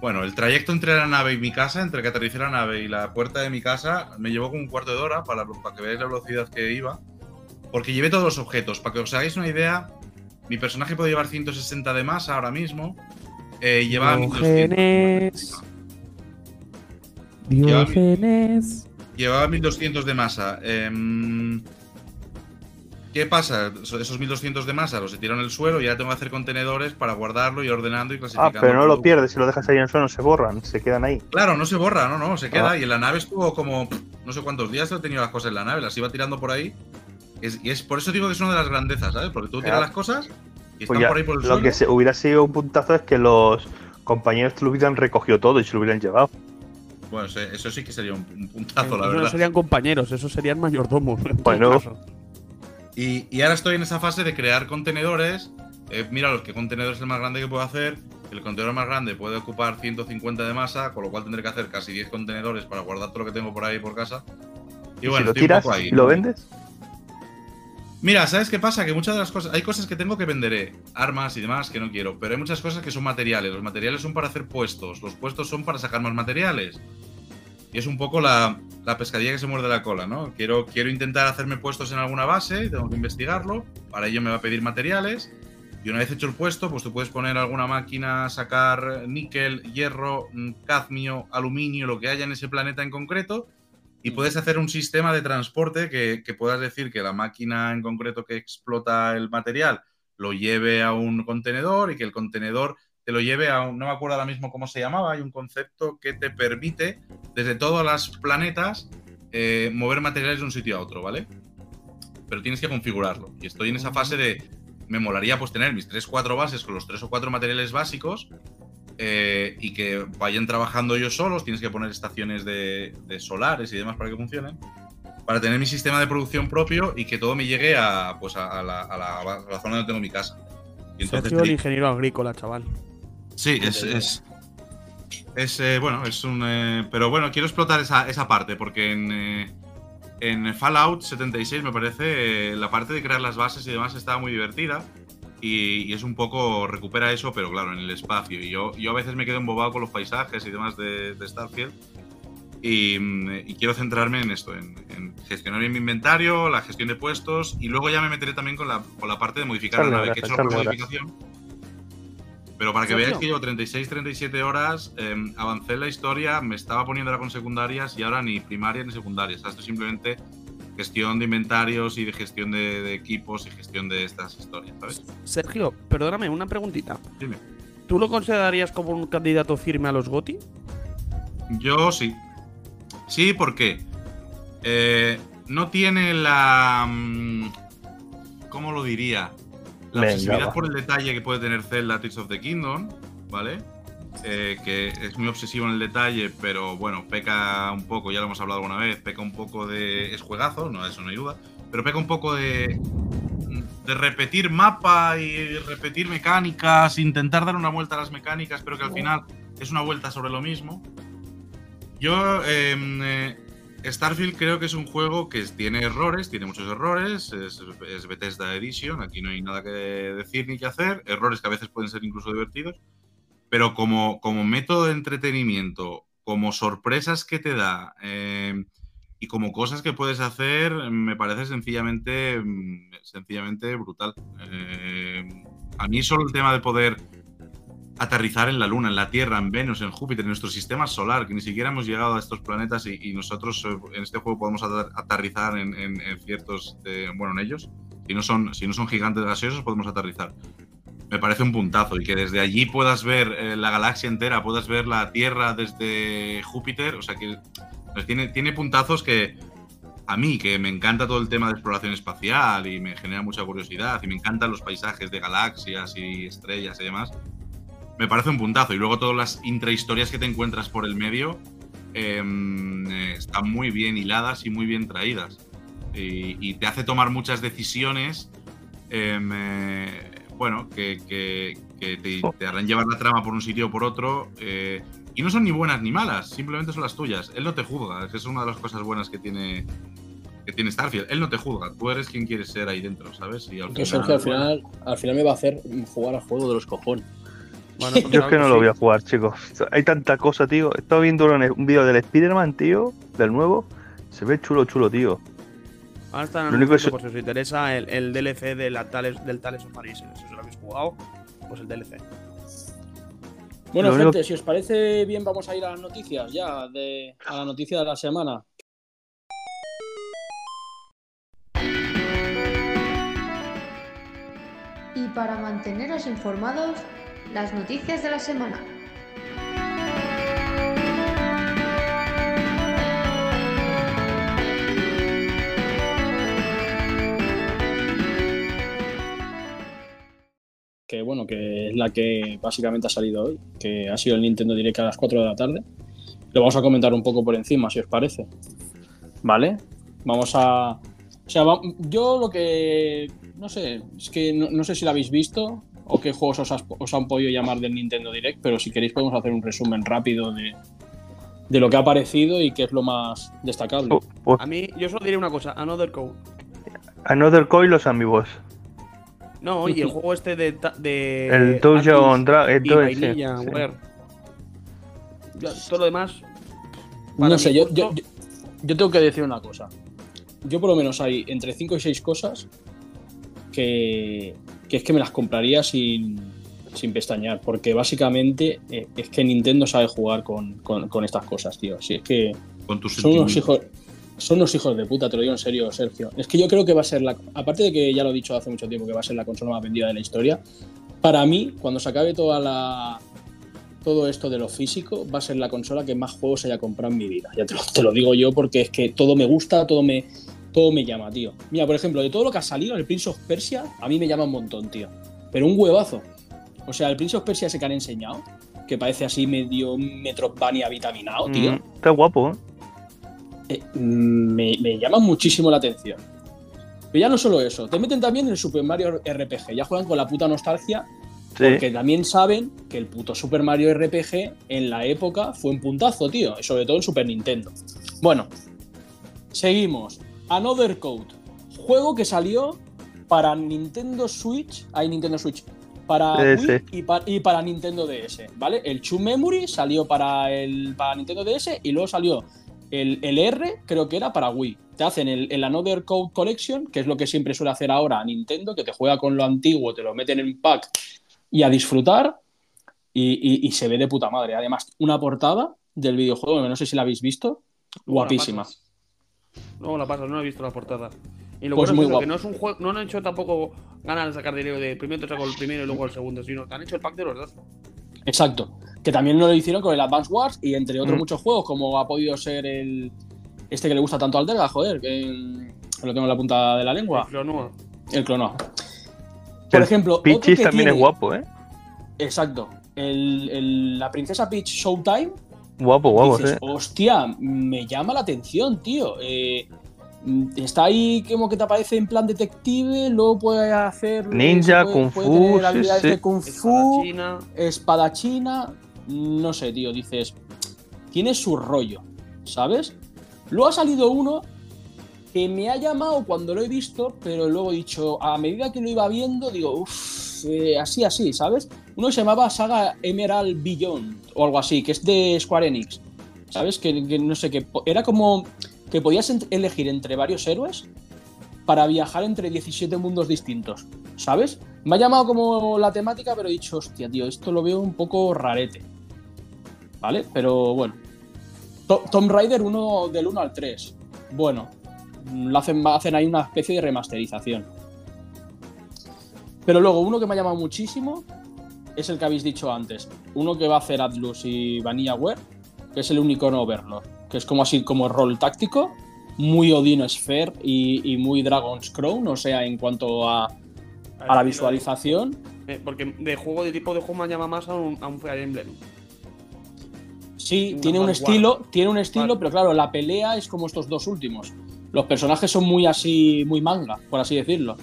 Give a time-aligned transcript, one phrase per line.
[0.00, 2.88] Bueno, el trayecto entre la nave y mi casa, entre que aterricé la nave y
[2.88, 5.82] la puerta de mi casa, me llevó como un cuarto de hora para, para que
[5.82, 7.00] veáis la velocidad que iba,
[7.72, 8.78] porque llevé todos los objetos.
[8.78, 9.88] Para que os hagáis una idea,
[10.48, 12.94] mi personaje puede llevar 160 de masa ahora mismo,
[13.60, 14.52] eh, llevaba 1200.
[14.52, 15.52] Diógenes.
[17.48, 18.88] Lleva- Diógenes.
[19.16, 20.58] Llevaba 1200 de masa.
[20.62, 21.62] Em,
[23.14, 23.72] ¿Qué pasa?
[23.82, 26.16] So- Esos 1200 de masa los he tirado en el suelo y ahora tengo que
[26.16, 28.60] hacer contenedores para guardarlo y ordenando y Ah, clasificando.
[28.60, 30.82] pero no lo pierdes, si lo dejas ahí en el suelo no se borran, se
[30.82, 31.18] quedan ahí.
[31.30, 32.72] Claro, no se borra, no, no, se queda.
[32.72, 32.76] Ah.
[32.78, 33.88] Y en la nave estuvo como
[34.26, 36.50] no sé cuántos días he tenido las cosas en la nave, las iba tirando por
[36.50, 36.74] ahí.
[37.40, 39.30] Es- y es por eso digo que es una de las grandezas, ¿sabes?
[39.30, 39.80] Porque tú tiras Ya.
[39.80, 40.28] las cosas
[40.78, 41.62] y Pues ya, por ahí por el lo suelo.
[41.62, 43.68] que se, hubiera sido un puntazo es que los
[44.04, 46.30] compañeros te lo hubieran recogido todo y se lo hubieran llevado.
[47.10, 49.30] Bueno, eso, sí que sería un, un puntazo, la Esos no verdad.
[49.30, 51.20] serían compañeros, esos serían mayordomos.
[51.42, 51.80] Bueno.
[52.94, 55.50] Y, y ahora estoy en esa fase de crear contenedores.
[55.90, 57.98] Eh, mira, los que contenedor es el más grande que puedo hacer.
[58.32, 61.68] El contenedor más grande puede ocupar 150 de masa, con lo cual tendré que hacer
[61.68, 64.24] casi 10 contenedores para guardar todo lo que tengo por ahí por casa.
[65.00, 65.88] Y Y bueno, si lo estoy un tiras poco ahí.
[65.88, 66.48] y lo vendes,
[68.02, 68.84] Mira, ¿sabes qué pasa?
[68.84, 69.54] Que muchas de las cosas.
[69.54, 72.60] Hay cosas que tengo que venderé, armas y demás que no quiero, pero hay muchas
[72.60, 73.52] cosas que son materiales.
[73.52, 76.80] Los materiales son para hacer puestos, los puestos son para sacar más materiales.
[77.72, 80.32] Y es un poco la, la pescadilla que se muerde la cola, ¿no?
[80.34, 83.64] Quiero, quiero intentar hacerme puestos en alguna base, tengo que investigarlo.
[83.90, 85.32] Para ello me va a pedir materiales.
[85.82, 90.28] Y una vez hecho el puesto, pues tú puedes poner alguna máquina, sacar níquel, hierro,
[90.32, 93.46] mm, cadmio, aluminio, lo que haya en ese planeta en concreto.
[94.06, 97.82] Y puedes hacer un sistema de transporte que, que puedas decir que la máquina en
[97.82, 99.82] concreto que explota el material
[100.16, 103.86] lo lleve a un contenedor y que el contenedor te lo lleve a un, no
[103.86, 107.00] me acuerdo ahora mismo cómo se llamaba, hay un concepto que te permite
[107.34, 108.88] desde todos los planetas
[109.32, 111.26] eh, mover materiales de un sitio a otro, ¿vale?
[112.28, 113.34] Pero tienes que configurarlo.
[113.40, 114.40] Y estoy en esa fase de,
[114.86, 118.28] me molaría pues tener mis 3-4 bases con los 3 o 4 materiales básicos
[118.98, 123.76] eh, y que vayan trabajando ellos solos, tienes que poner estaciones de, de solares y
[123.76, 124.58] demás para que funcionen,
[125.26, 128.60] para tener mi sistema de producción propio y que todo me llegue a, pues a,
[128.60, 130.38] a la, a la- a la zona donde tengo mi casa.
[130.98, 132.64] Y entonces, el ingeniero agrícola, chaval.
[133.34, 134.22] sí, es, es,
[135.34, 136.40] es, eh, bueno, es un...
[136.44, 139.54] eh, pero bueno, quiero explotar esa, esa parte porque en, eh,
[140.20, 144.32] en Fallout 76 me parece la parte de crear las bases y demás estaba muy
[144.32, 144.82] divertida.
[145.46, 148.40] Y, y es un poco, recupera eso, pero claro, en el espacio.
[148.40, 151.28] Y yo, yo a veces me quedo embobado con los paisajes y demás de, de
[151.28, 151.72] Starfield.
[152.62, 156.88] Y, mm, y quiero centrarme en esto, en, en gestionar bien mi inventario, la gestión
[156.88, 157.56] de puestos.
[157.60, 160.12] Y luego ya me meteré también con la, con la parte de modificar la nave,
[160.14, 160.52] que he hecho horas.
[160.52, 161.14] modificación.
[162.58, 166.56] Pero para que veáis que llevo 36, 37 horas, eh, avancé en la historia, me
[166.56, 169.40] estaba poniendo ahora con secundarias y ahora ni primarias ni secundarias.
[169.40, 170.16] O sea, esto es simplemente
[170.76, 175.02] gestión de inventarios y de gestión de, de equipos y gestión de estas historias, ¿sabes?
[175.24, 176.98] Sergio, perdóname, una preguntita.
[177.18, 177.36] Dime.
[177.86, 180.38] ¿Tú lo considerarías como un candidato firme a los GOTI?
[181.58, 182.14] Yo sí.
[183.08, 183.80] Sí, porque
[184.64, 186.86] eh, no tiene la.
[186.88, 187.52] mm,
[188.48, 189.30] ¿Cómo lo diría?
[189.92, 190.52] La Venga, obsesividad va.
[190.52, 192.88] por el detalle que puede tener Zelda Tears of the Kingdom,
[193.30, 193.58] ¿vale?
[194.24, 198.26] Eh, que es muy obsesivo en el detalle, pero bueno, peca un poco, ya lo
[198.26, 200.14] hemos hablado alguna vez, peca un poco de.
[200.14, 201.36] Es juegazo, no, eso no hay duda,
[201.70, 202.80] pero peca un poco de.
[203.86, 208.92] repetir mapa y repetir mecánicas, intentar dar una vuelta a las mecánicas, pero que al
[208.92, 209.24] final
[209.60, 210.82] es una vuelta sobre lo mismo.
[211.98, 213.36] Yo, em, eh,
[213.84, 218.54] Starfield creo que es un juego que tiene errores, tiene muchos errores, es, es Bethesda
[218.54, 221.88] Edition, aquí no hay nada que decir ni que hacer, errores que a veces pueden
[221.88, 222.76] ser incluso divertidos,
[223.50, 228.66] pero como, como método de entretenimiento, como sorpresas que te da em,
[229.20, 232.42] y como cosas que puedes hacer, me parece sencillamente,
[233.02, 234.14] sencillamente brutal.
[234.50, 235.44] Em,
[235.78, 236.96] a mí solo el tema de poder
[237.98, 241.26] aterrizar en la Luna, en la Tierra, en Venus, en Júpiter, en nuestro sistema solar,
[241.26, 244.62] que ni siquiera hemos llegado a estos planetas y, nosotros eh, en este juego podemos
[244.62, 247.70] ater- aterrizar en, en- en ciertos, eh, bueno, en ellos.
[248.06, 250.34] Si no, son, si no son gigantes gaseosos, podemos aterrizar.
[251.10, 254.66] Me parece un puntazo y que desde allí puedas ver eh, la galaxia entera, puedas
[254.66, 257.36] ver la Tierra desde Júpiter, o sea que
[257.94, 259.38] pues, tiene, tiene puntazos que
[260.06, 263.44] a mí, que me encanta todo el tema de exploración espacial y me genera mucha
[263.44, 267.10] curiosidad y me encantan los paisajes de galaxias y estrellas y demás,
[267.98, 268.74] me parece un puntazo.
[268.74, 271.38] Y luego todas las intrahistorias que te encuentras por el medio
[271.94, 275.38] em, están muy bien hiladas y muy bien traídas.
[275.94, 278.30] Y, y te hace tomar muchas decisiones,
[278.90, 283.66] em, eh, bueno, que, que- que te, te harán llevar la trama por un sitio
[283.66, 284.28] o por otro.
[284.40, 284.82] eh,
[285.14, 287.32] y no son ni buenas ni malas, simplemente son las tuyas.
[287.34, 289.64] Él no te juzga, que es una de las cosas buenas que tiene,
[290.44, 291.06] que tiene Starfield.
[291.10, 293.48] Él no te juzga, tú eres quien quieres ser ahí dentro, ¿sabes?
[293.52, 295.60] Y al Que final- Sergio al final, al final me va a hacer
[295.94, 297.04] jugar al juego de los cojones.
[297.78, 299.34] Bueno, Yo es que no lo voy a jugar, chicos.
[299.70, 300.70] Hay tanta cosa, tío.
[300.76, 303.66] He estado viendo un, un vídeo del Spider-Man, tío, del nuevo.
[304.10, 305.20] Se ve chulo, chulo, tío.
[306.16, 309.22] Ahora están Lo único es- por si os interesa, el, el DLC de la Tales,
[309.26, 310.02] del Tales of Arise.
[310.16, 310.96] Si os lo habéis jugado,
[311.46, 311.98] pues el DLC.
[313.74, 316.68] Bueno, Lo único- gente, si os parece bien, vamos a ir a las noticias ya,
[316.68, 318.42] de, a la noticia de la semana.
[324.94, 326.76] Y para manteneros informados,
[327.32, 328.60] las noticias de la semana.
[340.86, 344.54] Que bueno, que es la que básicamente ha salido hoy, que ha sido el Nintendo
[344.54, 345.62] Direct a las 4 de la tarde.
[346.32, 348.26] Lo vamos a comentar un poco por encima, si os parece.
[349.22, 349.56] ¿Vale?
[350.04, 350.72] Vamos a...
[350.72, 351.60] O sea, va-
[351.90, 353.10] yo lo que...
[353.36, 356.52] No sé, es que no, no sé si lo habéis visto o qué juegos os,
[356.52, 359.84] has- os han podido llamar del Nintendo Direct, pero si queréis podemos hacer un resumen
[359.84, 360.52] rápido de,
[361.48, 363.88] de lo que ha aparecido y qué es lo más destacable.
[363.92, 366.12] Oh, oh, A mí, yo solo diré una cosa: Another Code.
[367.04, 368.28] Another Coil, los amigos.
[369.46, 370.58] No, y el juego este de.
[370.78, 372.24] de El Dungeon
[375.68, 376.20] Todo lo demás.
[377.16, 377.92] No sé, yo, yo,
[378.62, 379.68] yo- tengo que decir una cosa.
[380.48, 382.48] Yo por lo menos hay entre 5 y 6 cosas
[383.52, 384.34] que,
[384.68, 386.18] que es que me las compraría sin,
[386.74, 391.56] sin pestañear, porque básicamente eh, es que Nintendo sabe jugar con, con- con estas cosas,
[391.58, 391.80] tío.
[391.80, 392.32] Si es que
[392.66, 393.60] con tus son unos hijos...
[394.16, 396.10] Son unos hijos de puta, te lo digo en serio, Sergio.
[396.16, 397.16] Es que yo creo que va a ser la.
[397.34, 399.24] Aparte de que ya lo he dicho hace mucho tiempo que va a ser la
[399.24, 400.40] consola más vendida de la historia,
[401.00, 402.98] para mí, cuando se acabe toda
[403.84, 406.92] todo esto de lo físico, va a ser la consola que más juegos haya comprado
[406.92, 407.30] en mi vida.
[407.36, 410.04] Ya te lo, te lo digo yo porque es que todo me gusta, todo me,
[410.52, 411.34] todo me llama, tío.
[411.50, 413.98] Mira, por ejemplo, de todo lo que ha salido, el Prince of Persia, a mí
[413.98, 414.88] me llama un montón, tío.
[415.30, 416.00] Pero un huevazo.
[416.66, 418.22] O sea, el Prince of Persia ese que han enseñado,
[418.66, 421.52] que parece así medio Metroidvania vitaminado, tío.
[421.52, 422.32] Mm, está guapo, ¿eh?
[423.48, 425.98] Eh, me, me llama muchísimo la atención.
[426.92, 429.86] Pero ya no solo eso, te meten también en el Super Mario RPG, ya juegan
[429.86, 430.84] con la puta nostalgia,
[431.36, 431.42] Sí.
[431.50, 436.08] porque también saben que el puto Super Mario RPG en la época fue un puntazo,
[436.08, 437.50] tío, y sobre todo en Super Nintendo.
[438.00, 438.26] Bueno,
[439.32, 440.00] seguimos.
[440.28, 441.04] Another Code.
[441.58, 442.58] Juego que salió
[443.08, 444.66] para Nintendo Switch.
[444.72, 445.44] Hay Nintendo Switch.
[445.86, 446.48] Para DS.
[446.48, 448.60] Wii y, pa- y para Nintendo DS, ¿vale?
[448.64, 452.24] El Chu Memory salió para, el, para Nintendo DS y luego salió
[452.70, 454.58] el, el R, creo que era para Wii.
[454.76, 458.04] Te hacen el, el Another Code Collection, que es lo que siempre suele hacer ahora
[458.04, 460.68] Nintendo, que te juega con lo antiguo, te lo meten en pack
[461.30, 462.20] y a disfrutar.
[462.92, 464.34] Y, y- y se ve de puta madre.
[464.34, 467.42] Además, una portada del videojuego, que no sé si la habéis visto,
[467.84, 468.46] guapísima.
[469.60, 470.88] Luego la pasas, no he visto la portada.
[471.40, 473.02] Y lo Pues bueno muy es eso, que no es un juego, no han hecho
[473.02, 473.52] tampoco
[473.82, 476.46] ganas de sacar dinero de primero te saco el primero y luego el segundo, sino
[476.48, 477.34] que han hecho el pack de los dos.
[478.06, 478.58] Exacto.
[478.86, 480.98] Que también lo hicieron con el Advance Wars y entre otros Mm.
[481.00, 482.92] muchos juegos, como ha podido ser el.
[483.50, 485.50] Este que le gusta tanto al Delga, joder, que
[485.82, 487.04] lo tengo en la punta de la lengua.
[487.10, 487.50] Lo nuevo.
[487.90, 488.36] El Clonoa.
[488.36, 488.48] Por
[489.50, 491.24] El ejemplo, otro Pichis que también tiene- es guapo, ¿eh?
[491.98, 492.48] Exacto.
[492.76, 495.10] El- el- la princesa Peach Showtime.
[495.58, 496.38] Guapo, guapo, dices, ¿eh?
[496.42, 498.98] hostia, me llama la atención, tío.
[499.02, 499.48] Eh,
[500.04, 504.06] mm, está ahí como que te aparece en plan detective, luego puede hacer.
[504.14, 505.88] Ninja, puede- kung puede fu, tener sí, habilidades sí.
[505.88, 506.82] de kung fu.
[506.84, 507.18] China.
[507.34, 508.52] espadachina,
[508.88, 510.14] no sé, tío, dices,
[510.90, 511.82] tiene su rollo,
[512.24, 512.74] ¿sabes?
[513.30, 514.22] Luego ha salido uno
[515.12, 518.60] que me ha llamado cuando lo he visto, pero luego he dicho, a medida que
[518.60, 520.24] lo iba viendo, digo, uff,
[520.60, 521.48] así, así, ¿sabes?
[521.76, 525.80] Uno se llamaba Saga Emerald Beyond o algo así, que es de Square Enix,
[526.30, 526.58] ¿sabes?
[526.58, 528.24] Que, que no sé, que era como
[528.70, 530.68] que podías elegir entre varios héroes
[531.44, 533.66] para viajar entre 17 mundos distintos,
[533.96, 534.40] ¿sabes?
[534.64, 537.74] Me ha llamado como la temática, pero he dicho, hostia, tío, esto lo veo un
[537.74, 538.75] poco rarete.
[539.86, 540.04] ¿Vale?
[540.12, 540.74] Pero bueno.
[541.68, 543.72] To- Tomb Raider 1 del 1 al 3.
[544.14, 544.48] Bueno,
[545.12, 547.44] mm, lo hacen, hacen ahí una especie de remasterización.
[549.44, 551.04] Pero luego, uno que me ha llamado muchísimo
[551.76, 552.88] es el que habéis dicho antes.
[553.14, 555.18] Uno que va a hacer Atlus y VanillaWare,
[555.72, 558.72] que es el Unicorn Overlord, que es como así como rol táctico,
[559.18, 563.26] muy Odin Sphere y, y muy Dragon's Crown, o sea, en cuanto a,
[564.00, 565.16] a la visualización.
[565.46, 568.00] Eh, porque de juego, de tipo de juego me llama más a un, a un
[568.00, 568.48] Fire Emblem.
[570.26, 572.18] Sí, tiene un estilo, tiene un estilo, Vale.
[572.18, 574.32] pero claro, la pelea es como estos dos últimos.
[574.72, 577.56] Los personajes son muy así, muy manga, por así decirlo.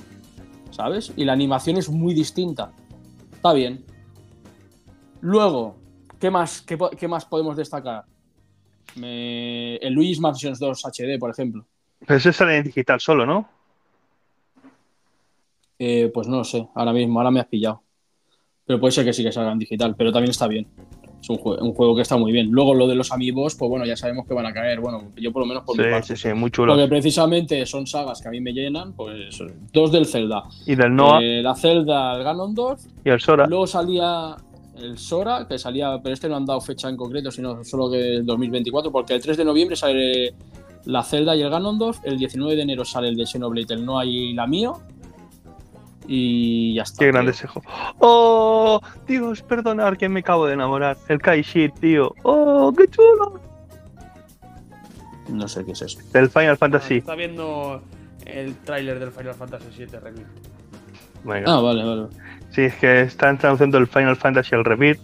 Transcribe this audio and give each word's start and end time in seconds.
¿Sabes? 0.72 1.12
Y 1.18 1.26
la 1.26 1.34
animación 1.34 1.76
es 1.76 1.90
muy 1.90 2.14
distinta. 2.14 2.72
Está 3.34 3.52
bien. 3.52 3.84
Luego, 5.20 5.76
¿qué 6.22 6.32
más, 6.32 6.62
qué, 6.62 7.08
más 7.10 7.26
podemos 7.26 7.58
destacar? 7.58 8.06
Me- 8.96 9.76
El 9.78 9.94
Luigi's 9.94 10.22
Mansions 10.22 10.58
2 10.58 10.86
HD, 10.86 11.20
por 11.20 11.32
ejemplo. 11.32 11.66
Pero 12.08 12.18
eso 12.18 12.32
sale 12.32 12.58
en 12.60 12.64
digital 12.64 13.02
solo, 13.02 13.26
¿no? 13.26 13.50
Eh, 15.80 16.10
pues 16.14 16.28
no 16.30 16.38
lo 16.38 16.44
sé, 16.46 16.66
ahora 16.76 16.94
mismo, 16.94 17.20
ahora 17.20 17.32
me 17.32 17.42
has 17.42 17.48
pillado. 17.48 17.82
Pero 18.66 18.80
puede 18.80 18.94
ser 18.94 19.04
que 19.04 19.12
sí 19.12 19.22
que 19.22 19.34
salga 19.34 19.52
en 19.52 19.60
digital, 19.60 19.96
pero 19.98 20.14
también 20.14 20.32
está 20.32 20.48
bien. 20.48 20.66
Es 21.24 21.30
un, 21.30 21.38
jue- 21.38 21.58
un 21.62 21.74
juego 21.74 21.96
que 21.96 22.02
está 22.02 22.18
muy 22.18 22.34
bien. 22.34 22.52
Luego 22.52 22.74
lo 22.74 22.86
de 22.86 22.96
los 22.96 23.14
amigos, 23.14 23.56
pues 23.56 23.70
bueno, 23.70 23.86
ya 23.86 23.96
sabemos 23.96 24.28
que 24.28 24.34
van 24.34 24.46
a 24.46 24.52
caer. 24.54 24.82
Bueno, 24.82 25.04
yo 25.16 25.32
por 25.32 25.42
lo 25.42 25.46
menos 25.46 25.64
por 25.64 25.78
mi 25.78 25.82
Sí, 25.86 25.90
parte. 25.90 26.16
sí, 26.18 26.28
sí, 26.30 26.34
muy 26.34 26.52
chulo. 26.52 26.74
Porque 26.74 26.90
precisamente 26.90 27.66
son 27.66 27.88
sagas 27.88 28.22
que 28.22 28.28
a 28.28 28.32
mí 28.32 28.42
me 28.42 28.52
llenan, 28.52 28.92
pues 28.92 29.40
dos 29.72 29.90
del 29.94 30.06
Zelda. 30.06 30.44
Y 30.66 30.76
del 30.76 30.94
Noah 30.94 31.22
Eh, 31.24 31.42
la 31.42 31.56
Zelda, 31.56 32.18
el 32.18 32.24
Ganondorf. 32.26 32.82
y 33.06 33.10
el 33.10 33.22
Sora. 33.22 33.48
Luego 33.48 33.66
salía 33.68 34.36
el 34.78 34.98
Sora, 34.98 35.48
que 35.48 35.58
salía, 35.58 35.98
pero 36.04 36.14
este 36.14 36.28
no 36.28 36.36
han 36.36 36.46
dado 36.46 36.60
fecha 36.60 36.90
en 36.90 36.98
concreto, 36.98 37.32
sino 37.32 37.64
solo 37.64 37.90
que 37.90 38.16
el 38.18 38.26
2024, 38.26 38.92
porque 38.92 39.14
el 39.14 39.22
3 39.22 39.38
de 39.38 39.46
noviembre 39.46 39.78
sale 39.78 40.34
la 40.86 41.04
Zelda 41.04 41.34
y 41.38 41.42
el 41.42 41.50
Ganondorf, 41.50 42.00
el 42.04 42.18
19 42.18 42.58
de 42.58 42.62
enero 42.64 42.84
sale 42.84 43.08
el 43.08 43.16
de 43.16 43.26
Xenoblade, 43.26 43.76
el 43.76 43.86
Noah 43.86 44.04
y 44.04 44.34
la 44.34 44.46
Mio. 44.46 44.80
Y 46.08 46.76
ya 46.76 46.84
está. 46.84 47.00
Qué 47.00 47.12
grande 47.12 47.32
ese 47.32 47.48
juego. 47.48 47.68
¡Oh! 48.00 48.82
Dios, 49.08 49.42
perdonar 49.42 49.98
que 49.98 50.10
me 50.10 50.20
acabo 50.20 50.46
de 50.48 50.54
enamorar. 50.54 50.98
El 51.08 51.20
Kaishit, 51.20 51.74
tío. 51.80 52.14
¡Oh, 52.24 52.74
qué 52.78 52.88
chulo! 52.88 53.40
No 55.30 55.48
sé 55.48 55.64
qué 55.64 55.72
es 55.72 55.82
eso. 55.82 56.00
Del 56.12 56.30
Final 56.30 56.58
Fantasy. 56.58 56.98
Está 56.98 57.16
viendo 57.16 57.82
el 58.26 58.56
tráiler 58.58 59.00
del 59.00 59.12
Final 59.12 59.34
Fantasy 59.34 59.66
VII 59.78 60.00
Remake. 60.00 60.26
Venga. 61.24 61.54
Ah, 61.54 61.62
vale, 61.62 61.84
vale. 61.84 62.08
Sí, 62.52 62.64
es 62.64 62.76
que 62.76 63.02
están 63.02 63.38
traduciendo 63.38 63.78
el 63.78 63.88
Final 63.88 64.18
Fantasy 64.18 64.56
al 64.56 64.66
Repeat. 64.66 65.00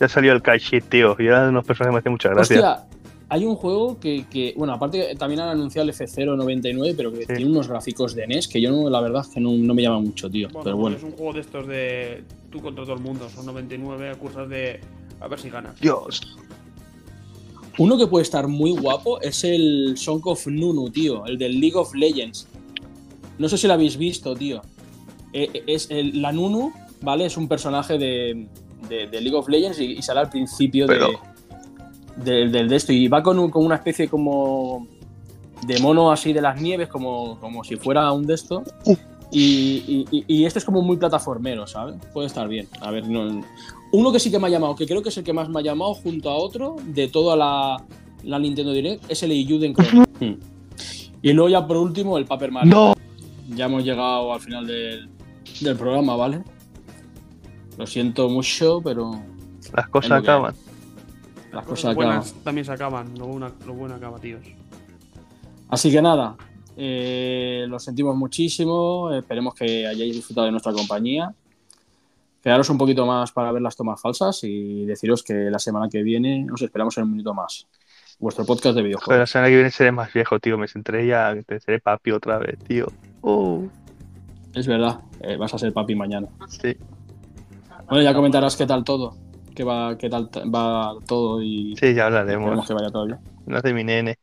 Ya 0.00 0.08
salió 0.08 0.32
el 0.32 0.42
Kaishit, 0.42 0.88
tío. 0.88 1.14
Y 1.18 1.26
era 1.26 1.44
de 1.44 1.50
unos 1.50 1.64
personajes 1.64 1.90
que 1.90 1.94
me 1.94 1.98
hacen 2.00 2.12
mucha 2.12 2.28
gracia. 2.30 2.56
Hostia, 2.56 2.99
hay 3.32 3.44
un 3.44 3.54
juego 3.56 3.98
que, 4.00 4.26
que- 4.28 4.52
bueno, 4.56 4.72
aparte 4.74 5.14
también 5.16 5.40
han 5.40 5.48
anunciado 5.50 5.88
el 5.88 5.94
F099, 5.94 6.94
pero 6.96 7.12
que 7.12 7.24
tiene 7.26 7.46
unos 7.46 7.68
gráficos 7.68 8.14
de 8.14 8.26
NES 8.26 8.48
que 8.48 8.60
yo 8.60 8.70
no, 8.72 8.90
la 8.90 9.00
verdad 9.00 9.22
es 9.26 9.32
que 9.32 9.40
no, 9.40 9.52
no 9.52 9.72
me 9.72 9.82
llama 9.82 10.00
mucho, 10.00 10.28
tío. 10.28 10.48
Bueno, 10.48 10.64
pero 10.64 10.76
pues 10.76 10.80
bueno. 10.82 10.96
es 10.96 11.02
un 11.04 11.12
juego 11.12 11.32
de 11.32 11.40
estos 11.40 11.66
de 11.68 12.24
tú 12.50 12.60
contra 12.60 12.84
todo 12.84 12.94
el 12.96 13.00
mundo. 13.00 13.28
Son 13.30 13.46
99 13.46 14.14
cursas 14.18 14.48
de 14.48 14.80
a 15.20 15.28
ver 15.28 15.38
si 15.38 15.48
ganas. 15.48 15.80
Dios. 15.80 16.20
Uno 17.78 17.96
que 17.96 18.06
puede 18.06 18.22
estar 18.24 18.46
muy 18.48 18.72
guapo 18.72 19.20
es 19.20 19.44
el 19.44 19.94
Song 19.96 20.20
of 20.26 20.46
Nunu, 20.48 20.90
tío, 20.90 21.24
el 21.26 21.38
del 21.38 21.58
League 21.60 21.76
of 21.76 21.94
Legends. 21.94 22.46
No 23.38 23.48
sé 23.48 23.56
si 23.56 23.66
lo 23.66 23.72
habéis 23.74 23.96
visto, 23.96 24.34
tío. 24.34 24.60
Eh, 25.32 25.62
es 25.66 25.88
el- 25.90 26.20
la 26.20 26.32
Nunu, 26.32 26.72
¿vale? 27.00 27.26
Es 27.26 27.36
un 27.36 27.48
personaje 27.48 27.96
de, 27.96 28.46
de- 28.88 29.06
de 29.06 29.20
League 29.20 29.36
of 29.36 29.48
Legends 29.48 29.78
y, 29.80 29.84
y 29.92 30.02
sale 30.02 30.20
al 30.20 30.30
principio 30.30 30.86
Pero- 30.86 31.06
de, 31.08 31.18
del 32.24 32.68
de 32.68 32.76
esto. 32.76 32.92
Y 32.92 33.08
va 33.08 33.22
con, 33.22 33.38
un- 33.38 33.50
con 33.50 33.64
una 33.64 33.76
especie 33.76 34.08
como 34.08 34.86
de 35.66 35.78
mono 35.80 36.10
así 36.10 36.32
de 36.32 36.40
las 36.40 36.60
nieves, 36.60 36.88
como, 36.88 37.38
como 37.40 37.62
si 37.64 37.76
fuera 37.76 38.10
un 38.12 38.26
de 38.26 38.34
esto. 38.34 38.62
Y, 39.32 40.06
y- 40.10 40.24
y 40.26 40.44
este 40.44 40.58
es 40.58 40.64
como 40.64 40.82
muy 40.82 40.96
plataformero, 40.96 41.66
¿sabes? 41.66 41.96
Puede 42.12 42.26
estar 42.26 42.48
bien. 42.48 42.66
A 42.80 42.90
ver, 42.90 43.06
no- 43.08 43.40
uno 43.92 44.12
que 44.12 44.18
sí 44.20 44.30
que 44.30 44.38
me 44.38 44.46
ha 44.46 44.50
llamado, 44.50 44.74
que 44.76 44.86
creo 44.86 45.02
que 45.02 45.08
es 45.10 45.16
el 45.18 45.24
que 45.24 45.32
más 45.32 45.48
me 45.48 45.60
ha 45.60 45.62
llamado 45.62 45.94
junto 45.94 46.30
a 46.30 46.34
otro 46.36 46.76
de 46.84 47.08
toda 47.08 47.36
la, 47.36 47.82
la 48.24 48.38
Nintendo 48.38 48.72
Direct, 48.72 49.10
es 49.10 49.22
el 49.22 49.32
Eiyuden 49.32 49.74
Chrome. 49.74 50.06
Hmm. 50.20 50.34
Y 51.22 51.32
luego 51.32 51.48
ya 51.50 51.66
por 51.66 51.76
último 51.76 52.16
el 52.18 52.24
Paper 52.24 52.50
Mario. 52.52 52.70
¡No! 52.72 52.94
Ya 53.56 53.66
hemos 53.66 53.84
llegado 53.84 54.32
al 54.32 54.40
final 54.40 54.66
del, 54.66 55.08
del 55.60 55.76
programa, 55.76 56.14
¿vale? 56.16 56.42
Lo 57.76 57.86
siento 57.86 58.28
mucho, 58.28 58.80
pero 58.82 59.20
Las 59.74 59.88
cosas 59.88 60.12
acaban. 60.12 60.54
Las 61.52 61.64
Cosas 61.64 61.66
cosas 61.66 61.84
acaban. 61.92 62.06
buenas 62.06 62.34
también 62.44 62.64
se 62.64 62.72
acaban. 62.72 63.18
Lo 63.18 63.26
bueno, 63.26 63.50
lo 63.66 63.74
bueno 63.74 63.94
acaba, 63.94 64.18
tíos. 64.18 64.42
Así 65.68 65.90
que 65.90 66.02
nada, 66.02 66.36
eh, 66.76 67.64
lo 67.68 67.78
sentimos 67.78 68.16
muchísimo. 68.16 69.12
Esperemos 69.12 69.54
que 69.54 69.86
hayáis 69.86 70.14
disfrutado 70.14 70.46
de 70.46 70.50
nuestra 70.52 70.72
compañía. 70.72 71.32
Quedaros 72.42 72.70
un 72.70 72.78
poquito 72.78 73.04
más 73.04 73.32
para 73.32 73.52
ver 73.52 73.60
las 73.62 73.76
tomas 73.76 74.00
falsas 74.00 74.40
y 74.44 74.86
deciros 74.86 75.22
que 75.22 75.34
la 75.34 75.58
semana 75.58 75.88
que 75.90 76.02
viene 76.02 76.46
os 76.52 76.62
esperamos 76.62 76.96
en 76.98 77.04
un 77.04 77.10
minuto 77.12 77.34
más. 77.34 77.66
Vuestro 78.18 78.44
podcast 78.44 78.74
de 78.76 78.80
Joder, 78.80 78.82
la 78.82 78.88
videojuegos. 78.88 79.30
semana 79.30 79.48
que 79.48 79.54
viene 79.56 79.70
seré 79.70 79.92
más 79.92 80.12
viejo, 80.12 80.38
tío. 80.40 80.56
Me 80.58 80.66
sentiré 80.68 81.06
ya, 81.06 81.34
que 81.46 81.60
seré 81.60 81.80
papi 81.80 82.10
otra 82.12 82.38
vez, 82.38 82.58
tío. 82.66 82.86
Oh, 83.22 83.62
Es 84.54 84.66
verdad, 84.66 85.00
eh, 85.20 85.36
vas 85.36 85.52
a 85.54 85.58
ser 85.58 85.72
papi 85.72 85.94
mañana. 85.94 86.28
sí. 86.48 86.76
Bueno, 87.88 88.04
ya 88.04 88.14
comentarás 88.14 88.56
qué 88.56 88.66
tal 88.66 88.84
todo 88.84 89.16
qué, 89.54 89.64
va, 89.64 89.96
qué 89.98 90.08
tal 90.08 90.30
va 90.54 90.94
todo 91.06 91.42
y. 91.42 91.76
Sí, 91.76 91.94
ya 91.94 92.06
hablaremos. 92.06 92.66
que 92.66 92.74
vaya 92.74 92.90
todo 92.90 93.06
bien. 93.06 93.18
No 93.46 93.60
sé, 93.60 93.72
mi 93.72 93.84
nene. 93.84 94.16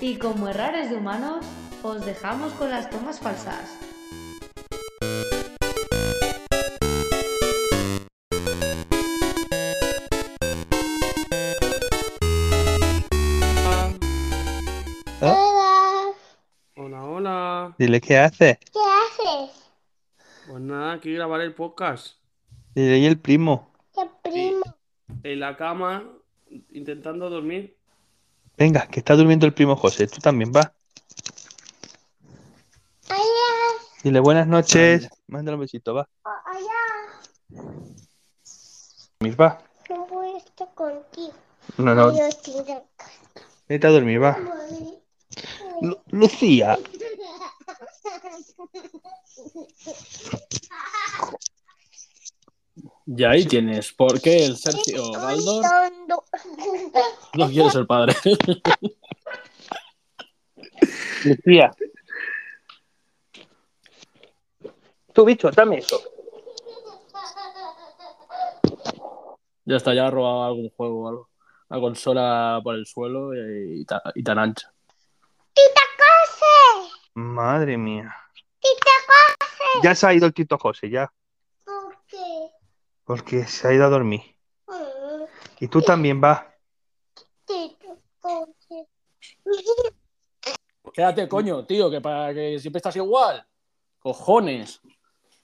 Y 0.00 0.18
como 0.18 0.48
errar 0.48 0.74
es 0.74 0.90
de 0.90 0.96
humanos, 0.96 1.46
os 1.82 2.04
dejamos 2.04 2.52
con 2.52 2.68
las 2.68 2.90
tomas 2.90 3.20
falsas. 3.20 3.83
Dile 17.84 18.00
qué 18.00 18.16
hace. 18.16 18.58
¿Qué 18.72 18.78
haces? 18.80 19.50
Pues 20.48 20.58
nada, 20.62 20.94
aquí 20.94 21.12
grabar 21.12 21.42
el 21.42 21.54
podcast. 21.54 22.16
Dile 22.74 22.96
y 22.96 23.04
el 23.04 23.20
primo. 23.20 23.70
¿Qué 23.94 24.08
primo? 24.22 24.62
En 25.22 25.40
la 25.40 25.54
cama, 25.58 26.02
intentando 26.70 27.28
dormir. 27.28 27.76
Venga, 28.56 28.86
que 28.86 29.00
está 29.00 29.16
durmiendo 29.16 29.44
el 29.44 29.52
primo 29.52 29.76
José. 29.76 30.06
Tú 30.06 30.18
también 30.18 30.50
va. 30.50 30.72
Allá, 33.10 33.82
Dile 34.02 34.20
buenas 34.20 34.46
noches. 34.46 35.10
Mándale 35.26 35.56
un 35.56 35.60
besito, 35.60 35.92
va. 35.92 36.08
allá. 36.24 37.60
Dormir, 39.20 39.38
va. 39.38 39.62
No 39.90 40.06
voy 40.06 40.28
a 40.30 40.38
estar 40.38 40.72
contigo. 40.74 41.34
No, 41.76 41.94
no. 41.94 42.16
Yo 42.16 42.24
estoy 42.24 42.64
de 42.64 42.72
acá. 42.72 43.10
Vete 43.68 43.86
a 43.86 43.90
dormir, 43.90 44.22
va. 44.22 44.38
Lu- 45.82 46.00
Lucía. 46.12 46.78
Y 53.06 53.24
ahí 53.24 53.44
tienes. 53.46 53.92
¿Por 53.92 54.20
qué 54.20 54.44
el 54.46 54.56
Sergio 54.56 55.12
Tonto. 55.12 56.24
no 57.34 57.48
quiere 57.48 57.70
ser 57.70 57.86
padre? 57.86 58.14
Lucía. 61.24 61.70
Tú, 65.12 65.24
bicho, 65.24 65.50
dame 65.50 65.78
eso. 65.78 66.00
ya 69.66 69.76
está, 69.76 69.94
ya 69.94 70.06
ha 70.08 70.10
robado 70.10 70.44
algún 70.44 70.68
juego 70.70 71.04
o 71.04 71.08
algo. 71.08 71.30
La 71.68 71.80
consola 71.80 72.60
por 72.62 72.74
el 72.74 72.84
suelo 72.86 73.32
y, 73.34 73.80
y 73.80 73.84
ta- 73.84 74.02
y 74.14 74.22
tan 74.22 74.38
ancha. 74.38 74.72
¡Tita! 75.54 75.80
Madre 77.14 77.76
mía. 77.76 78.14
¡Tita 78.60 78.90
Cose! 79.06 79.80
Ya 79.82 79.94
se 79.94 80.06
ha 80.06 80.14
ido 80.14 80.26
el 80.26 80.34
Tito 80.34 80.58
José, 80.58 80.90
ya. 80.90 81.12
¿Por 81.64 81.96
qué? 82.06 82.50
Porque 83.04 83.44
se 83.46 83.68
ha 83.68 83.72
ido 83.72 83.84
a 83.84 83.88
dormir. 83.90 84.22
Mm, 84.66 85.24
Y 85.60 85.68
tú 85.68 85.80
también 85.80 86.22
va. 86.22 86.52
Tita 87.44 87.94
Cose. 88.20 88.88
Quédate, 90.92 91.28
coño, 91.28 91.64
tío, 91.66 91.90
que 91.90 92.00
para 92.00 92.32
que 92.32 92.58
siempre 92.58 92.78
estás 92.78 92.96
igual. 92.96 93.44
Cojones. 93.98 94.80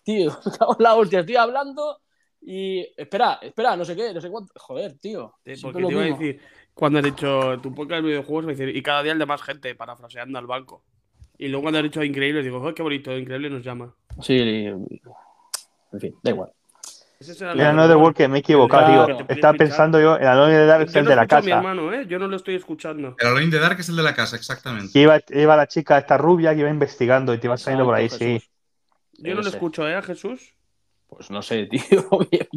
Tío, 0.02 0.30
la 0.78 0.94
hostia, 0.94 1.20
estoy 1.20 1.36
hablando 1.36 2.00
y. 2.40 2.80
Espera, 2.96 3.38
espera, 3.42 3.76
no 3.76 3.84
sé 3.84 3.94
qué, 3.96 4.12
no 4.14 4.20
sé 4.20 4.30
cuánto. 4.30 4.52
Joder, 4.56 4.98
tío. 4.98 5.34
Porque 5.62 5.82
te 5.82 5.92
iba 5.92 6.02
a 6.02 6.04
decir, 6.04 6.40
cuando 6.74 6.98
has 6.98 7.04
dicho 7.04 7.60
tu 7.60 7.74
podcast 7.74 8.02
de 8.02 8.08
videojuegos, 8.08 8.44
me 8.44 8.54
dice, 8.54 8.70
y 8.70 8.82
cada 8.82 9.02
día 9.02 9.12
el 9.12 9.18
de 9.18 9.26
más 9.26 9.42
gente, 9.42 9.74
parafraseando 9.74 10.38
al 10.38 10.46
banco. 10.46 10.84
Y 11.42 11.48
luego 11.48 11.62
cuando 11.62 11.78
has 11.78 11.84
dicho 11.84 12.04
increíble, 12.04 12.42
digo, 12.42 12.58
"Oh, 12.60 12.74
qué 12.74 12.82
bonito, 12.82 13.16
increíble 13.16 13.48
nos 13.48 13.64
llama. 13.64 13.94
Sí, 14.20 14.34
y- 14.34 14.66
en 14.66 14.86
fin, 15.98 16.14
da 16.22 16.32
igual. 16.32 16.52
Era 17.54 17.88
de 17.88 17.94
World 17.94 18.14
que 18.14 18.28
me 18.28 18.36
he 18.36 18.40
equivocado, 18.40 19.06
Claro. 19.06 19.16
tío. 19.16 19.26
Estaba 19.36 19.56
pensando 19.56 19.98
yo 19.98 20.18
en 20.18 20.26
Alone 20.26 20.52
in 20.52 20.58
the 20.60 20.66
Dark, 20.66 20.86
Yo 20.90 21.00
el 21.00 21.06
de 21.06 21.16
la 21.16 21.22
escucho 21.22 21.36
a 21.36 21.40
mi 21.40 21.46
casa. 21.46 21.56
hermano, 21.56 21.92
¿eh? 21.94 22.06
Yo 22.06 22.18
no 22.18 22.28
lo 22.28 22.36
estoy 22.36 22.56
escuchando. 22.56 23.16
El 23.18 23.26
Alone 23.28 23.44
in 23.44 23.50
the 23.50 23.58
Dark 23.58 23.80
es 23.80 23.88
el 23.88 23.96
de 23.96 24.02
la 24.02 24.14
casa, 24.14 24.36
exactamente. 24.36 24.98
Iba, 24.98 25.18
iba 25.30 25.56
la 25.56 25.66
chica 25.66 25.96
esta 25.96 26.18
rubia 26.18 26.52
que 26.52 26.60
iba 26.60 26.68
investigando 26.68 27.32
y 27.32 27.38
te 27.38 27.46
iba 27.46 27.56
saliendo 27.56 27.86
por 27.86 27.94
ahí, 27.94 28.10
sí. 28.10 28.42
Yo 29.14 29.34
no 29.34 29.40
lo 29.40 29.48
escucho, 29.48 29.88
¿eh, 29.88 29.94
a 29.94 30.02
Jesús? 30.02 30.52
Pues 31.20 31.30
no 31.30 31.42
sé, 31.42 31.66
tío. 31.70 32.08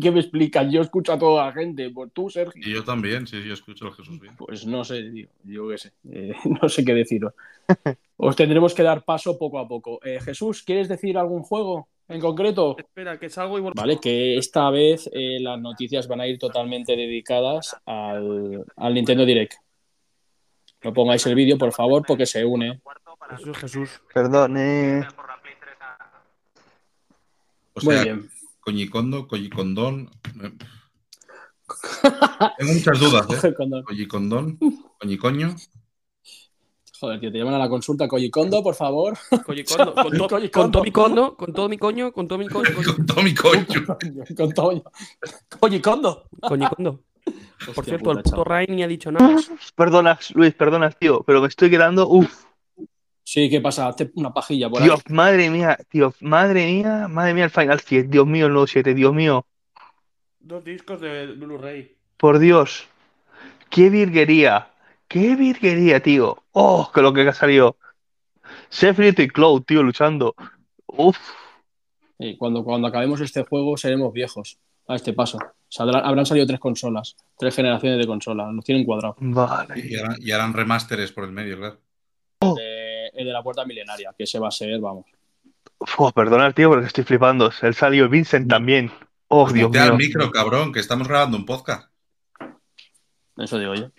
¿Qué 0.01 0.09
me 0.09 0.21
explicas? 0.21 0.65
Yo 0.71 0.79
escucho 0.79 1.11
a 1.11 1.19
toda 1.19 1.47
la 1.47 1.51
gente. 1.51 1.89
Pues 1.89 2.11
tú, 2.13 2.29
Sergio. 2.29 2.61
Y 2.65 2.71
yo 2.71 2.81
también, 2.81 3.27
sí, 3.27 3.43
yo 3.43 3.53
escucho 3.53 3.87
a 3.87 3.91
Jesús 3.91 4.17
bien. 4.21 4.37
Pues 4.37 4.65
no 4.65 4.85
sé, 4.85 5.03
tío. 5.11 5.27
Yo 5.43 5.67
qué 5.67 5.77
sé. 5.77 5.91
Eh, 6.09 6.31
no 6.61 6.69
sé 6.69 6.85
qué 6.85 6.93
deciros. 6.93 7.33
Os 8.15 8.37
tendremos 8.37 8.73
que 8.73 8.83
dar 8.83 9.03
paso 9.03 9.37
poco 9.37 9.59
a 9.59 9.67
poco. 9.67 9.99
Eh, 10.01 10.21
Jesús, 10.21 10.63
¿quieres 10.63 10.87
decir 10.87 11.17
algún 11.17 11.43
juego 11.43 11.89
en 12.07 12.21
concreto? 12.21 12.77
Espera, 12.77 13.19
que 13.19 13.29
salgo 13.29 13.57
y 13.57 13.61
vuelvo. 13.61 13.73
Vale, 13.75 13.99
que 13.99 14.37
esta 14.37 14.69
vez 14.69 15.09
eh, 15.11 15.41
las 15.41 15.59
noticias 15.59 16.07
van 16.07 16.21
a 16.21 16.27
ir 16.27 16.39
totalmente 16.39 16.95
dedicadas 16.95 17.75
al, 17.85 18.63
al 18.77 18.93
Nintendo 18.93 19.25
Direct. 19.25 19.55
No 20.85 20.93
pongáis 20.93 21.25
el 21.25 21.35
vídeo, 21.35 21.57
por 21.57 21.73
favor, 21.73 22.05
porque 22.07 22.25
se 22.25 22.45
une. 22.45 22.79
Jesús. 23.59 24.01
Perdón, 24.13 24.55
eh. 24.55 25.05
O 27.73 27.81
Muy 27.83 27.95
bien. 27.95 28.32
Coñicondo, 28.63 29.27
Collicondón. 29.27 30.09
eh, 30.41 30.51
Tengo 32.57 32.73
muchas 32.73 32.99
dudas, 32.99 33.43
¿eh? 33.43 33.53
Collicondón, 33.85 34.57
Coñicoño. 34.99 35.55
Joder, 36.99 37.19
tío, 37.19 37.31
te 37.33 37.37
llaman 37.37 37.55
a 37.55 37.59
la 37.59 37.67
consulta. 37.67 38.07
Kondo, 38.07 38.63
por 38.63 38.75
favor. 38.75 39.17
Collicondo, 39.45 39.93
con, 39.93 40.11
to- 40.17 40.29
con 40.51 40.71
todo 40.71 40.83
mi 40.83 40.91
condo, 40.91 41.35
con 41.35 41.51
todo 41.53 41.67
mi 41.67 41.77
coño, 41.77 42.13
con 42.13 42.27
todo 42.29 42.39
mi 42.39 42.47
coño. 42.47 42.69
Con 42.95 43.05
todo 43.05 43.21
mi 43.23 43.33
coño. 43.33 43.65
Con 44.37 44.51
todo. 44.53 44.83
Kondo. 45.81 46.29
Coñicondo. 46.39 47.03
Por 47.75 47.83
cierto, 47.83 48.11
el 48.11 48.21
puto. 48.23 48.43
Ray 48.45 48.67
ni 48.69 48.83
ha 48.83 48.87
dicho 48.87 49.11
nada. 49.11 49.35
Perdonas, 49.75 50.31
Luis, 50.33 50.53
perdonas, 50.53 50.97
tío, 50.97 51.23
pero 51.23 51.41
me 51.41 51.47
estoy 51.49 51.69
quedando. 51.69 52.07
Uf, 52.07 52.45
Sí, 53.23 53.49
¿qué 53.49 53.61
pasa? 53.61 53.87
Hazte 53.87 54.11
una 54.15 54.33
pajilla 54.33 54.69
por 54.69 54.81
ahí. 54.81 54.87
Dios, 54.87 55.01
madre 55.09 55.49
mía, 55.49 55.77
tío, 55.89 56.13
madre 56.19 56.65
mía, 56.65 57.07
madre 57.07 57.33
mía, 57.33 57.45
el 57.45 57.49
Final 57.49 57.79
7, 57.79 58.07
Dios 58.09 58.27
mío, 58.27 58.47
el 58.47 58.51
nuevo 58.51 58.67
7, 58.67 58.93
Dios 58.93 59.13
mío, 59.13 59.45
Dos 60.39 60.63
discos 60.65 60.99
de 60.99 61.27
Blu-ray. 61.27 61.95
por 62.17 62.37
Dios, 62.39 62.85
qué 63.69 63.89
virguería, 63.89 64.67
qué 65.07 65.35
virguería, 65.35 66.01
tío. 66.01 66.43
Oh, 66.51 66.91
que 66.93 67.01
lo 67.01 67.13
que 67.13 67.21
ha 67.21 67.33
salido. 67.33 67.77
Sephiroth 68.69 69.19
y 69.19 69.27
Cloud, 69.29 69.63
tío, 69.63 69.83
luchando. 69.83 70.35
Uf, 70.87 71.17
Sí, 72.19 72.37
cuando, 72.37 72.63
cuando 72.63 72.87
acabemos 72.87 73.19
este 73.21 73.43
juego 73.43 73.75
seremos 73.75 74.13
viejos 74.13 74.57
a 74.87 74.95
este 74.95 75.13
paso. 75.13 75.39
Habrán 75.79 76.25
salido 76.25 76.45
tres 76.45 76.59
consolas, 76.59 77.15
tres 77.37 77.55
generaciones 77.55 77.97
de 77.99 78.05
consolas. 78.05 78.53
Nos 78.53 78.63
tienen 78.63 78.85
cuadrados. 78.85 79.15
vale. 79.19 79.81
Y 79.83 79.95
harán, 79.95 80.15
y 80.19 80.31
harán 80.31 80.53
remasteres 80.53 81.11
por 81.11 81.23
el 81.23 81.31
medio, 81.31 81.57
claro. 81.57 81.79
Eh, 82.59 82.72
el 83.15 83.25
de 83.25 83.31
la 83.33 83.43
puerta 83.43 83.65
milenaria, 83.65 84.13
que 84.17 84.23
ese 84.23 84.39
va 84.39 84.47
a 84.47 84.51
ser, 84.51 84.79
vamos. 84.79 85.05
Uf, 85.79 86.13
perdona, 86.13 86.51
tío, 86.53 86.69
porque 86.69 86.85
estoy 86.87 87.03
flipando. 87.03 87.51
Él 87.61 87.73
salió 87.75 88.07
Vincent 88.09 88.49
también. 88.49 88.91
Oh, 89.27 89.49
Dios 89.51 89.65
Ponte 89.65 89.79
al 89.79 89.89
mío. 89.91 89.97
micro, 89.97 90.31
cabrón, 90.31 90.71
que 90.71 90.79
estamos 90.79 91.07
grabando 91.07 91.37
un 91.37 91.45
podcast. 91.45 91.89
Eso 93.37 93.57
digo 93.59 93.73
yo. 93.75 93.89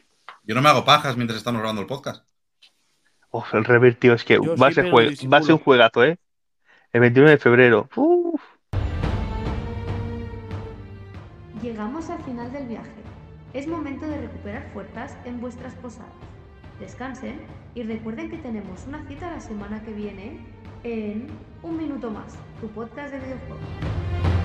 Yo 0.45 0.55
no 0.55 0.63
me 0.63 0.69
hago 0.69 0.85
pajas 0.85 1.17
mientras 1.17 1.39
estamos 1.39 1.61
grabando 1.61 1.83
el 1.83 1.87
podcast. 1.89 2.27
Uf, 3.31 3.53
el 3.55 3.65
Revert, 3.65 3.99
tío, 3.99 4.15
es 4.15 4.25
que 4.25 4.35
Yo 4.35 4.57
va, 4.57 4.69
a 4.69 4.73
sí, 4.73 4.81
disimulo. 4.83 5.31
va 5.31 5.39
a 5.39 5.43
ser 5.43 5.53
un 5.55 5.59
juegazo, 5.61 6.05
¿eh? 6.05 6.19
El 6.93 7.01
21 7.01 7.31
de 7.31 7.39
febrero. 7.39 7.89
Uf. 7.97 8.41
Llegamos 11.63 12.11
al 12.11 12.23
final 12.23 12.53
del 12.53 12.67
viaje. 12.69 12.91
Es 13.53 13.67
momento 13.67 14.07
de 14.07 14.21
recuperar 14.21 14.71
fuerzas 14.73 15.17
en 15.25 15.41
vuestras 15.41 15.75
posadas. 15.75 16.13
Descansen 16.79 17.41
y 17.75 17.83
recuerden 17.83 18.31
que 18.31 18.39
tenemos 18.39 18.87
una 18.87 19.07
cita 19.07 19.31
la 19.31 19.41
semana 19.41 19.83
que 19.83 19.93
viene 19.93 20.39
en 20.85 21.27
Un 21.63 21.77
Minuto 21.77 22.11
Más, 22.11 22.35
tu 22.61 22.69
podcast 22.69 23.13
de 23.13 23.19
videojuegos. 23.19 24.44